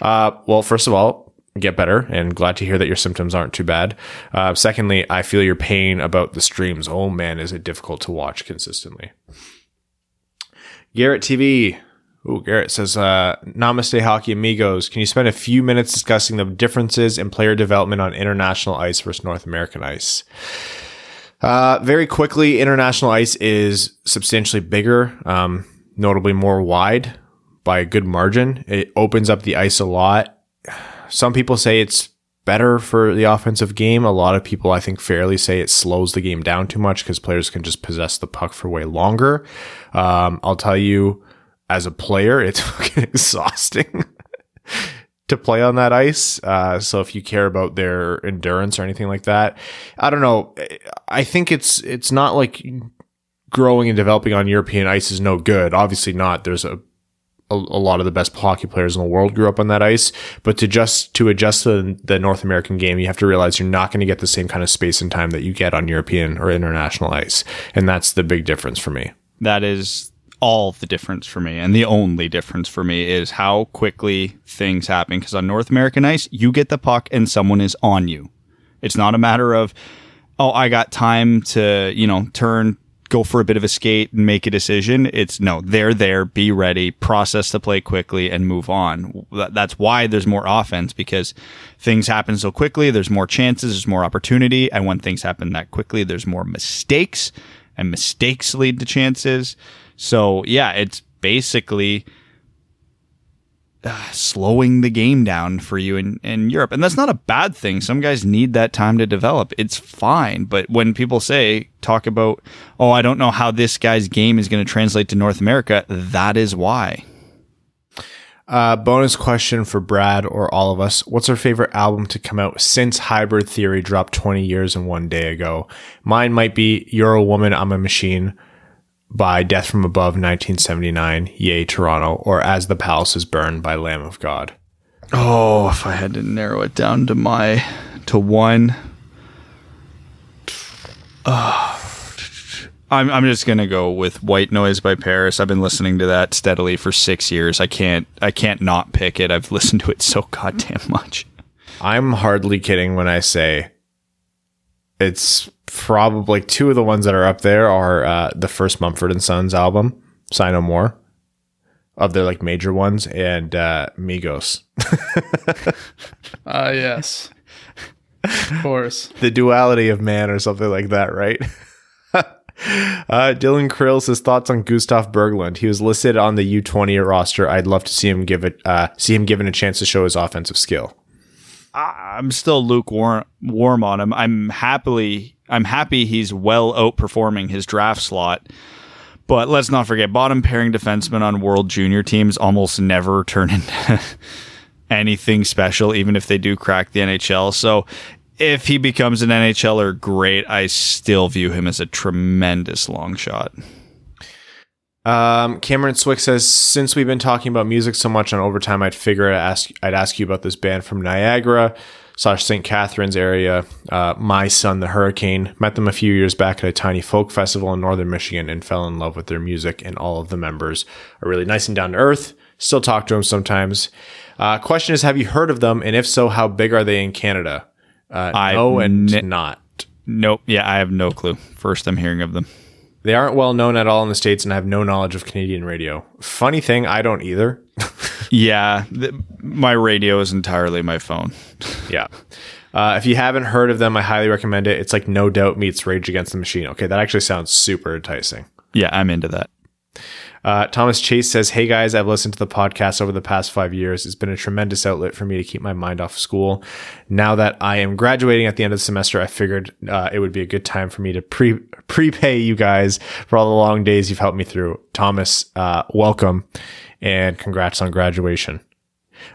Uh, 0.00 0.30
well, 0.46 0.62
first 0.62 0.86
of 0.86 0.94
all, 0.94 1.34
get 1.58 1.76
better 1.76 2.06
and 2.10 2.34
glad 2.34 2.56
to 2.56 2.64
hear 2.64 2.78
that 2.78 2.86
your 2.86 2.96
symptoms 2.96 3.34
aren't 3.34 3.52
too 3.52 3.64
bad. 3.64 3.96
Uh, 4.32 4.54
secondly, 4.54 5.04
I 5.10 5.20
feel 5.20 5.42
your 5.42 5.54
pain 5.54 6.00
about 6.00 6.32
the 6.32 6.40
streams. 6.40 6.88
Oh 6.88 7.10
man, 7.10 7.38
is 7.38 7.52
it 7.52 7.62
difficult 7.62 8.00
to 8.02 8.12
watch 8.12 8.46
consistently. 8.46 9.12
Garrett 10.94 11.22
TV. 11.22 11.78
Ooh, 12.28 12.40
Garrett 12.44 12.70
says, 12.70 12.96
uh, 12.96 13.36
Namaste 13.46 14.00
Hockey 14.00 14.32
Amigos. 14.32 14.88
Can 14.88 15.00
you 15.00 15.06
spend 15.06 15.26
a 15.26 15.32
few 15.32 15.62
minutes 15.62 15.92
discussing 15.92 16.36
the 16.36 16.44
differences 16.44 17.18
in 17.18 17.30
player 17.30 17.56
development 17.56 18.00
on 18.00 18.14
international 18.14 18.76
ice 18.76 19.00
versus 19.00 19.24
North 19.24 19.44
American 19.44 19.82
ice? 19.82 20.22
Uh, 21.40 21.80
very 21.82 22.06
quickly, 22.06 22.60
international 22.60 23.10
ice 23.10 23.34
is 23.36 23.98
substantially 24.04 24.60
bigger, 24.60 25.18
um, 25.26 25.64
notably 25.96 26.32
more 26.32 26.62
wide 26.62 27.18
by 27.64 27.80
a 27.80 27.84
good 27.84 28.04
margin. 28.04 28.64
It 28.68 28.92
opens 28.94 29.28
up 29.28 29.42
the 29.42 29.56
ice 29.56 29.80
a 29.80 29.84
lot. 29.84 30.38
Some 31.08 31.32
people 31.32 31.56
say 31.56 31.80
it's 31.80 32.10
better 32.44 32.78
for 32.78 33.14
the 33.14 33.24
offensive 33.24 33.74
game. 33.74 34.04
A 34.04 34.12
lot 34.12 34.36
of 34.36 34.44
people, 34.44 34.70
I 34.70 34.78
think, 34.78 35.00
fairly 35.00 35.36
say 35.36 35.60
it 35.60 35.70
slows 35.70 36.12
the 36.12 36.20
game 36.20 36.42
down 36.42 36.68
too 36.68 36.78
much 36.78 37.02
because 37.02 37.18
players 37.18 37.50
can 37.50 37.62
just 37.62 37.82
possess 37.82 38.18
the 38.18 38.26
puck 38.28 38.52
for 38.52 38.68
way 38.68 38.84
longer. 38.84 39.44
Um, 39.92 40.38
I'll 40.44 40.56
tell 40.56 40.76
you, 40.76 41.22
as 41.72 41.86
a 41.86 41.90
player, 41.90 42.40
it's 42.42 42.62
exhausting 42.96 44.04
to 45.28 45.36
play 45.36 45.62
on 45.62 45.76
that 45.76 45.92
ice. 45.92 46.42
Uh, 46.44 46.78
so 46.78 47.00
if 47.00 47.14
you 47.14 47.22
care 47.22 47.46
about 47.46 47.76
their 47.76 48.24
endurance 48.24 48.78
or 48.78 48.82
anything 48.82 49.08
like 49.08 49.22
that, 49.22 49.56
I 49.98 50.10
don't 50.10 50.20
know. 50.20 50.54
I 51.08 51.24
think 51.24 51.50
it's 51.50 51.80
it's 51.80 52.12
not 52.12 52.34
like 52.34 52.62
growing 53.48 53.88
and 53.88 53.96
developing 53.96 54.34
on 54.34 54.46
European 54.46 54.86
ice 54.86 55.10
is 55.10 55.20
no 55.20 55.38
good. 55.38 55.72
Obviously 55.72 56.12
not. 56.12 56.44
There's 56.44 56.64
a 56.64 56.78
a, 57.50 57.54
a 57.54 57.80
lot 57.80 58.00
of 58.00 58.06
the 58.06 58.12
best 58.12 58.34
hockey 58.34 58.66
players 58.66 58.96
in 58.96 59.02
the 59.02 59.08
world 59.08 59.34
grew 59.34 59.48
up 59.48 59.60
on 59.60 59.68
that 59.68 59.82
ice, 59.82 60.10
but 60.42 60.56
to 60.58 60.66
just 60.66 61.14
to 61.14 61.28
adjust 61.28 61.64
the, 61.64 61.98
the 62.02 62.18
North 62.18 62.44
American 62.44 62.78
game, 62.78 62.98
you 62.98 63.06
have 63.06 63.18
to 63.18 63.26
realize 63.26 63.58
you're 63.58 63.68
not 63.68 63.90
going 63.90 64.00
to 64.00 64.06
get 64.06 64.20
the 64.20 64.26
same 64.26 64.48
kind 64.48 64.62
of 64.62 64.70
space 64.70 65.02
and 65.02 65.10
time 65.10 65.30
that 65.30 65.42
you 65.42 65.52
get 65.52 65.74
on 65.74 65.88
European 65.88 66.38
or 66.38 66.50
international 66.50 67.12
ice, 67.12 67.44
and 67.74 67.88
that's 67.88 68.12
the 68.12 68.22
big 68.22 68.44
difference 68.44 68.78
for 68.78 68.90
me. 68.90 69.12
That 69.40 69.64
is 69.64 70.11
all 70.42 70.72
the 70.72 70.86
difference 70.86 71.24
for 71.24 71.40
me. 71.40 71.56
And 71.56 71.72
the 71.72 71.84
only 71.84 72.28
difference 72.28 72.68
for 72.68 72.82
me 72.82 73.08
is 73.08 73.30
how 73.30 73.66
quickly 73.66 74.36
things 74.44 74.88
happen. 74.88 75.20
Because 75.20 75.34
on 75.34 75.46
North 75.46 75.70
American 75.70 76.04
ice, 76.04 76.28
you 76.32 76.50
get 76.50 76.68
the 76.68 76.78
puck 76.78 77.08
and 77.12 77.30
someone 77.30 77.60
is 77.60 77.76
on 77.80 78.08
you. 78.08 78.28
It's 78.82 78.96
not 78.96 79.14
a 79.14 79.18
matter 79.18 79.54
of, 79.54 79.72
oh, 80.40 80.50
I 80.50 80.68
got 80.68 80.90
time 80.90 81.42
to, 81.42 81.92
you 81.94 82.08
know, 82.08 82.26
turn, 82.32 82.76
go 83.08 83.22
for 83.22 83.40
a 83.40 83.44
bit 83.44 83.56
of 83.56 83.62
a 83.62 83.68
skate 83.68 84.12
and 84.12 84.26
make 84.26 84.44
a 84.44 84.50
decision. 84.50 85.08
It's 85.12 85.38
no, 85.38 85.60
they're 85.60 85.94
there, 85.94 86.24
be 86.24 86.50
ready, 86.50 86.90
process 86.90 87.52
the 87.52 87.60
play 87.60 87.80
quickly 87.80 88.28
and 88.28 88.48
move 88.48 88.68
on. 88.68 89.24
That's 89.30 89.78
why 89.78 90.08
there's 90.08 90.26
more 90.26 90.44
offense 90.44 90.92
because 90.92 91.34
things 91.78 92.08
happen 92.08 92.36
so 92.36 92.50
quickly. 92.50 92.90
There's 92.90 93.10
more 93.10 93.28
chances, 93.28 93.74
there's 93.74 93.86
more 93.86 94.04
opportunity. 94.04 94.72
And 94.72 94.86
when 94.86 94.98
things 94.98 95.22
happen 95.22 95.52
that 95.52 95.70
quickly, 95.70 96.02
there's 96.02 96.26
more 96.26 96.42
mistakes 96.42 97.30
and 97.76 97.92
mistakes 97.92 98.56
lead 98.56 98.80
to 98.80 98.84
chances. 98.84 99.56
So 100.02 100.42
yeah, 100.48 100.72
it's 100.72 101.00
basically 101.20 102.04
uh, 103.84 104.10
slowing 104.10 104.80
the 104.80 104.90
game 104.90 105.22
down 105.22 105.60
for 105.60 105.78
you 105.78 105.96
in, 105.96 106.18
in 106.24 106.50
Europe. 106.50 106.72
And 106.72 106.82
that's 106.82 106.96
not 106.96 107.08
a 107.08 107.14
bad 107.14 107.54
thing. 107.54 107.80
Some 107.80 108.00
guys 108.00 108.24
need 108.24 108.52
that 108.52 108.72
time 108.72 108.98
to 108.98 109.06
develop. 109.06 109.52
It's 109.56 109.78
fine. 109.78 110.44
But 110.44 110.68
when 110.68 110.92
people 110.92 111.20
say, 111.20 111.68
talk 111.82 112.08
about, 112.08 112.42
oh, 112.80 112.90
I 112.90 113.00
don't 113.00 113.16
know 113.16 113.30
how 113.30 113.52
this 113.52 113.78
guy's 113.78 114.08
game 114.08 114.40
is 114.40 114.48
going 114.48 114.64
to 114.64 114.70
translate 114.70 115.08
to 115.10 115.16
North 115.16 115.40
America, 115.40 115.84
that 115.88 116.36
is 116.36 116.56
why. 116.56 117.04
Uh, 118.48 118.74
bonus 118.74 119.14
question 119.14 119.64
for 119.64 119.78
Brad 119.78 120.26
or 120.26 120.52
all 120.52 120.72
of 120.72 120.80
us. 120.80 121.06
What's 121.06 121.28
our 121.28 121.36
favorite 121.36 121.74
album 121.74 122.06
to 122.06 122.18
come 122.18 122.40
out 122.40 122.60
since 122.60 122.98
Hybrid 122.98 123.48
Theory 123.48 123.82
dropped 123.82 124.14
20 124.14 124.44
years 124.44 124.74
and 124.74 124.88
one 124.88 125.08
day 125.08 125.32
ago? 125.32 125.68
Mine 126.02 126.32
might 126.32 126.56
be 126.56 126.88
You're 126.88 127.14
a 127.14 127.22
Woman, 127.22 127.54
I'm 127.54 127.70
a 127.70 127.78
Machine 127.78 128.36
by 129.14 129.42
Death 129.42 129.66
from 129.66 129.84
Above 129.84 130.14
1979, 130.14 131.30
Yay 131.36 131.64
Toronto, 131.64 132.14
or 132.24 132.40
As 132.40 132.66
the 132.66 132.76
Palaces 132.76 133.24
Burn 133.24 133.60
by 133.60 133.74
Lamb 133.74 134.02
of 134.02 134.18
God. 134.18 134.54
Oh, 135.12 135.68
if 135.68 135.86
I 135.86 135.92
had 135.92 136.14
to 136.14 136.22
narrow 136.22 136.62
it 136.62 136.74
down 136.74 137.06
to 137.06 137.14
my 137.14 137.62
to 138.06 138.18
one. 138.18 138.74
Uh, 141.24 141.78
I'm 142.90 143.10
I'm 143.10 143.24
just 143.24 143.46
gonna 143.46 143.66
go 143.66 143.90
with 143.90 144.22
White 144.22 144.52
Noise 144.52 144.80
by 144.80 144.94
PVRIS. 144.94 145.38
I've 145.38 145.48
been 145.48 145.60
listening 145.60 145.98
to 145.98 146.06
that 146.06 146.34
steadily 146.34 146.76
for 146.76 146.92
six 146.92 147.30
years. 147.30 147.60
I 147.60 147.66
can't 147.66 148.06
I 148.20 148.30
can't 148.30 148.60
not 148.60 148.92
pick 148.92 149.20
it. 149.20 149.30
I've 149.30 149.52
listened 149.52 149.82
to 149.82 149.90
it 149.90 150.02
so 150.02 150.28
goddamn 150.30 150.80
much. 150.88 151.26
I'm 151.80 152.12
hardly 152.14 152.58
kidding 152.58 152.94
when 152.94 153.08
I 153.08 153.20
say 153.20 153.72
it's 155.02 155.50
probably 155.66 156.40
two 156.40 156.70
of 156.70 156.76
the 156.76 156.84
ones 156.84 157.04
that 157.04 157.14
are 157.14 157.24
up 157.24 157.40
there 157.40 157.68
are 157.68 158.04
uh, 158.04 158.30
the 158.34 158.48
first 158.48 158.80
Mumford 158.80 159.10
and 159.10 159.22
Sons 159.22 159.54
album, 159.54 160.00
Sigh 160.32 160.50
No 160.50 160.60
More, 160.60 160.98
of 161.96 162.12
their 162.12 162.24
like 162.24 162.42
major 162.42 162.72
ones, 162.72 163.06
and 163.06 163.54
uh, 163.54 163.86
Migos. 163.98 164.62
Ah, 166.46 166.70
yes. 166.70 167.30
Of 168.24 168.52
course. 168.62 169.08
the 169.20 169.30
duality 169.30 169.88
of 169.88 170.00
man, 170.00 170.30
or 170.30 170.38
something 170.38 170.68
like 170.68 170.88
that, 170.88 171.14
right? 171.14 171.40
Uh, 172.64 173.34
Dylan 173.36 173.68
Krills, 173.68 174.02
says 174.02 174.20
thoughts 174.20 174.48
on 174.48 174.62
Gustav 174.62 175.10
Berglund. 175.10 175.56
He 175.56 175.66
was 175.66 175.80
listed 175.80 176.16
on 176.16 176.36
the 176.36 176.62
U20 176.62 177.04
roster. 177.04 177.48
I'd 177.48 177.66
love 177.66 177.82
to 177.84 177.92
see 177.92 178.08
him 178.08 178.24
give 178.24 178.44
it, 178.44 178.60
uh, 178.64 178.88
see 178.96 179.14
him 179.16 179.24
given 179.24 179.48
a 179.48 179.52
chance 179.52 179.80
to 179.80 179.86
show 179.86 180.04
his 180.04 180.14
offensive 180.14 180.56
skill. 180.56 180.96
I'm 181.74 182.30
still 182.32 182.64
lukewarm 182.64 183.24
warm 183.40 183.82
on 183.82 184.00
him. 184.00 184.12
I'm 184.12 184.50
happily 184.50 185.36
I'm 185.52 185.64
happy 185.64 186.06
he's 186.06 186.32
well 186.32 186.72
outperforming 186.72 187.50
his 187.50 187.66
draft 187.66 188.00
slot. 188.00 188.48
But 189.26 189.48
let's 189.48 189.70
not 189.70 189.86
forget, 189.86 190.12
bottom 190.12 190.42
pairing 190.42 190.72
defensemen 190.72 191.20
on 191.22 191.40
world 191.40 191.68
junior 191.68 192.02
teams 192.02 192.36
almost 192.36 192.80
never 192.80 193.22
turn 193.24 193.50
into 193.50 194.00
anything 194.90 195.44
special, 195.44 195.94
even 195.94 196.16
if 196.16 196.26
they 196.26 196.38
do 196.38 196.56
crack 196.56 196.92
the 196.92 197.00
NHL. 197.00 197.54
So 197.54 197.86
if 198.38 198.66
he 198.66 198.78
becomes 198.78 199.22
an 199.22 199.30
NHLer, 199.30 199.98
great. 199.98 200.48
I 200.48 200.66
still 200.66 201.28
view 201.28 201.52
him 201.52 201.66
as 201.66 201.80
a 201.80 201.86
tremendous 201.86 202.88
long 202.88 203.14
shot. 203.14 203.52
Um, 205.04 205.58
Cameron 205.60 205.94
Swick 205.96 206.20
says, 206.20 206.46
since 206.46 206.94
we've 206.94 207.06
been 207.06 207.18
talking 207.18 207.50
about 207.50 207.66
music 207.66 207.94
so 207.94 208.08
much 208.08 208.32
on 208.32 208.40
overtime, 208.40 208.82
I'd 208.82 208.94
figure 208.94 209.32
I'd 209.32 209.36
ask, 209.36 209.70
I'd 209.82 209.94
ask 209.94 210.18
you 210.18 210.26
about 210.26 210.42
this 210.42 210.56
band 210.56 210.84
from 210.84 211.02
Niagara. 211.02 211.74
slash 212.16 212.44
St. 212.44 212.62
Catharines 212.62 213.16
area. 213.16 213.64
Uh, 213.88 214.14
my 214.18 214.46
son, 214.46 214.80
the 214.80 214.88
Hurricane, 214.88 215.54
met 215.58 215.74
them 215.74 215.88
a 215.88 215.92
few 215.92 216.12
years 216.12 216.34
back 216.34 216.58
at 216.58 216.64
a 216.64 216.72
tiny 216.72 217.00
folk 217.00 217.30
festival 217.30 217.72
in 217.72 217.80
northern 217.80 218.10
Michigan 218.10 218.48
and 218.50 218.64
fell 218.64 218.86
in 218.86 218.98
love 218.98 219.16
with 219.16 219.26
their 219.26 219.40
music. 219.40 219.82
And 219.84 219.96
all 219.96 220.20
of 220.20 220.28
the 220.28 220.36
members 220.36 220.84
are 221.22 221.28
really 221.28 221.46
nice 221.46 221.68
and 221.68 221.74
down 221.74 221.92
to 221.92 221.98
earth. 221.98 222.34
Still 222.58 222.82
talk 222.82 223.06
to 223.08 223.14
them 223.14 223.22
sometimes. 223.22 223.90
Uh, 224.38 224.58
question 224.58 224.94
is, 224.94 225.02
have 225.02 225.16
you 225.16 225.26
heard 225.26 225.50
of 225.50 225.60
them? 225.60 225.82
And 225.82 225.96
if 225.96 226.06
so, 226.06 226.28
how 226.28 226.48
big 226.48 226.72
are 226.72 226.84
they 226.84 227.02
in 227.02 227.12
Canada? 227.12 227.66
Uh, 228.10 228.30
I 228.34 228.52
no 228.52 228.78
and 228.78 229.10
ne- 229.10 229.22
not. 229.22 229.60
Nope. 230.06 230.42
Yeah, 230.46 230.70
I 230.70 230.78
have 230.78 230.90
no 230.90 231.10
clue. 231.10 231.34
First, 231.34 231.86
I'm 231.86 231.96
hearing 231.96 232.20
of 232.22 232.34
them. 232.34 232.46
They 233.02 233.14
aren't 233.14 233.34
well 233.34 233.52
known 233.52 233.76
at 233.76 233.86
all 233.86 234.02
in 234.02 234.08
the 234.08 234.14
States 234.14 234.44
and 234.44 234.52
have 234.52 234.66
no 234.66 234.84
knowledge 234.84 235.14
of 235.14 235.24
Canadian 235.24 235.64
radio. 235.64 236.04
Funny 236.20 236.60
thing, 236.60 236.86
I 236.86 237.02
don't 237.02 237.22
either. 237.22 237.62
Yeah, 238.30 238.86
th- 238.98 239.12
my 239.42 239.72
radio 239.72 240.18
is 240.20 240.32
entirely 240.32 240.80
my 240.80 240.98
phone. 240.98 241.32
yeah. 241.90 242.06
Uh, 242.72 242.94
if 242.96 243.04
you 243.04 243.14
haven't 243.14 243.44
heard 243.44 243.70
of 243.70 243.78
them, 243.78 243.94
I 243.94 244.00
highly 244.00 244.28
recommend 244.28 244.66
it. 244.66 244.80
It's 244.80 244.94
like 244.94 245.06
No 245.06 245.28
Doubt 245.28 245.58
meets 245.58 245.86
Rage 245.86 246.08
Against 246.08 246.32
the 246.32 246.38
Machine. 246.38 246.66
Okay, 246.68 246.86
that 246.86 246.98
actually 246.98 247.20
sounds 247.20 247.50
super 247.50 247.94
enticing. 247.94 248.46
Yeah, 248.72 248.88
I'm 248.90 249.10
into 249.10 249.28
that. 249.28 249.50
Uh, 250.44 250.66
Thomas 250.66 251.00
Chase 251.00 251.30
says, 251.30 251.50
Hey 251.50 251.66
guys, 251.66 251.94
I've 251.94 252.06
listened 252.06 252.34
to 252.34 252.38
the 252.38 252.46
podcast 252.46 253.00
over 253.00 253.12
the 253.12 253.22
past 253.22 253.52
five 253.52 253.72
years. 253.72 254.04
It's 254.06 254.14
been 254.14 254.28
a 254.28 254.36
tremendous 254.36 254.84
outlet 254.84 255.14
for 255.14 255.24
me 255.24 255.36
to 255.36 255.44
keep 255.44 255.62
my 255.62 255.72
mind 255.72 256.00
off 256.00 256.18
school. 256.18 256.64
Now 257.08 257.34
that 257.36 257.56
I 257.60 257.76
am 257.76 257.96
graduating 257.96 258.46
at 258.46 258.56
the 258.56 258.64
end 258.64 258.72
of 258.72 258.78
the 258.80 258.84
semester, 258.84 259.20
I 259.20 259.26
figured 259.26 259.74
uh, 259.88 260.10
it 260.12 260.18
would 260.18 260.32
be 260.32 260.40
a 260.40 260.46
good 260.46 260.64
time 260.64 260.90
for 260.90 261.02
me 261.02 261.12
to 261.12 261.22
pre 261.22 261.54
prepay 261.88 262.38
you 262.38 262.56
guys 262.56 262.98
for 263.26 263.36
all 263.36 263.50
the 263.50 263.56
long 263.56 263.84
days 263.84 264.10
you've 264.10 264.18
helped 264.18 264.36
me 264.36 264.44
through. 264.44 264.80
Thomas, 264.92 265.46
uh, 265.56 265.84
welcome 265.94 266.44
and 267.00 267.38
congrats 267.38 267.82
on 267.82 267.90
graduation. 267.90 268.60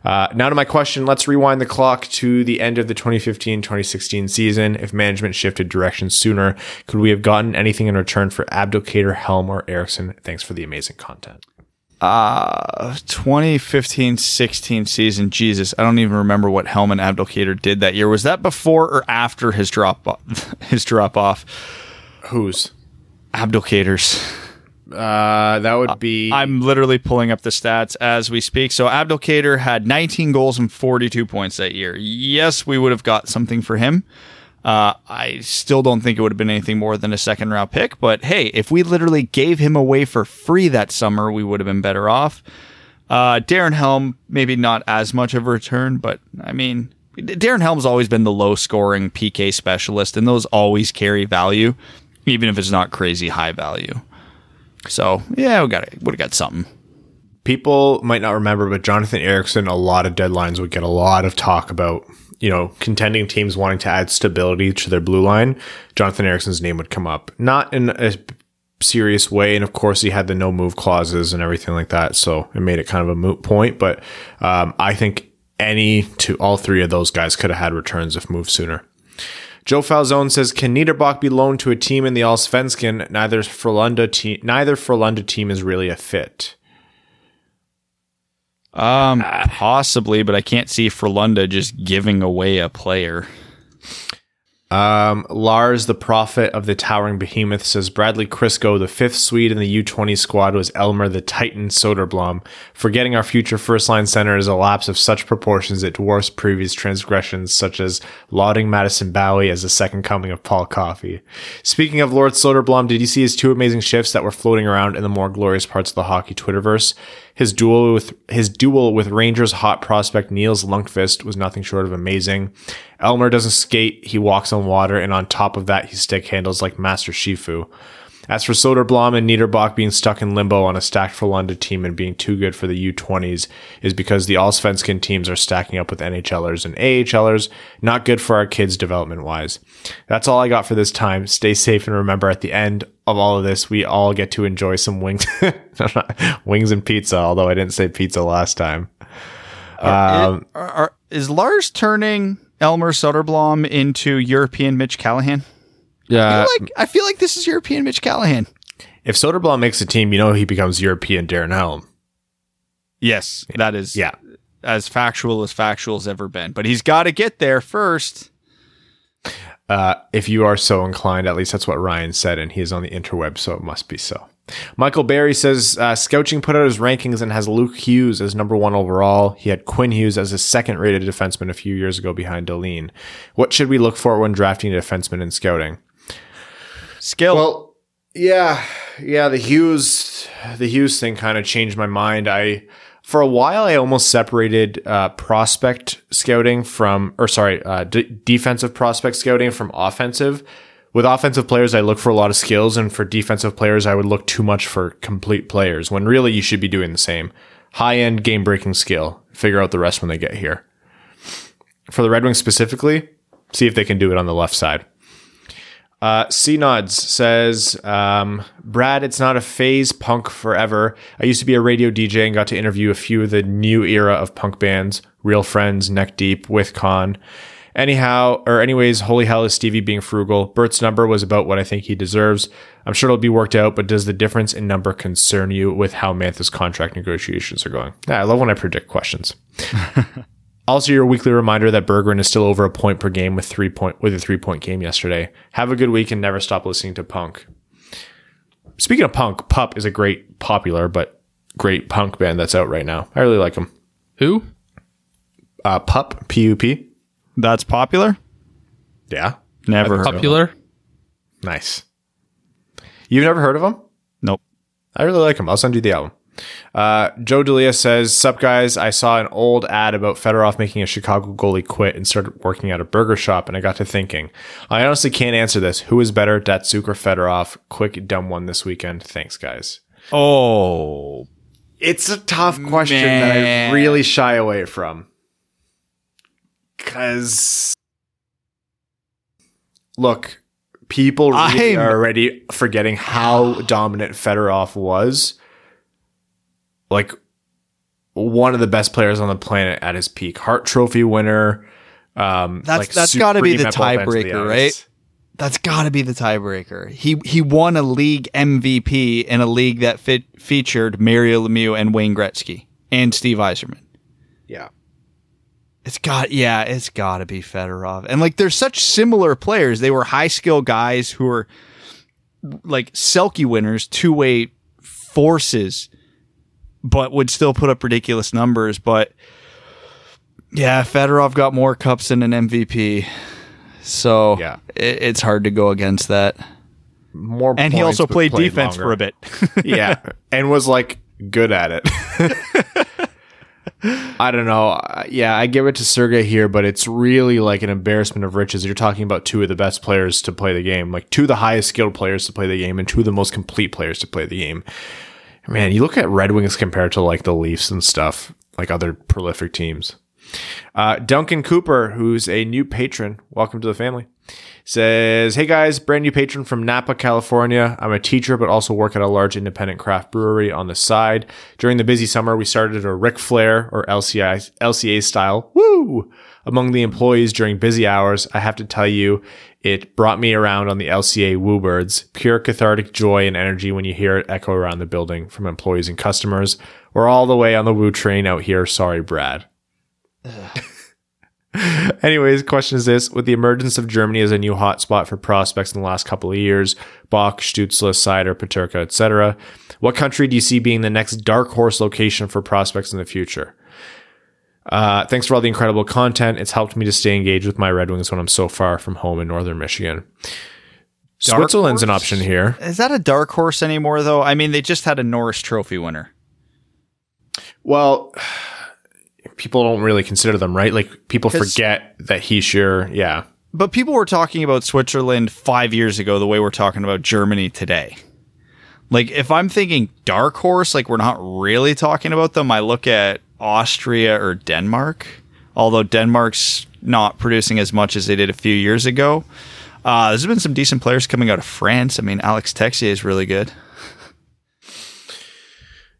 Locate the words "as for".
128.30-128.54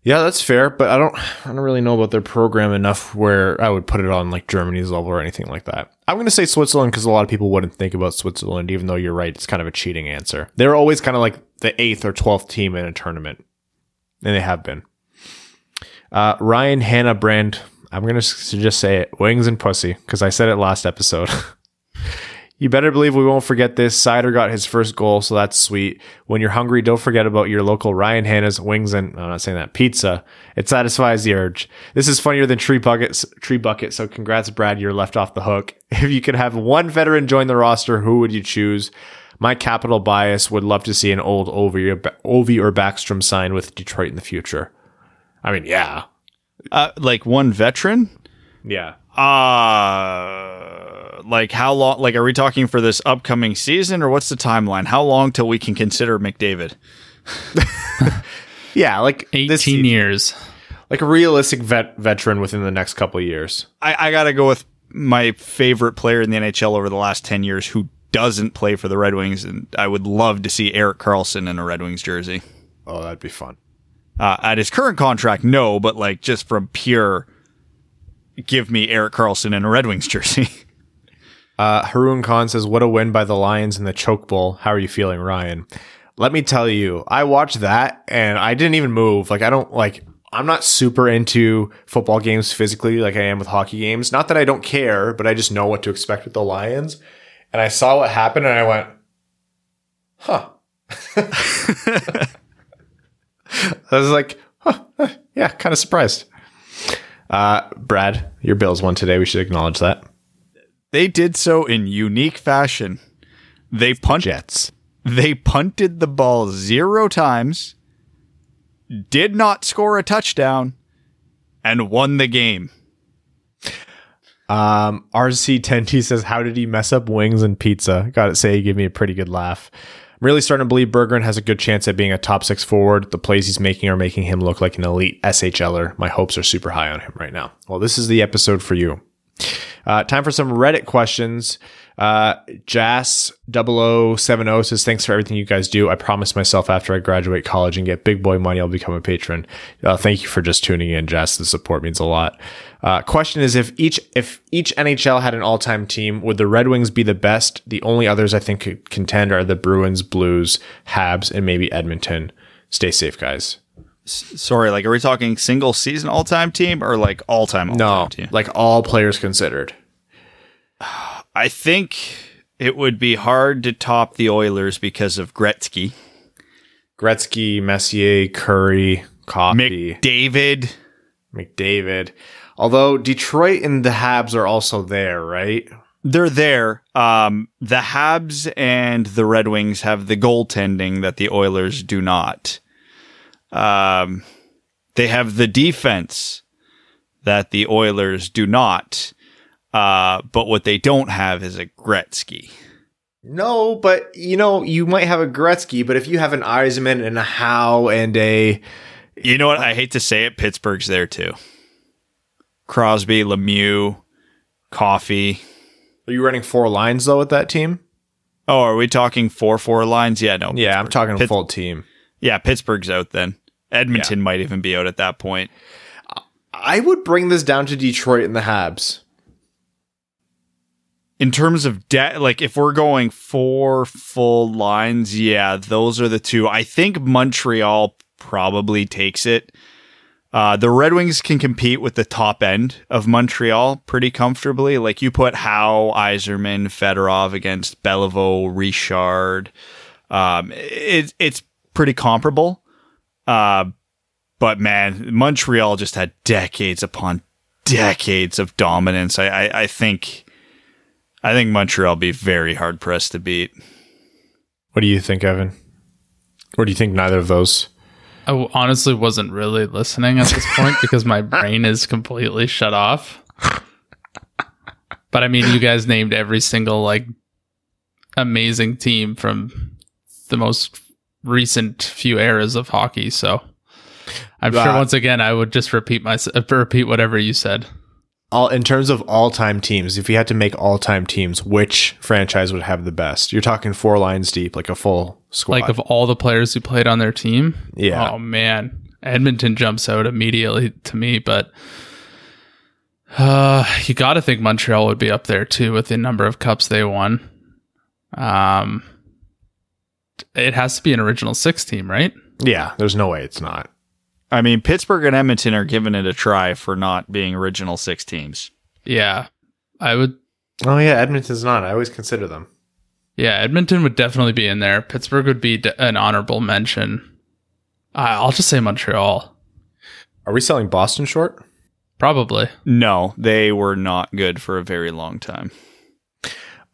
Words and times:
Yeah, 0.04 0.24
that's 0.24 0.42
fair, 0.42 0.70
but 0.70 0.90
I 0.90 0.98
don't 0.98 1.14
I 1.46 1.48
don't 1.48 1.60
really 1.60 1.82
know 1.82 1.96
about 1.96 2.12
their 2.12 2.22
program 2.22 2.72
enough 2.72 3.14
where 3.14 3.60
I 3.60 3.68
would 3.68 3.86
put 3.86 4.00
it 4.00 4.10
on 4.10 4.32
like 4.32 4.48
Germany's 4.48 4.90
level 4.90 5.10
or 5.10 5.20
anything 5.20 5.48
like 5.48 5.66
that. 5.66 5.92
I'm 6.08 6.16
going 6.16 6.26
to 6.28 6.32
say 6.32 6.46
Switzerland 6.46 6.94
because 6.94 7.04
a 7.04 7.12
lot 7.12 7.24
of 7.24 7.30
people 7.30 7.52
wouldn't 7.52 7.76
think 7.76 7.94
about 7.94 8.14
Switzerland, 8.14 8.72
even 8.72 8.88
though 8.88 8.96
you're 8.96 9.12
right, 9.12 9.36
it's 9.36 9.46
kind 9.46 9.62
of 9.62 9.68
a 9.68 9.72
cheating 9.72 10.08
answer. 10.08 10.48
They're 10.56 10.76
always 10.76 11.02
kind 11.02 11.18
of 11.18 11.22
like 11.22 11.36
the 11.60 11.80
eighth 11.82 12.06
or 12.06 12.14
twelfth 12.14 12.48
team 12.48 12.74
in 12.76 12.86
a 12.86 12.94
tournament, 12.94 13.44
and 14.24 14.34
they 14.34 14.40
have 14.40 14.64
been. 14.64 14.84
Uh, 16.12 16.36
Ryan 16.40 16.82
Hanna 16.82 17.14
Brand, 17.16 17.60
I'm 17.92 18.04
to 18.06 18.22
just 18.22 18.80
say 18.80 18.98
it: 18.98 19.20
wings 19.20 19.48
and 19.48 19.60
pussy, 19.60 19.94
because 19.94 20.22
I 20.22 20.30
said 20.30 20.50
it 20.50 20.56
last 20.56 20.86
episode. 20.86 21.30
You 22.60 22.70
better 22.70 22.92
believe 22.92 23.14
we 23.14 23.24
won't 23.24 23.44
forget 23.44 23.76
this. 23.76 23.96
Seider 24.04 24.34
got 24.34 24.50
his 24.50 24.66
first 24.66 24.96
goal, 24.96 25.22
so 25.22 25.36
that's 25.36 25.60
sweet. 25.60 26.02
When 26.26 26.42
you're 26.42 26.50
hungry, 26.50 26.82
don't 26.82 27.00
forget 27.00 27.28
about 27.28 27.50
your 27.50 27.62
local 27.62 27.94
Ryan 27.94 28.26
Hanna's 28.26 28.60
wings 28.60 28.96
and 28.96 29.10
I'm 29.10 29.30
not 29.30 29.42
saying 29.42 29.58
that 29.58 29.74
pizza. 29.74 30.24
It 30.56 30.68
satisfies 30.68 31.24
the 31.24 31.36
urge. 31.36 31.70
This 31.94 32.08
is 32.08 32.20
funnier 32.20 32.48
than 32.48 32.58
tree 32.58 32.80
buckets, 32.80 33.26
tree 33.42 33.58
bucket. 33.58 33.94
So 33.94 34.08
congrats, 34.08 34.50
Brad. 34.50 34.82
You're 34.82 34.94
left 34.94 35.16
off 35.16 35.34
the 35.34 35.44
hook. 35.44 35.76
If 35.90 36.12
you 36.12 36.20
could 36.20 36.36
have 36.36 36.54
one 36.54 36.90
veteran 36.90 37.28
join 37.28 37.48
the 37.48 37.56
roster, 37.56 38.02
who 38.02 38.20
would 38.20 38.34
you 38.34 38.44
choose? 38.44 38.92
My 39.40 39.56
capital 39.56 40.00
bias 40.00 40.52
would 40.52 40.64
love 40.64 40.84
to 40.84 40.94
see 40.94 41.12
an 41.12 41.20
old 41.20 41.48
Ovi 41.48 41.94
or, 41.94 41.98
Ovi 42.26 42.62
or 42.62 42.74
Backstrom 42.74 43.24
sign 43.24 43.54
with 43.54 43.74
Detroit 43.74 44.10
in 44.10 44.16
the 44.16 44.22
future. 44.22 44.74
I 45.48 45.52
mean, 45.54 45.66
yeah, 45.66 46.04
Uh, 46.72 46.92
like 46.98 47.26
one 47.26 47.52
veteran? 47.54 48.10
yeah. 48.64 48.96
Uh, 49.18 51.22
like 51.26 51.52
how 51.52 51.74
long? 51.74 52.00
Like, 52.00 52.16
are 52.16 52.24
we 52.24 52.34
talking 52.34 52.68
for 52.68 52.82
this 52.82 53.02
upcoming 53.06 53.56
season, 53.56 54.02
or 54.04 54.10
what's 54.10 54.30
the 54.30 54.36
timeline? 54.36 54.86
How 54.86 55.02
long 55.04 55.32
till 55.32 55.48
we 55.48 55.58
can 55.60 55.74
consider 55.76 56.20
McDavid? 56.20 56.74
Yeah, 58.74 59.00
like 59.00 59.28
18 59.34 59.48
this, 59.48 59.66
years. 59.68 60.36
like 60.92 61.02
a 61.02 61.06
realistic 61.06 61.62
vet 61.62 61.98
veteran 61.98 62.40
within 62.40 62.62
the 62.62 62.70
next 62.70 62.94
couple 62.94 63.20
of 63.20 63.26
years. 63.26 63.66
I, 63.82 64.10
I 64.10 64.12
got 64.12 64.26
to 64.26 64.34
go 64.34 64.48
with 64.48 64.66
my 64.90 65.32
favorite 65.32 65.94
player 65.94 66.22
in 66.22 66.30
the 66.30 66.38
NHL 66.38 66.78
over 66.78 66.88
the 66.88 66.96
last 66.96 67.26
ten 67.26 67.44
years 67.44 67.66
who 67.66 67.90
doesn't 68.12 68.52
play 68.52 68.76
for 68.76 68.88
the 68.88 68.98
Red 68.98 69.16
Wings, 69.16 69.44
and 69.44 69.66
I 69.80 69.88
would 69.88 70.06
love 70.06 70.44
to 70.44 70.50
see 70.50 70.72
Erik 70.76 71.00
Karlsson 71.00 71.50
in 71.50 71.58
a 71.58 71.64
Red 71.64 71.82
Wings 71.82 72.04
jersey. 72.04 72.44
Oh, 72.86 73.02
that'd 73.02 73.20
be 73.20 73.30
fun. 73.30 73.58
Uh, 74.20 74.38
at 74.42 74.58
his 74.58 74.70
current 74.70 74.98
contract, 74.98 75.44
no, 75.44 75.80
but 75.80 75.96
like 75.96 76.22
just 76.22 76.48
from 76.48 76.68
pure, 76.70 77.28
give 78.46 78.72
me 78.72 78.90
Erik 78.90 79.14
Karlsson 79.14 79.56
in 79.56 79.64
a 79.64 79.70
Red 79.70 79.86
Wings 79.86 80.08
jersey. 80.08 80.50
Uh, 81.60 81.84
Haroon 81.88 82.22
Khan 82.22 82.48
says, 82.48 82.68
"What 82.68 82.84
a 82.84 82.88
win 82.88 83.12
by 83.12 83.24
the 83.24 83.36
Lions 83.36 83.80
in 83.80 83.84
the 83.84 83.92
choke 83.92 84.28
bowl. 84.28 84.54
How 84.62 84.70
are 84.70 84.78
you 84.78 84.88
feeling, 84.88 85.20
Ryan?" 85.20 85.66
Let 86.16 86.32
me 86.32 86.44
tell 86.44 86.70
you, 86.70 87.04
I 87.08 87.24
watched 87.24 87.62
that 87.62 88.04
and 88.08 88.38
I 88.38 88.54
didn't 88.54 88.76
even 88.76 88.92
move. 88.92 89.32
Like 89.32 89.42
I 89.42 89.50
don't 89.50 89.74
like 89.74 90.04
I'm 90.32 90.46
not 90.46 90.64
super 90.64 91.08
into 91.10 91.72
football 91.86 92.20
games 92.20 92.54
physically 92.54 92.98
like 92.98 93.16
I 93.16 93.24
am 93.24 93.40
with 93.40 93.48
hockey 93.48 93.80
games. 93.80 94.12
Not 94.12 94.28
that 94.28 94.38
I 94.38 94.46
don't 94.46 94.64
care, 94.64 95.14
but 95.14 95.26
I 95.26 95.34
just 95.34 95.52
know 95.52 95.66
what 95.66 95.82
to 95.84 95.90
expect 95.90 96.26
with 96.26 96.34
the 96.34 96.44
Lions. 96.44 96.98
And 97.54 97.62
I 97.62 97.70
saw 97.70 97.98
what 97.98 98.10
happened 98.10 98.46
and 98.46 98.60
I 98.60 98.68
went, 98.68 98.88
huh. 100.18 100.50
I 103.92 104.00
was 104.00 104.10
like, 104.10 104.40
huh, 104.60 104.84
yeah, 105.36 105.50
kind 105.50 105.74
of 105.74 105.80
surprised. 105.80 106.26
Uh, 107.30 107.62
Brad, 107.76 108.32
your 108.42 108.56
Bills 108.56 108.82
won 108.82 108.96
today. 108.96 109.18
We 109.18 109.26
should 109.26 109.42
acknowledge 109.42 109.80
that. 109.80 110.04
They 110.92 111.08
did 111.08 111.36
so 111.36 111.66
in 111.66 111.88
unique 111.88 112.38
fashion. 112.38 113.00
They 113.72 113.94
punt 113.94 114.24
Jets. 114.24 114.72
they 115.04 115.34
punted 115.34 116.00
the 116.00 116.08
ball 116.08 116.50
zero 116.50 117.08
times, 117.08 117.76
did 119.10 119.36
not 119.36 119.66
score 119.66 119.98
a 119.98 120.04
touchdown, 120.04 120.74
and 121.64 121.90
won 121.90 122.18
the 122.18 122.28
game. 122.28 122.70
Um, 124.50 125.06
RC10T 125.14 126.04
says, 126.04 126.24
How 126.24 126.42
did 126.42 126.56
he 126.56 126.66
mess 126.66 126.94
up 126.94 127.10
wings 127.10 127.44
and 127.44 127.60
pizza? 127.60 128.10
Gotta 128.14 128.36
say, 128.36 128.56
he 128.56 128.62
gave 128.62 128.78
me 128.78 128.86
a 128.86 128.90
pretty 128.90 129.14
good 129.14 129.30
laugh. 129.30 129.70
I'm 130.20 130.26
really 130.26 130.42
starting 130.42 130.66
to 130.66 130.68
believe 130.68 130.88
Berggren 130.88 131.22
has 131.22 131.38
a 131.38 131.42
good 131.42 131.60
chance 131.60 131.88
at 131.88 131.96
being 131.96 132.12
a 132.12 132.18
top 132.18 132.44
six 132.44 132.64
forward. 132.64 133.12
The 133.12 133.20
plays 133.20 133.46
he's 133.46 133.60
making 133.60 133.88
are 133.90 133.96
making 133.96 134.24
him 134.24 134.40
look 134.40 134.62
like 134.62 134.76
an 134.80 134.84
elite 134.84 135.22
SHLer. 135.22 135.96
My 136.00 136.08
hopes 136.08 136.40
are 136.40 136.44
super 136.44 136.72
high 136.72 136.90
on 136.90 137.02
him 137.02 137.14
right 137.20 137.32
now. 137.32 137.52
Well, 137.68 137.78
this 137.78 138.00
is 138.00 138.08
the 138.08 138.24
episode 138.24 138.64
for 138.64 138.74
you. 138.74 139.00
Uh, 139.86 140.04
time 140.04 140.24
for 140.24 140.32
some 140.32 140.52
Reddit 140.52 140.86
questions. 140.86 141.60
Uh, 141.98 142.36
Jas0070 142.68 144.66
says, 144.66 144.84
Thanks 144.86 145.06
for 145.06 145.14
everything 145.14 145.36
you 145.36 145.46
guys 145.46 145.68
do. 145.68 145.90
I 145.90 145.96
promise 145.96 146.36
myself 146.36 146.70
after 146.70 146.94
I 146.94 147.00
graduate 147.00 147.44
college 147.44 147.76
and 147.78 147.86
get 147.86 148.04
big 148.04 148.22
boy 148.22 148.38
money, 148.38 148.60
I'll 148.60 148.68
become 148.68 148.94
a 148.94 149.02
patron. 149.02 149.48
Uh, 149.84 149.98
thank 149.98 150.22
you 150.22 150.28
for 150.28 150.42
just 150.42 150.64
tuning 150.64 150.92
in, 150.92 151.08
Jas. 151.08 151.38
The 151.38 151.46
support 151.46 151.82
means 151.82 152.00
a 152.00 152.06
lot. 152.06 152.40
Uh, 152.84 153.02
question 153.02 153.42
is 153.42 153.56
if 153.56 153.72
each 153.78 154.00
if 154.16 154.40
each 154.52 154.72
NHL 154.78 155.22
had 155.22 155.34
an 155.34 155.42
all 155.42 155.58
time 155.58 155.88
team, 155.88 156.22
would 156.22 156.38
the 156.38 156.46
Red 156.46 156.68
Wings 156.68 156.92
be 156.92 157.02
the 157.02 157.16
best? 157.16 157.62
The 157.66 157.82
only 157.82 158.08
others 158.08 158.34
I 158.34 158.40
think 158.40 158.62
could 158.62 158.90
contend 158.92 159.32
are 159.32 159.44
the 159.44 159.56
Bruins, 159.56 160.04
Blues, 160.04 160.60
Habs, 160.90 161.32
and 161.32 161.46
maybe 161.46 161.72
Edmonton. 161.72 162.32
Stay 162.70 162.92
safe, 162.92 163.18
guys. 163.18 163.58
Sorry, 164.06 164.70
like 164.70 164.86
are 164.86 164.92
we 164.92 165.00
talking 165.00 165.36
single 165.36 165.74
season 165.74 166.10
all 166.10 166.24
time 166.24 166.52
team 166.52 166.84
or 166.84 166.96
like 166.96 167.24
all 167.28 167.48
time 167.48 167.72
all 167.72 167.76
No, 167.76 167.86
time 168.04 168.10
team? 168.10 168.28
like 168.32 168.48
all 168.54 168.84
players 168.84 169.18
considered. 169.18 169.74
I 171.38 171.50
think 171.50 172.16
it 172.58 172.76
would 172.76 172.98
be 172.98 173.14
hard 173.14 173.62
to 173.62 173.72
top 173.72 174.16
the 174.16 174.28
Oilers 174.28 174.80
because 174.80 175.20
of 175.20 175.36
Gretzky, 175.36 175.94
Gretzky, 176.98 177.62
Messier, 177.62 178.28
Kurri, 178.28 179.06
Coffey, 179.28 179.94
McDavid. 179.94 180.74
McDavid. 181.32 182.10
Although 182.58 182.98
Detroit 182.98 183.62
and 183.62 183.86
the 183.86 183.92
Habs 183.92 184.34
are 184.34 184.48
also 184.48 184.82
there, 184.82 185.24
right? 185.24 185.70
They're 186.04 186.28
there. 186.28 186.82
Um, 186.96 187.50
the 187.62 187.82
Habs 187.82 188.52
and 188.58 189.06
the 189.06 189.26
Red 189.26 189.48
Wings 189.48 189.82
have 189.82 190.08
the 190.08 190.18
goaltending 190.18 191.04
that 191.04 191.18
the 191.18 191.30
Oilers 191.30 191.84
do 191.84 192.02
not. 192.02 192.60
Um, 193.52 194.24
they 194.96 195.08
have 195.08 195.36
the 195.36 195.48
defense 195.48 196.42
that 197.26 197.52
the 197.52 197.68
Oilers 197.68 198.28
do 198.28 198.48
not. 198.48 199.14
Uh, 199.74 200.22
but 200.32 200.48
what 200.48 200.64
they 200.64 200.78
don't 200.78 201.10
have 201.10 201.44
is 201.44 201.58
a 201.58 201.66
Gretzky. 201.66 202.52
No, 203.24 203.76
but 203.76 204.16
you 204.16 204.38
know, 204.38 204.64
you 204.64 204.86
might 204.86 205.06
have 205.08 205.20
a 205.20 205.28
Gretzky, 205.28 205.86
but 205.86 205.96
if 205.98 206.08
you 206.08 206.18
have 206.20 206.34
an 206.34 206.42
Yzerman 206.42 207.06
and 207.06 207.18
a 207.18 207.24
Howe 207.24 207.90
and 207.90 208.16
a 208.16 208.62
You 209.16 209.38
know 209.38 209.48
what? 209.48 209.60
I 209.60 209.74
hate 209.74 209.92
to 209.92 210.00
say 210.00 210.26
it. 210.26 210.38
Pittsburgh's 210.38 210.88
there 210.88 211.08
too. 211.08 211.34
Crosby, 212.68 213.24
Lemieux, 213.24 214.02
Coffey. 214.72 215.42
are 216.08 216.14
you 216.14 216.24
running 216.24 216.42
four 216.42 216.70
lines 216.70 217.06
though 217.06 217.18
with 217.18 217.30
that 217.30 217.50
team? 217.50 217.80
Oh, 218.48 218.62
are 218.62 218.76
we 218.76 218.88
talking 218.88 219.30
four 219.30 219.58
four 219.58 219.86
lines? 219.86 220.22
Yeah, 220.22 220.38
no. 220.38 220.54
Yeah, 220.56 220.80
I'm 220.80 220.86
Pittsburgh. 220.86 220.92
talking 220.92 221.18
Pitt- 221.18 221.28
full 221.30 221.46
team. 221.46 221.84
Yeah, 222.22 222.38
Pittsburgh's 222.38 222.90
out 222.90 223.12
then. 223.12 223.36
Edmonton 223.72 224.22
might 224.22 224.40
even 224.40 224.62
be 224.62 224.76
out 224.76 224.88
at 224.88 224.98
that 224.98 225.20
point. 225.20 225.52
I 226.54 226.80
would 226.80 227.04
bring 227.04 227.28
this 227.30 227.44
down 227.44 227.66
to 227.68 227.76
Detroit 227.76 228.24
and 228.24 228.36
the 228.36 228.40
Habs. 228.42 229.02
In 231.20 231.32
terms 231.32 231.66
of 231.66 231.90
debt, 231.90 232.22
like 232.22 232.42
if 232.42 232.56
we're 232.56 232.74
going 232.74 233.10
four 233.10 233.86
full 233.86 234.52
lines, 234.52 235.20
yeah, 235.20 235.58
those 235.58 236.00
are 236.00 236.08
the 236.08 236.20
two. 236.20 236.48
I 236.48 236.64
think 236.64 237.02
Montreal 237.02 237.96
probably 238.18 238.86
takes 238.86 239.26
it. 239.26 239.52
Uh, 240.34 240.58
the 240.58 240.70
Red 240.70 240.94
Wings 240.94 241.22
can 241.22 241.40
compete 241.40 241.82
with 241.82 241.96
the 241.96 242.06
top 242.06 242.44
end 242.44 242.76
of 242.90 243.08
Montreal 243.08 243.78
pretty 243.88 244.12
comfortably. 244.12 244.78
Like 244.78 245.02
you 245.02 245.10
put 245.10 245.34
Howe, 245.34 245.94
Yzerman, 245.96 246.66
Fedorov 246.66 247.34
against 247.34 247.82
Beliveau, 247.82 248.52
Richard. 248.54 249.52
Um, 250.12 250.52
it, 250.54 251.14
it's 251.18 251.42
pretty 251.74 251.94
comparable. 251.94 252.62
Uh, 253.26 253.66
but 254.38 254.60
man, 254.60 255.14
Montreal 255.14 255.78
just 255.78 255.96
had 255.96 256.12
decades 256.24 256.84
upon 256.84 257.24
decades 257.64 258.38
of 258.38 258.56
dominance. 258.58 259.18
I, 259.18 259.28
I, 259.28 259.62
I 259.62 259.68
think, 259.68 260.26
I 261.24 261.34
think 261.34 261.50
Montreal 261.50 261.96
be 261.96 262.12
very 262.12 262.54
hard 262.54 262.80
pressed 262.80 263.12
to 263.14 263.20
beat. 263.20 263.52
What 264.74 264.82
do 264.82 264.88
you 264.88 265.00
think, 265.00 265.24
Evan? 265.24 265.54
Or 266.58 266.66
do 266.66 266.72
you 266.72 266.76
think 266.76 266.94
neither 266.94 267.18
of 267.18 267.28
those? 267.28 267.70
I 268.28 268.50
honestly 268.54 268.94
wasn't 268.94 269.32
really 269.32 269.66
listening 269.66 270.20
at 270.20 270.28
this 270.28 270.46
point 270.56 270.76
because 270.82 271.06
my 271.06 271.22
brain 271.22 271.66
is 271.66 271.86
completely 271.86 272.46
shut 272.48 272.74
off. 272.74 273.24
But 275.12 275.24
I 275.24 275.30
mean, 275.30 275.52
you 275.54 275.60
guys 275.60 275.88
named 275.88 276.14
every 276.14 276.42
single 276.42 276.84
like 276.84 277.08
amazing 278.18 278.78
team 278.78 279.16
from 279.16 279.78
the 280.30 280.38
most 280.38 280.82
recent 281.24 281.82
few 281.82 282.20
eras 282.20 282.56
of 282.56 282.70
hockey. 282.70 283.10
So 283.10 283.42
I'm 284.42 284.52
sure 284.52 284.62
Uh, 284.62 284.78
once 284.78 284.94
again 284.94 285.22
I 285.22 285.34
would 285.34 285.52
just 285.54 285.72
repeat 285.74 286.04
my 286.04 286.18
repeat 286.52 286.84
whatever 286.84 287.18
you 287.18 287.34
said. 287.34 287.66
All 288.30 288.50
in 288.50 288.62
terms 288.64 288.90
of 288.90 289.02
all-time 289.04 289.62
teams, 289.62 289.98
if 289.98 290.10
you 290.10 290.18
had 290.18 290.28
to 290.28 290.34
make 290.34 290.54
all-time 290.60 291.06
teams, 291.06 291.46
which 291.46 291.96
franchise 292.02 292.52
would 292.52 292.64
have 292.64 292.84
the 292.84 292.92
best? 292.92 293.32
You're 293.32 293.42
talking 293.42 293.72
four 293.72 293.98
lines 293.98 294.32
deep, 294.32 294.56
like 294.56 294.68
a 294.68 294.76
full 294.76 295.22
squad. 295.30 295.62
Like 295.62 295.70
of 295.70 295.80
all 295.80 296.06
the 296.06 296.16
players 296.16 296.54
who 296.54 296.60
played 296.60 296.88
on 296.88 297.00
their 297.00 297.14
team, 297.14 297.56
Yeah. 297.76 298.12
Oh 298.12 298.20
man, 298.20 298.90
Edmonton 299.02 299.56
jumps 299.56 299.88
out 299.88 300.06
immediately 300.06 300.72
to 300.72 300.98
me, 300.98 301.20
but 301.20 301.52
uh, 303.18 303.64
you 303.86 303.94
got 303.96 304.16
to 304.16 304.22
think 304.22 304.42
Montreal 304.42 304.86
would 304.88 304.98
be 305.00 305.10
up 305.10 305.28
there 305.28 305.46
too 305.46 305.72
with 305.72 305.88
the 305.88 305.98
number 305.98 306.26
of 306.26 306.40
cups 306.40 306.68
they 306.68 306.84
won. 306.84 307.30
Um, 308.14 308.84
it 310.36 310.54
has 310.54 310.76
to 310.78 310.84
be 310.84 310.92
an 310.94 311.00
original 311.00 311.34
six 311.34 311.64
team, 311.64 311.90
right? 311.90 312.14
yeah, 312.44 312.74
there's 312.78 312.96
no 312.96 313.08
way 313.08 313.24
it's 313.24 313.42
not. 313.42 313.72
I 314.32 314.42
mean, 314.42 314.62
Pittsburgh 314.62 315.06
and 315.06 315.16
Edmonton 315.16 315.54
are 315.54 315.64
giving 315.66 315.96
it 315.96 316.06
a 316.06 316.14
try 316.14 316.54
for 316.54 316.76
not 316.76 317.12
being 317.12 317.34
original 317.36 317.78
six 317.78 318.04
teams. 318.04 318.52
Yeah, 318.84 319.28
I 319.80 319.96
would. 319.96 320.18
Oh 320.66 320.78
yeah, 320.78 320.96
Edmonton's 321.00 321.44
not. 321.44 321.64
I 321.64 321.72
always 321.72 321.90
consider 321.90 322.28
them. 322.28 322.48
Yeah, 323.16 323.36
Edmonton 323.40 323.84
would 323.84 323.96
definitely 323.96 324.34
be 324.34 324.48
in 324.48 324.60
there. 324.60 324.82
Pittsburgh 324.82 325.26
would 325.28 325.42
be 325.42 325.58
d- 325.58 325.72
an 325.80 325.98
honorable 325.98 326.42
mention. 326.42 327.18
I 327.96 328.14
I'll 328.16 328.32
just 328.32 328.50
say 328.50 328.60
Montreal, 328.60 329.36
Are 330.26 330.34
we 330.34 330.42
selling 330.42 330.68
Boston 330.68 331.06
short? 331.06 331.44
probably. 332.00 332.48
No, 332.64 333.16
they 333.18 333.52
were 333.52 333.76
not 333.76 334.12
good 334.16 334.40
for 334.42 334.58
a 334.60 334.64
very 334.64 334.92
long 334.92 335.18
time. 335.20 335.50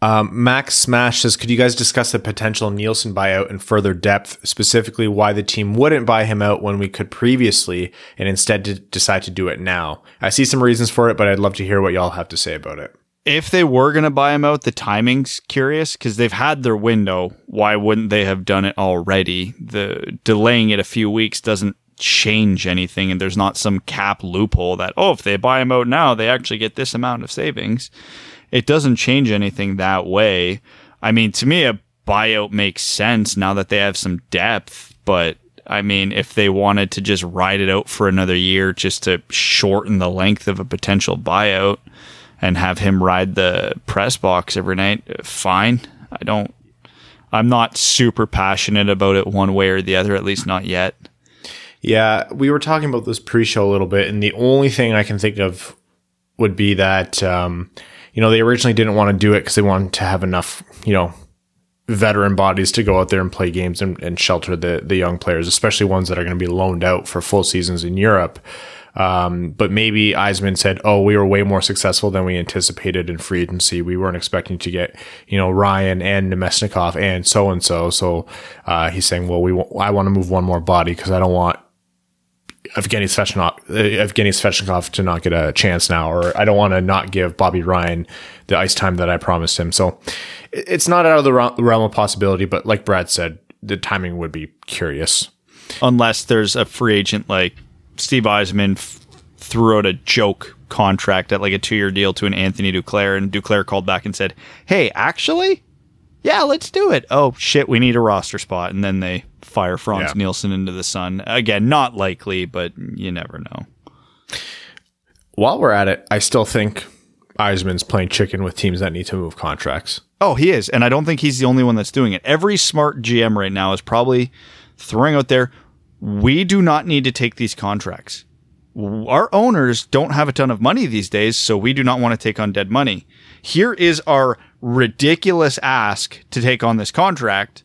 Um, 0.04 0.32
Max 0.34 0.76
Smash 0.76 1.22
says, 1.22 1.38
could 1.38 1.50
you 1.50 1.56
guys 1.56 1.76
discuss 1.76 2.12
the 2.12 2.20
potential 2.20 2.70
Nielsen 2.70 3.16
buyout 3.16 3.50
in 3.50 3.58
further 3.58 3.94
depth, 3.94 4.38
specifically 4.46 5.08
why 5.08 5.32
the 5.32 5.44
team 5.44 5.76
wouldn't 5.76 6.06
buy 6.06 6.26
him 6.26 6.42
out 6.42 6.62
when 6.62 6.78
we 6.78 6.90
could 6.90 7.10
previously 7.10 7.94
and 8.18 8.28
instead 8.28 8.64
d- 8.64 8.82
decide 8.92 9.24
to 9.24 9.32
do 9.32 9.48
it 9.48 9.62
now? 9.62 10.04
I 10.20 10.28
see 10.28 10.44
some 10.44 10.62
reasons 10.62 10.90
for 10.90 11.10
it, 11.10 11.16
but 11.16 11.30
I'd 11.30 11.40
love 11.40 11.56
to 11.56 11.66
hear 11.66 11.82
what 11.82 11.94
y'all 11.94 12.10
have 12.10 12.28
to 12.28 12.36
say 12.36 12.54
about 12.54 12.80
it. 12.80 12.94
If 13.24 13.50
they 13.50 13.64
were 13.64 13.94
going 13.94 14.04
to 14.04 14.10
buy 14.10 14.36
him 14.36 14.44
out, 14.44 14.64
the 14.64 14.74
timing's 14.74 15.40
curious 15.40 15.94
because 15.94 16.18
they've 16.18 16.34
had 16.34 16.64
their 16.64 16.76
window. 16.76 17.34
Why 17.46 17.78
wouldn't 17.78 18.10
they 18.10 18.26
have 18.26 18.44
done 18.44 18.66
it 18.66 18.78
already? 18.78 19.54
The 19.58 20.20
delaying 20.26 20.72
it 20.72 20.82
a 20.82 20.84
few 20.84 21.10
weeks 21.10 21.40
doesn't 21.40 21.78
change 21.98 22.68
anything, 22.68 23.10
and 23.10 23.22
there's 23.22 23.38
not 23.38 23.56
some 23.56 23.80
cap 23.80 24.22
loophole 24.22 24.76
that 24.76 24.94
oh, 24.98 25.12
if 25.14 25.22
they 25.22 25.38
buy 25.38 25.62
him 25.62 25.72
out 25.72 25.88
now, 25.88 26.14
they 26.14 26.28
actually 26.28 26.58
get 26.58 26.76
this 26.76 26.94
amount 26.94 27.24
of 27.24 27.32
savings. 27.32 27.90
It 28.54 28.68
doesn't 28.68 28.98
change 28.98 29.32
anything 29.32 29.78
that 29.78 30.06
way. 30.06 30.62
I 31.02 31.12
mean, 31.12 31.32
to 31.34 31.48
me, 31.48 31.64
a 31.64 31.80
buyout 32.08 32.52
makes 32.52 32.84
sense 32.84 33.36
now 33.36 33.56
that 33.56 33.70
they 33.70 33.78
have 33.78 33.98
some 33.98 34.22
depth, 34.30 34.94
but 35.06 35.38
I 35.66 35.82
mean, 35.82 36.12
if 36.12 36.36
they 36.36 36.50
wanted 36.50 36.92
to 36.92 37.02
just 37.02 37.24
ride 37.24 37.62
it 37.62 37.70
out 37.70 37.90
for 37.90 38.08
another 38.08 38.36
year 38.36 38.72
just 38.72 39.02
to 39.04 39.24
shorten 39.32 39.98
the 39.98 40.10
length 40.10 40.48
of 40.48 40.60
a 40.60 40.66
potential 40.66 41.18
buyout 41.18 41.80
and 42.40 42.56
have 42.56 42.78
him 42.78 43.04
ride 43.04 43.34
the 43.34 43.74
press 43.88 44.18
box 44.18 44.56
every 44.56 44.76
night, 44.76 45.26
fine. 45.26 45.82
I 46.12 46.24
don't, 46.24 46.54
I'm 47.32 47.50
not 47.50 47.76
super 47.76 48.28
passionate 48.28 48.88
about 48.88 49.16
it 49.16 49.26
one 49.26 49.56
way 49.56 49.70
or 49.70 49.82
the 49.82 49.96
other, 49.96 50.16
at 50.16 50.24
least 50.24 50.46
not 50.46 50.66
yet. 50.66 50.94
Yeah, 51.82 52.32
we 52.32 52.52
were 52.52 52.60
talking 52.60 52.88
about 52.88 53.06
this 53.06 53.20
pre-show 53.20 53.68
a 53.68 53.72
little 53.72 53.88
bit, 53.88 54.08
and 54.10 54.22
the 54.22 54.34
only 54.34 54.70
thing 54.70 54.94
I 54.94 55.02
can 55.02 55.18
think 55.18 55.40
of 55.40 55.76
would 56.38 56.56
be 56.56 56.76
that 56.76 57.24
um, 57.24 57.72
you 58.14 58.22
know 58.22 58.30
they 58.30 58.42
originally 58.42 58.74
didn't 58.74 58.96
want 58.96 59.10
to 59.10 59.18
do 59.18 59.34
it 59.34 59.42
because 59.42 59.56
they 59.56 59.62
wanted 59.62 59.94
to 59.94 60.04
have 60.04 60.24
enough 60.24 60.64
you 60.86 60.94
know 60.94 61.14
veteran 61.88 62.36
bodies 62.36 62.72
to 62.72 62.84
go 62.84 63.00
out 63.00 63.10
there 63.10 63.22
and 63.22 63.32
play 63.32 63.52
games 63.52 63.82
and, 63.82 64.02
and 64.02 64.20
shelter 64.20 64.56
the 64.56 64.82
the 64.84 64.96
young 64.96 65.18
players, 65.18 65.48
especially 65.48 65.86
ones 65.86 66.08
that 66.10 66.18
are 66.18 66.24
going 66.24 66.38
to 66.38 66.46
be 66.46 66.52
loaned 66.52 66.84
out 66.84 67.08
for 67.08 67.22
full 67.22 67.44
seasons 67.44 67.84
in 67.84 67.98
Europe. 67.98 68.40
Um, 68.96 69.52
but 69.52 69.72
maybe 69.72 70.12
Yzerman 70.12 70.58
said, 70.58 70.80
"Oh, 70.86 71.02
we 71.02 71.18
were 71.18 71.26
way 71.26 71.44
more 71.44 71.62
successful 71.62 72.12
than 72.12 72.26
we 72.26 72.38
anticipated 72.38 73.10
in 73.10 73.18
free 73.18 73.42
agency. 73.42 73.82
We 73.82 73.98
weren't 73.98 74.16
expecting 74.16 74.60
to 74.60 74.72
get, 74.72 74.96
you 75.28 75.38
know, 75.38 75.50
Ryan 75.50 76.02
and 76.02 76.32
Namestnikov 76.32 76.96
and 76.96 77.26
so 77.26 77.50
and 77.50 77.64
so." 77.64 77.90
So 77.90 78.28
uh, 78.68 78.92
he's 78.92 79.06
saying, 79.06 79.28
"Well, 79.28 79.42
we 79.42 79.52
w- 79.52 79.78
I 79.78 79.90
want 79.90 80.06
to 80.06 80.12
move 80.12 80.30
one 80.30 80.44
more 80.44 80.60
body 80.60 80.94
because 80.94 81.12
I 81.12 81.20
don't 81.20 81.34
want 81.34 81.58
Evgeny 82.76 83.04
Svechnikov, 83.04 83.60
uh, 83.70 84.04
Evgeny 84.04 84.30
Svechnikov 84.30 84.90
to 84.92 85.04
not 85.04 85.22
get 85.22 85.34
a 85.34 85.52
chance 85.54 85.90
now, 85.90 86.12
or 86.12 86.36
I 86.38 86.44
don't 86.44 86.58
want 86.58 86.74
to 86.74 86.82
not 86.82 87.12
give 87.12 87.38
Bobby 87.38 87.62
Ryan 87.62 88.08
the 88.48 88.58
ice 88.58 88.74
time 88.74 88.96
that 88.96 89.10
I 89.10 89.18
promised 89.18 89.58
him." 89.60 89.72
So 89.72 90.00
it's 90.52 90.88
not 90.88 91.06
out 91.06 91.20
of 91.20 91.24
the 91.24 91.34
realm 91.34 91.84
of 91.84 91.92
possibility, 91.92 92.46
but 92.46 92.66
like 92.66 92.86
Brad 92.86 93.10
said, 93.10 93.38
the 93.62 93.78
timing 93.78 94.18
would 94.18 94.32
be 94.32 94.52
curious. 94.66 95.30
Unless 95.82 96.26
there's 96.26 96.56
a 96.56 96.66
free 96.66 96.96
agent 96.96 97.30
like 97.30 97.56
Steve 97.98 98.24
Yzerman 98.24 98.78
f- 98.78 99.00
threw 99.38 99.78
out 99.78 99.86
a 99.86 99.94
joke 99.94 100.56
contract 100.70 101.32
at 101.32 101.42
like 101.42 101.54
a 101.54 101.60
two 101.60 101.76
year 101.76 101.92
deal 101.92 102.14
to 102.16 102.26
an 102.26 102.34
Anthony 102.34 102.72
Duclair, 102.72 103.18
and 103.18 103.32
Duclair 103.32 103.66
called 103.66 103.86
back 103.86 104.06
and 104.06 104.16
said, 104.16 104.34
"Hey, 104.66 104.92
actually, 104.96 105.64
yeah, 106.24 106.42
let's 106.42 106.72
do 106.72 106.92
it." 106.92 107.06
Oh 107.12 107.36
shit, 107.38 107.70
we 107.70 107.80
need 107.80 107.96
a 107.96 108.00
roster 108.00 108.40
spot, 108.40 108.74
and 108.74 108.84
then 108.84 109.00
they 109.00 109.26
fire 109.44 109.78
Frans 109.78 110.10
Yeah. 110.10 110.14
Nielsen 110.16 110.52
into 110.52 110.72
the 110.72 110.84
sun. 110.84 111.24
Again, 111.28 111.70
not 111.70 111.96
likely, 111.96 112.46
but 112.46 112.74
you 112.96 113.12
never 113.12 113.40
know. 113.40 113.66
While 115.36 115.60
we're 115.60 115.72
at 115.72 115.88
it, 115.88 116.08
I 116.12 116.20
still 116.20 116.46
think 116.46 116.86
Yzerman's 117.40 117.84
playing 117.84 118.10
chicken 118.10 118.44
with 118.44 118.56
teams 118.56 118.80
that 118.80 118.94
need 118.94 119.06
to 119.08 119.16
move 119.16 119.36
contracts. 119.36 120.02
Oh, 120.22 120.36
he 120.36 120.52
is, 120.52 120.70
and 120.70 120.84
I 120.86 120.90
don't 120.90 121.06
think 121.06 121.20
he's 121.20 121.40
the 121.40 121.46
only 121.46 121.64
one 121.64 121.76
that's 121.76 121.92
doing 121.92 122.14
it. 122.14 122.22
Every 122.24 122.56
smart 122.56 123.02
GM 123.02 123.36
right 123.36 123.52
now 123.52 123.74
is 123.74 123.82
probably 123.82 124.32
throwing 124.78 125.16
out 125.16 125.28
there, 125.28 125.52
"We 126.00 126.44
do 126.44 126.62
not 126.62 126.86
need 126.86 127.04
to 127.06 127.12
take 127.12 127.36
these 127.36 127.56
contracts." 127.56 128.26
our 128.76 129.30
owners 129.32 129.86
don't 129.86 130.14
have 130.14 130.28
a 130.28 130.32
ton 130.32 130.50
of 130.50 130.60
money 130.60 130.88
these 130.88 131.08
days, 131.08 131.38
so 131.38 131.56
we 131.56 131.74
do 131.74 131.84
not 131.84 132.00
want 132.00 132.12
to 132.12 132.24
take 132.24 132.40
on 132.40 132.52
dead 132.52 132.72
money. 132.72 133.06
Here 133.40 133.74
is 133.74 134.02
our 134.08 134.38
ridiculous 134.62 135.60
ask 135.62 136.20
to 136.32 136.42
take 136.42 136.64
on 136.64 136.78
this 136.78 136.90
contract, 136.90 137.64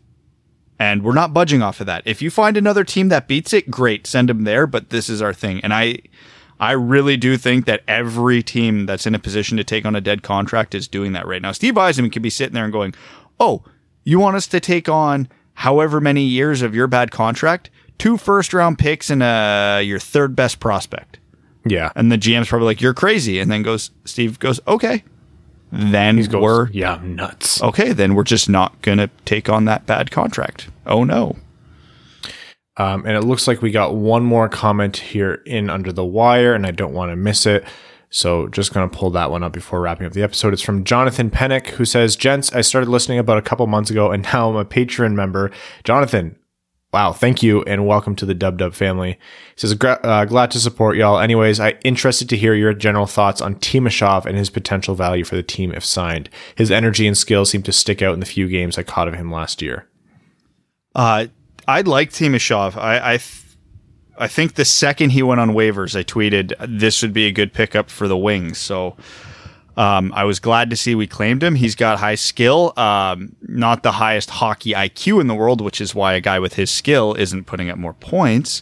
and 0.79 1.03
we're 1.03 1.13
not 1.13 1.35
budging 1.35 1.63
off 1.63 1.81
of 1.81 1.87
that. 1.87 2.03
If 2.07 2.23
you 2.23 2.31
find 2.31 2.57
another 2.57 2.85
team 2.85 3.09
that 3.09 3.29
beats 3.29 3.53
it, 3.53 3.71
great, 3.71 4.07
send 4.07 4.29
them 4.29 4.45
there, 4.45 4.67
but 4.67 4.91
this 4.91 5.09
is 5.09 5.21
our 5.21 5.35
thing. 5.35 5.61
And 5.61 5.75
I 5.75 5.99
I 6.61 6.73
really 6.73 7.17
do 7.17 7.37
think 7.37 7.67
that 7.67 7.83
every 7.87 8.43
team 8.43 8.87
that's 8.87 9.07
in 9.07 9.15
a 9.15 9.19
position 9.19 9.57
to 9.59 9.65
take 9.65 9.85
on 9.85 9.95
a 9.95 10.01
dead 10.01 10.23
contract 10.23 10.75
is 10.75 10.89
doing 10.89 11.13
that 11.13 11.27
right 11.27 11.41
now. 11.43 11.53
Steve 11.53 11.75
Yzerman 11.75 12.13
could 12.13 12.23
be 12.23 12.31
sitting 12.31 12.55
there 12.55 12.65
and 12.65 12.73
going, 12.73 12.95
"Oh, 13.39 13.63
you 14.05 14.19
want 14.19 14.37
us 14.37 14.47
to 14.49 14.61
take 14.61 14.89
on 14.89 15.29
however 15.55 16.01
many 16.01 16.23
years 16.23 16.63
of 16.63 16.75
your 16.75 16.87
bad 16.87 17.11
contract? 17.11 17.71
Two 17.97 18.17
first 18.17 18.53
round 18.53 18.79
picks 18.79 19.11
and 19.11 19.23
uh, 19.23 19.81
your 19.83 19.99
third 19.99 20.35
best 20.35 20.59
prospect." 20.61 21.19
Yeah. 21.65 21.93
And 21.95 22.11
the 22.11 22.19
GM's 22.19 22.49
probably 22.49 22.67
like, 22.67 22.81
"You're 22.81 22.95
crazy." 22.95 23.39
And 23.39 23.51
then 23.51 23.63
goes 23.63 23.91
Steve 24.05 24.39
goes, 24.39 24.61
"Okay." 24.67 25.05
Then 25.71 26.27
we're 26.33 26.71
yeah, 26.71 27.01
nuts. 27.03 27.63
okay. 27.63 27.93
Then 27.93 28.15
we're 28.15 28.25
just 28.25 28.49
not 28.49 28.81
gonna 28.83 29.11
take 29.25 29.49
on 29.49 29.67
that 29.67 29.87
bad 29.87 30.11
contract. 30.11 30.69
Oh 30.87 31.05
no. 31.05 31.37
Um, 32.79 33.05
and 33.05 33.17
it 33.17 33.23
looks 33.23 33.49
like 33.49 33.61
we 33.61 33.71
got 33.73 33.97
one 33.97 34.25
more 34.25 34.49
comment 34.49 34.97
here 34.97 35.43
in 35.45 35.69
under 35.69 35.93
the 35.93 36.05
wire, 36.05 36.55
and 36.55 36.65
I 36.65 36.71
don't 36.71 36.95
want 36.95 37.11
to 37.11 37.17
miss 37.17 37.45
it. 37.45 37.65
So 38.11 38.47
just 38.49 38.73
going 38.73 38.89
to 38.89 38.97
pull 38.97 39.11
that 39.11 39.31
one 39.31 39.43
up 39.43 39.53
before 39.53 39.81
wrapping 39.81 40.07
up 40.07 40.13
the 40.13 40.23
episode. 40.23 40.53
It's 40.53 40.63
from 40.63 40.85
Jonathan 40.85 41.31
Pennick, 41.31 41.67
who 41.71 41.85
says, 41.85 42.17
Gents, 42.17 42.53
I 42.53 42.63
started 42.63 42.89
listening 42.89 43.19
about 43.19 43.37
a 43.37 43.43
couple 43.43 43.67
months 43.67 43.91
ago, 43.91 44.11
and 44.11 44.23
now 44.23 44.49
I'm 44.49 44.57
a 44.57 44.65
Patreon 44.65 45.15
member. 45.15 45.51
Jonathan, 45.85 46.37
wow, 46.93 47.13
thank 47.13 47.43
you, 47.43 47.63
and 47.65 47.87
welcome 47.87 48.17
to 48.17 48.25
the 48.25 48.35
Dub 48.35 48.59
Dub 48.59 48.75
family. 48.75 49.13
He 49.55 49.67
says, 49.67 49.77
uh, 49.83 50.25
glad 50.25 50.51
to 50.53 50.59
support 50.61 50.97
y'all. 50.97 51.19
Anyways, 51.19 51.61
I 51.61 51.73
interested 51.85 52.29
to 52.31 52.37
hear 52.37 52.55
your 52.55 52.73
general 52.73 53.07
thoughts 53.07 53.41
on 53.41 53.57
Timashov 53.57 54.25
and 54.25 54.39
his 54.39 54.51
potential 54.51 54.95
value 54.95 55.25
for 55.25 55.37
the 55.37 55.43
team 55.43 55.73
if 55.73 55.85
signed. 55.85 56.31
His 56.55 56.71
energy 56.71 57.07
and 57.07 57.17
skills 57.17 57.51
seem 57.51 57.63
to 57.65 57.73
stick 57.73 58.01
out 58.01 58.15
in 58.15 58.21
the 58.21 58.27
few 58.27 58.49
games 58.49 58.79
I 58.79 58.83
caught 58.83 59.09
of 59.09 59.15
him 59.15 59.31
last 59.31 59.61
year. 59.61 59.87
Uh, 60.95 61.27
I 61.67 61.83
like 61.83 62.11
Timashov. 62.11 62.77
I 62.77 63.15
I, 63.15 63.17
th- 63.19 63.45
I 64.19 64.27
think 64.27 64.55
the 64.55 64.65
second 64.65 65.11
he 65.11 65.23
went 65.23 65.41
on 65.41 65.51
waivers, 65.51 65.95
I 65.95 66.03
tweeted 66.03 66.55
this 66.67 67.03
would 67.03 67.13
be 67.13 67.27
a 67.27 67.33
good 67.33 67.53
pickup 67.53 67.91
for 67.91 68.09
the 68.09 68.17
Wings. 68.17 68.59
So 68.59 68.97
um, 69.79 70.13
I 70.13 70.25
was 70.25 70.41
glad 70.41 70.71
to 70.71 70.77
see 70.77 70.97
we 70.97 71.07
claimed 71.07 71.41
him. 71.41 71.55
He's 71.55 71.77
got 71.77 72.01
high 72.01 72.17
skill, 72.17 72.73
um, 72.77 73.37
not 73.43 73.85
the 73.85 73.93
highest 73.93 74.29
hockey 74.29 74.73
IQ 74.73 75.21
in 75.21 75.29
the 75.29 75.37
world, 75.37 75.61
which 75.61 75.81
is 75.81 75.95
why 75.95 76.15
a 76.15 76.21
guy 76.21 76.41
with 76.41 76.55
his 76.55 76.69
skill 76.69 77.15
isn't 77.15 77.45
putting 77.45 77.71
up 77.71 77.79
more 77.79 77.95
points. 77.95 78.61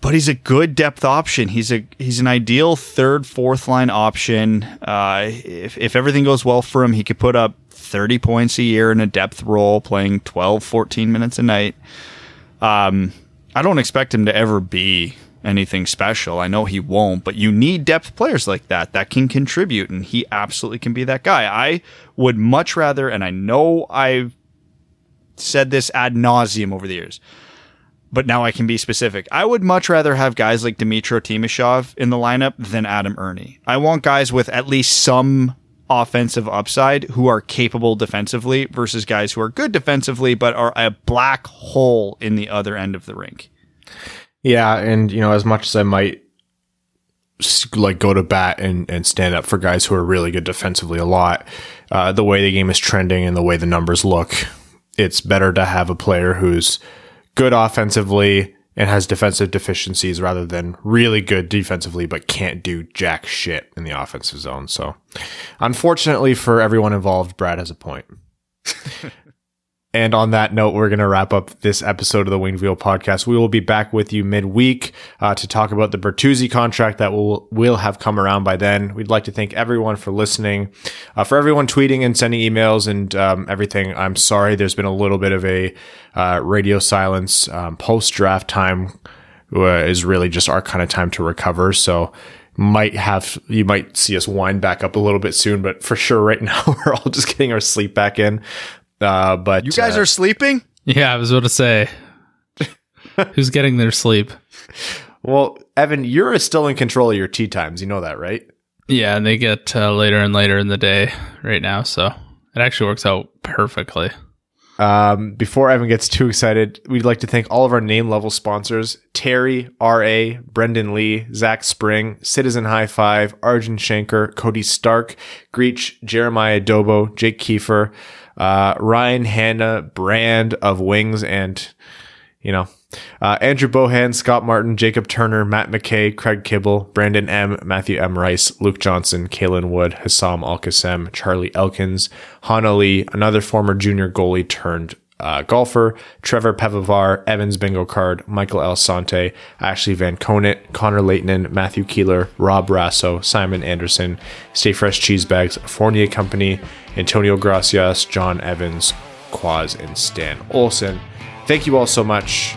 But 0.00 0.14
he's 0.14 0.26
a 0.26 0.34
good 0.34 0.74
depth 0.74 1.04
option. 1.04 1.46
He's 1.46 1.70
a 1.70 1.86
he's 1.96 2.18
an 2.18 2.26
ideal 2.26 2.74
third, 2.74 3.24
fourth 3.24 3.68
line 3.68 3.88
option. 3.88 4.64
Uh, 4.82 5.30
if 5.30 5.78
if 5.78 5.94
everything 5.94 6.24
goes 6.24 6.44
well 6.44 6.62
for 6.62 6.82
him, 6.82 6.92
he 6.92 7.04
could 7.04 7.20
put 7.20 7.36
up 7.36 7.54
30 7.70 8.18
points 8.18 8.58
a 8.58 8.64
year 8.64 8.90
in 8.90 9.00
a 9.00 9.06
depth 9.06 9.44
role, 9.44 9.80
playing 9.80 10.20
12, 10.20 10.64
14 10.64 11.12
minutes 11.12 11.38
a 11.38 11.44
night. 11.44 11.76
Um, 12.60 13.12
I 13.54 13.62
don't 13.62 13.78
expect 13.78 14.12
him 14.12 14.26
to 14.26 14.34
ever 14.34 14.58
be 14.58 15.14
anything 15.44 15.86
special. 15.86 16.38
I 16.40 16.48
know 16.48 16.64
he 16.64 16.80
won't, 16.80 17.24
but 17.24 17.36
you 17.36 17.50
need 17.50 17.84
depth 17.84 18.14
players 18.16 18.46
like 18.46 18.68
that 18.68 18.92
that 18.92 19.10
can 19.10 19.28
contribute, 19.28 19.90
and 19.90 20.04
he 20.04 20.26
absolutely 20.30 20.78
can 20.78 20.92
be 20.92 21.04
that 21.04 21.22
guy. 21.22 21.46
I 21.46 21.82
would 22.16 22.36
much 22.36 22.76
rather, 22.76 23.08
and 23.08 23.24
I 23.24 23.30
know 23.30 23.86
I've 23.88 24.36
said 25.36 25.70
this 25.70 25.90
ad 25.94 26.14
nauseum 26.14 26.72
over 26.72 26.86
the 26.86 26.94
years, 26.94 27.20
but 28.12 28.26
now 28.26 28.44
I 28.44 28.52
can 28.52 28.66
be 28.66 28.76
specific. 28.76 29.26
I 29.32 29.44
would 29.44 29.62
much 29.62 29.88
rather 29.88 30.14
have 30.14 30.34
guys 30.34 30.64
like 30.64 30.78
Dmytro 30.78 31.20
Timashov 31.20 31.96
in 31.96 32.10
the 32.10 32.16
lineup 32.16 32.54
than 32.58 32.86
Adam 32.86 33.16
Erne. 33.18 33.58
I 33.66 33.76
want 33.76 34.02
guys 34.02 34.32
with 34.32 34.48
at 34.50 34.66
least 34.66 35.00
some 35.00 35.56
offensive 35.88 36.48
upside 36.48 37.04
who 37.10 37.26
are 37.26 37.40
capable 37.40 37.96
defensively 37.96 38.66
versus 38.66 39.04
guys 39.04 39.32
who 39.32 39.40
are 39.40 39.48
good 39.48 39.72
defensively 39.72 40.34
but 40.34 40.54
are 40.54 40.72
a 40.76 40.92
black 40.92 41.46
hole 41.48 42.16
in 42.20 42.36
the 42.36 42.48
other 42.48 42.76
end 42.76 42.94
of 42.94 43.06
the 43.06 43.14
rink. 43.14 43.50
Yeah, 44.42 44.78
and 44.78 45.10
you 45.12 45.20
know, 45.20 45.32
as 45.32 45.44
much 45.44 45.66
as 45.66 45.76
I 45.76 45.82
might 45.82 46.22
like 47.74 47.98
go 47.98 48.12
to 48.14 48.22
bat 48.22 48.60
and, 48.60 48.90
and 48.90 49.06
stand 49.06 49.34
up 49.34 49.44
for 49.44 49.58
guys 49.58 49.86
who 49.86 49.94
are 49.94 50.04
really 50.04 50.30
good 50.30 50.44
defensively 50.44 50.98
a 50.98 51.04
lot, 51.04 51.46
uh, 51.90 52.12
the 52.12 52.24
way 52.24 52.42
the 52.42 52.52
game 52.52 52.70
is 52.70 52.78
trending 52.78 53.24
and 53.24 53.36
the 53.36 53.42
way 53.42 53.56
the 53.56 53.66
numbers 53.66 54.04
look, 54.04 54.34
it's 54.98 55.20
better 55.20 55.52
to 55.52 55.64
have 55.64 55.90
a 55.90 55.94
player 55.94 56.34
who's 56.34 56.78
good 57.34 57.52
offensively 57.52 58.54
and 58.76 58.88
has 58.88 59.06
defensive 59.06 59.50
deficiencies 59.50 60.20
rather 60.20 60.46
than 60.46 60.76
really 60.84 61.20
good 61.20 61.48
defensively 61.48 62.06
but 62.06 62.26
can't 62.26 62.62
do 62.62 62.82
jack 62.82 63.26
shit 63.26 63.72
in 63.76 63.84
the 63.84 63.90
offensive 63.90 64.38
zone. 64.38 64.68
So, 64.68 64.96
unfortunately 65.58 66.34
for 66.34 66.60
everyone 66.60 66.92
involved, 66.92 67.36
Brad 67.36 67.58
has 67.58 67.70
a 67.70 67.74
point. 67.74 68.06
And 69.92 70.14
on 70.14 70.30
that 70.30 70.54
note, 70.54 70.72
we're 70.72 70.88
going 70.88 71.00
to 71.00 71.08
wrap 71.08 71.32
up 71.32 71.50
this 71.62 71.82
episode 71.82 72.28
of 72.28 72.30
the 72.30 72.38
Winged 72.38 72.60
Wheel 72.60 72.76
podcast. 72.76 73.26
We 73.26 73.36
will 73.36 73.48
be 73.48 73.58
back 73.58 73.92
with 73.92 74.12
you 74.12 74.24
midweek 74.24 74.92
uh, 75.18 75.34
to 75.34 75.48
talk 75.48 75.72
about 75.72 75.90
the 75.90 75.98
Bertuzzi 75.98 76.48
contract 76.48 76.98
that 76.98 77.10
will 77.10 77.48
will 77.50 77.76
have 77.76 77.98
come 77.98 78.20
around 78.20 78.44
by 78.44 78.56
then. 78.56 78.94
We'd 78.94 79.10
like 79.10 79.24
to 79.24 79.32
thank 79.32 79.52
everyone 79.54 79.96
for 79.96 80.12
listening, 80.12 80.72
uh, 81.16 81.24
for 81.24 81.36
everyone 81.36 81.66
tweeting 81.66 82.04
and 82.04 82.16
sending 82.16 82.40
emails 82.40 82.86
and 82.86 83.12
um, 83.16 83.46
everything. 83.48 83.92
I'm 83.96 84.14
sorry, 84.14 84.54
there's 84.54 84.76
been 84.76 84.84
a 84.84 84.94
little 84.94 85.18
bit 85.18 85.32
of 85.32 85.44
a 85.44 85.74
uh, 86.14 86.40
radio 86.40 86.78
silence. 86.78 87.48
Um, 87.48 87.76
Post 87.76 88.12
draft 88.12 88.48
time 88.48 88.96
uh, 89.52 89.84
is 89.84 90.04
really 90.04 90.28
just 90.28 90.48
our 90.48 90.62
kind 90.62 90.82
of 90.82 90.88
time 90.88 91.10
to 91.12 91.24
recover. 91.24 91.72
So 91.72 92.12
might 92.56 92.94
have 92.94 93.38
you 93.48 93.64
might 93.64 93.96
see 93.96 94.16
us 94.16 94.28
wind 94.28 94.60
back 94.60 94.84
up 94.84 94.94
a 94.94 95.00
little 95.00 95.18
bit 95.18 95.34
soon, 95.34 95.62
but 95.62 95.82
for 95.82 95.96
sure 95.96 96.20
right 96.20 96.42
now 96.42 96.62
we're 96.66 96.94
all 96.94 97.10
just 97.10 97.26
getting 97.26 97.52
our 97.52 97.60
sleep 97.60 97.92
back 97.94 98.20
in. 98.20 98.40
Uh, 99.00 99.36
but 99.36 99.64
You 99.64 99.72
guys 99.72 99.96
uh, 99.96 100.00
are 100.00 100.06
sleeping? 100.06 100.62
Yeah, 100.84 101.12
I 101.12 101.16
was 101.16 101.30
about 101.30 101.44
to 101.44 101.48
say. 101.48 101.88
Who's 103.34 103.50
getting 103.50 103.76
their 103.76 103.90
sleep? 103.92 104.32
well, 105.22 105.58
Evan, 105.76 106.04
you're 106.04 106.38
still 106.38 106.66
in 106.66 106.76
control 106.76 107.10
of 107.10 107.16
your 107.16 107.28
tee 107.28 107.48
times. 107.48 107.80
You 107.80 107.86
know 107.86 108.00
that, 108.00 108.18
right? 108.18 108.42
Yeah, 108.88 109.16
and 109.16 109.24
they 109.24 109.36
get 109.36 109.74
uh, 109.76 109.92
later 109.94 110.18
and 110.18 110.34
later 110.34 110.58
in 110.58 110.68
the 110.68 110.76
day 110.76 111.12
right 111.42 111.62
now, 111.62 111.82
so 111.82 112.06
it 112.06 112.60
actually 112.60 112.88
works 112.88 113.06
out 113.06 113.28
perfectly. 113.42 114.10
Um, 114.80 115.34
before 115.34 115.70
Evan 115.70 115.88
gets 115.88 116.08
too 116.08 116.26
excited, 116.26 116.80
we'd 116.88 117.04
like 117.04 117.20
to 117.20 117.26
thank 117.26 117.46
all 117.50 117.66
of 117.66 117.72
our 117.72 117.82
name 117.82 118.08
level 118.08 118.30
sponsors 118.30 118.96
Terry, 119.12 119.68
R.A., 119.78 120.38
Brendan 120.38 120.94
Lee, 120.94 121.26
Zach 121.34 121.62
Spring, 121.64 122.16
Citizen 122.22 122.64
High 122.64 122.86
Five, 122.86 123.34
Arjun 123.42 123.76
Shanker, 123.76 124.34
Cody 124.34 124.62
Stark, 124.62 125.16
Greach, 125.52 126.02
Jeremiah 126.02 126.60
Dobo, 126.62 127.14
Jake 127.14 127.38
Kiefer, 127.38 127.92
uh, 128.40 128.74
Ryan 128.80 129.24
Hanna, 129.24 129.82
Brand 129.82 130.54
of 130.54 130.80
Wings, 130.80 131.22
and, 131.22 131.68
you 132.42 132.50
know, 132.50 132.66
Uh, 133.22 133.38
Andrew 133.40 133.68
Bohan, 133.68 134.12
Scott 134.12 134.44
Martin, 134.44 134.76
Jacob 134.76 135.06
Turner, 135.06 135.44
Matt 135.44 135.70
McKay, 135.70 136.10
Craig 136.10 136.42
Kibble, 136.42 136.90
Brandon 136.92 137.28
M, 137.28 137.56
Matthew 137.64 138.00
M. 138.02 138.18
Rice, 138.18 138.60
Luke 138.60 138.80
Johnson, 138.80 139.28
Kalen 139.28 139.68
Wood, 139.70 139.92
Hassam 140.02 140.42
Al 140.42 140.58
Charlie 141.12 141.54
Elkins, 141.54 142.10
Hana 142.42 142.74
Lee, 142.74 143.06
another 143.12 143.40
former 143.40 143.74
junior 143.74 144.10
goalie 144.10 144.48
turned 144.48 144.96
uh, 145.20 145.42
golfer, 145.42 145.94
Trevor 146.22 146.54
Pevavar, 146.54 147.22
Evans 147.26 147.56
Bingo 147.56 147.84
Card, 147.84 148.26
Michael 148.26 148.62
El 148.62 148.76
Sante, 148.76 149.32
Ashley 149.60 149.94
Van 149.94 150.16
Conant, 150.16 150.72
Connor 150.72 151.02
Leighton, 151.02 151.46
Matthew 151.52 151.84
Keeler, 151.84 152.28
Rob 152.38 152.68
Rasso, 152.68 153.24
Simon 153.24 153.62
Anderson, 153.62 154.18
Stay 154.52 154.72
Fresh 154.72 155.00
Cheese 155.00 155.24
Bags, 155.24 155.56
Fournier 155.58 156.06
Company, 156.06 156.60
Antonio 156.96 157.36
Gracias, 157.36 158.04
John 158.04 158.40
Evans, 158.40 158.92
Quaz, 159.30 159.78
and 159.78 159.96
Stan 159.96 160.38
Olson. 160.50 161.00
Thank 161.46 161.66
you 161.66 161.76
all 161.76 161.86
so 161.86 162.04
much, 162.04 162.56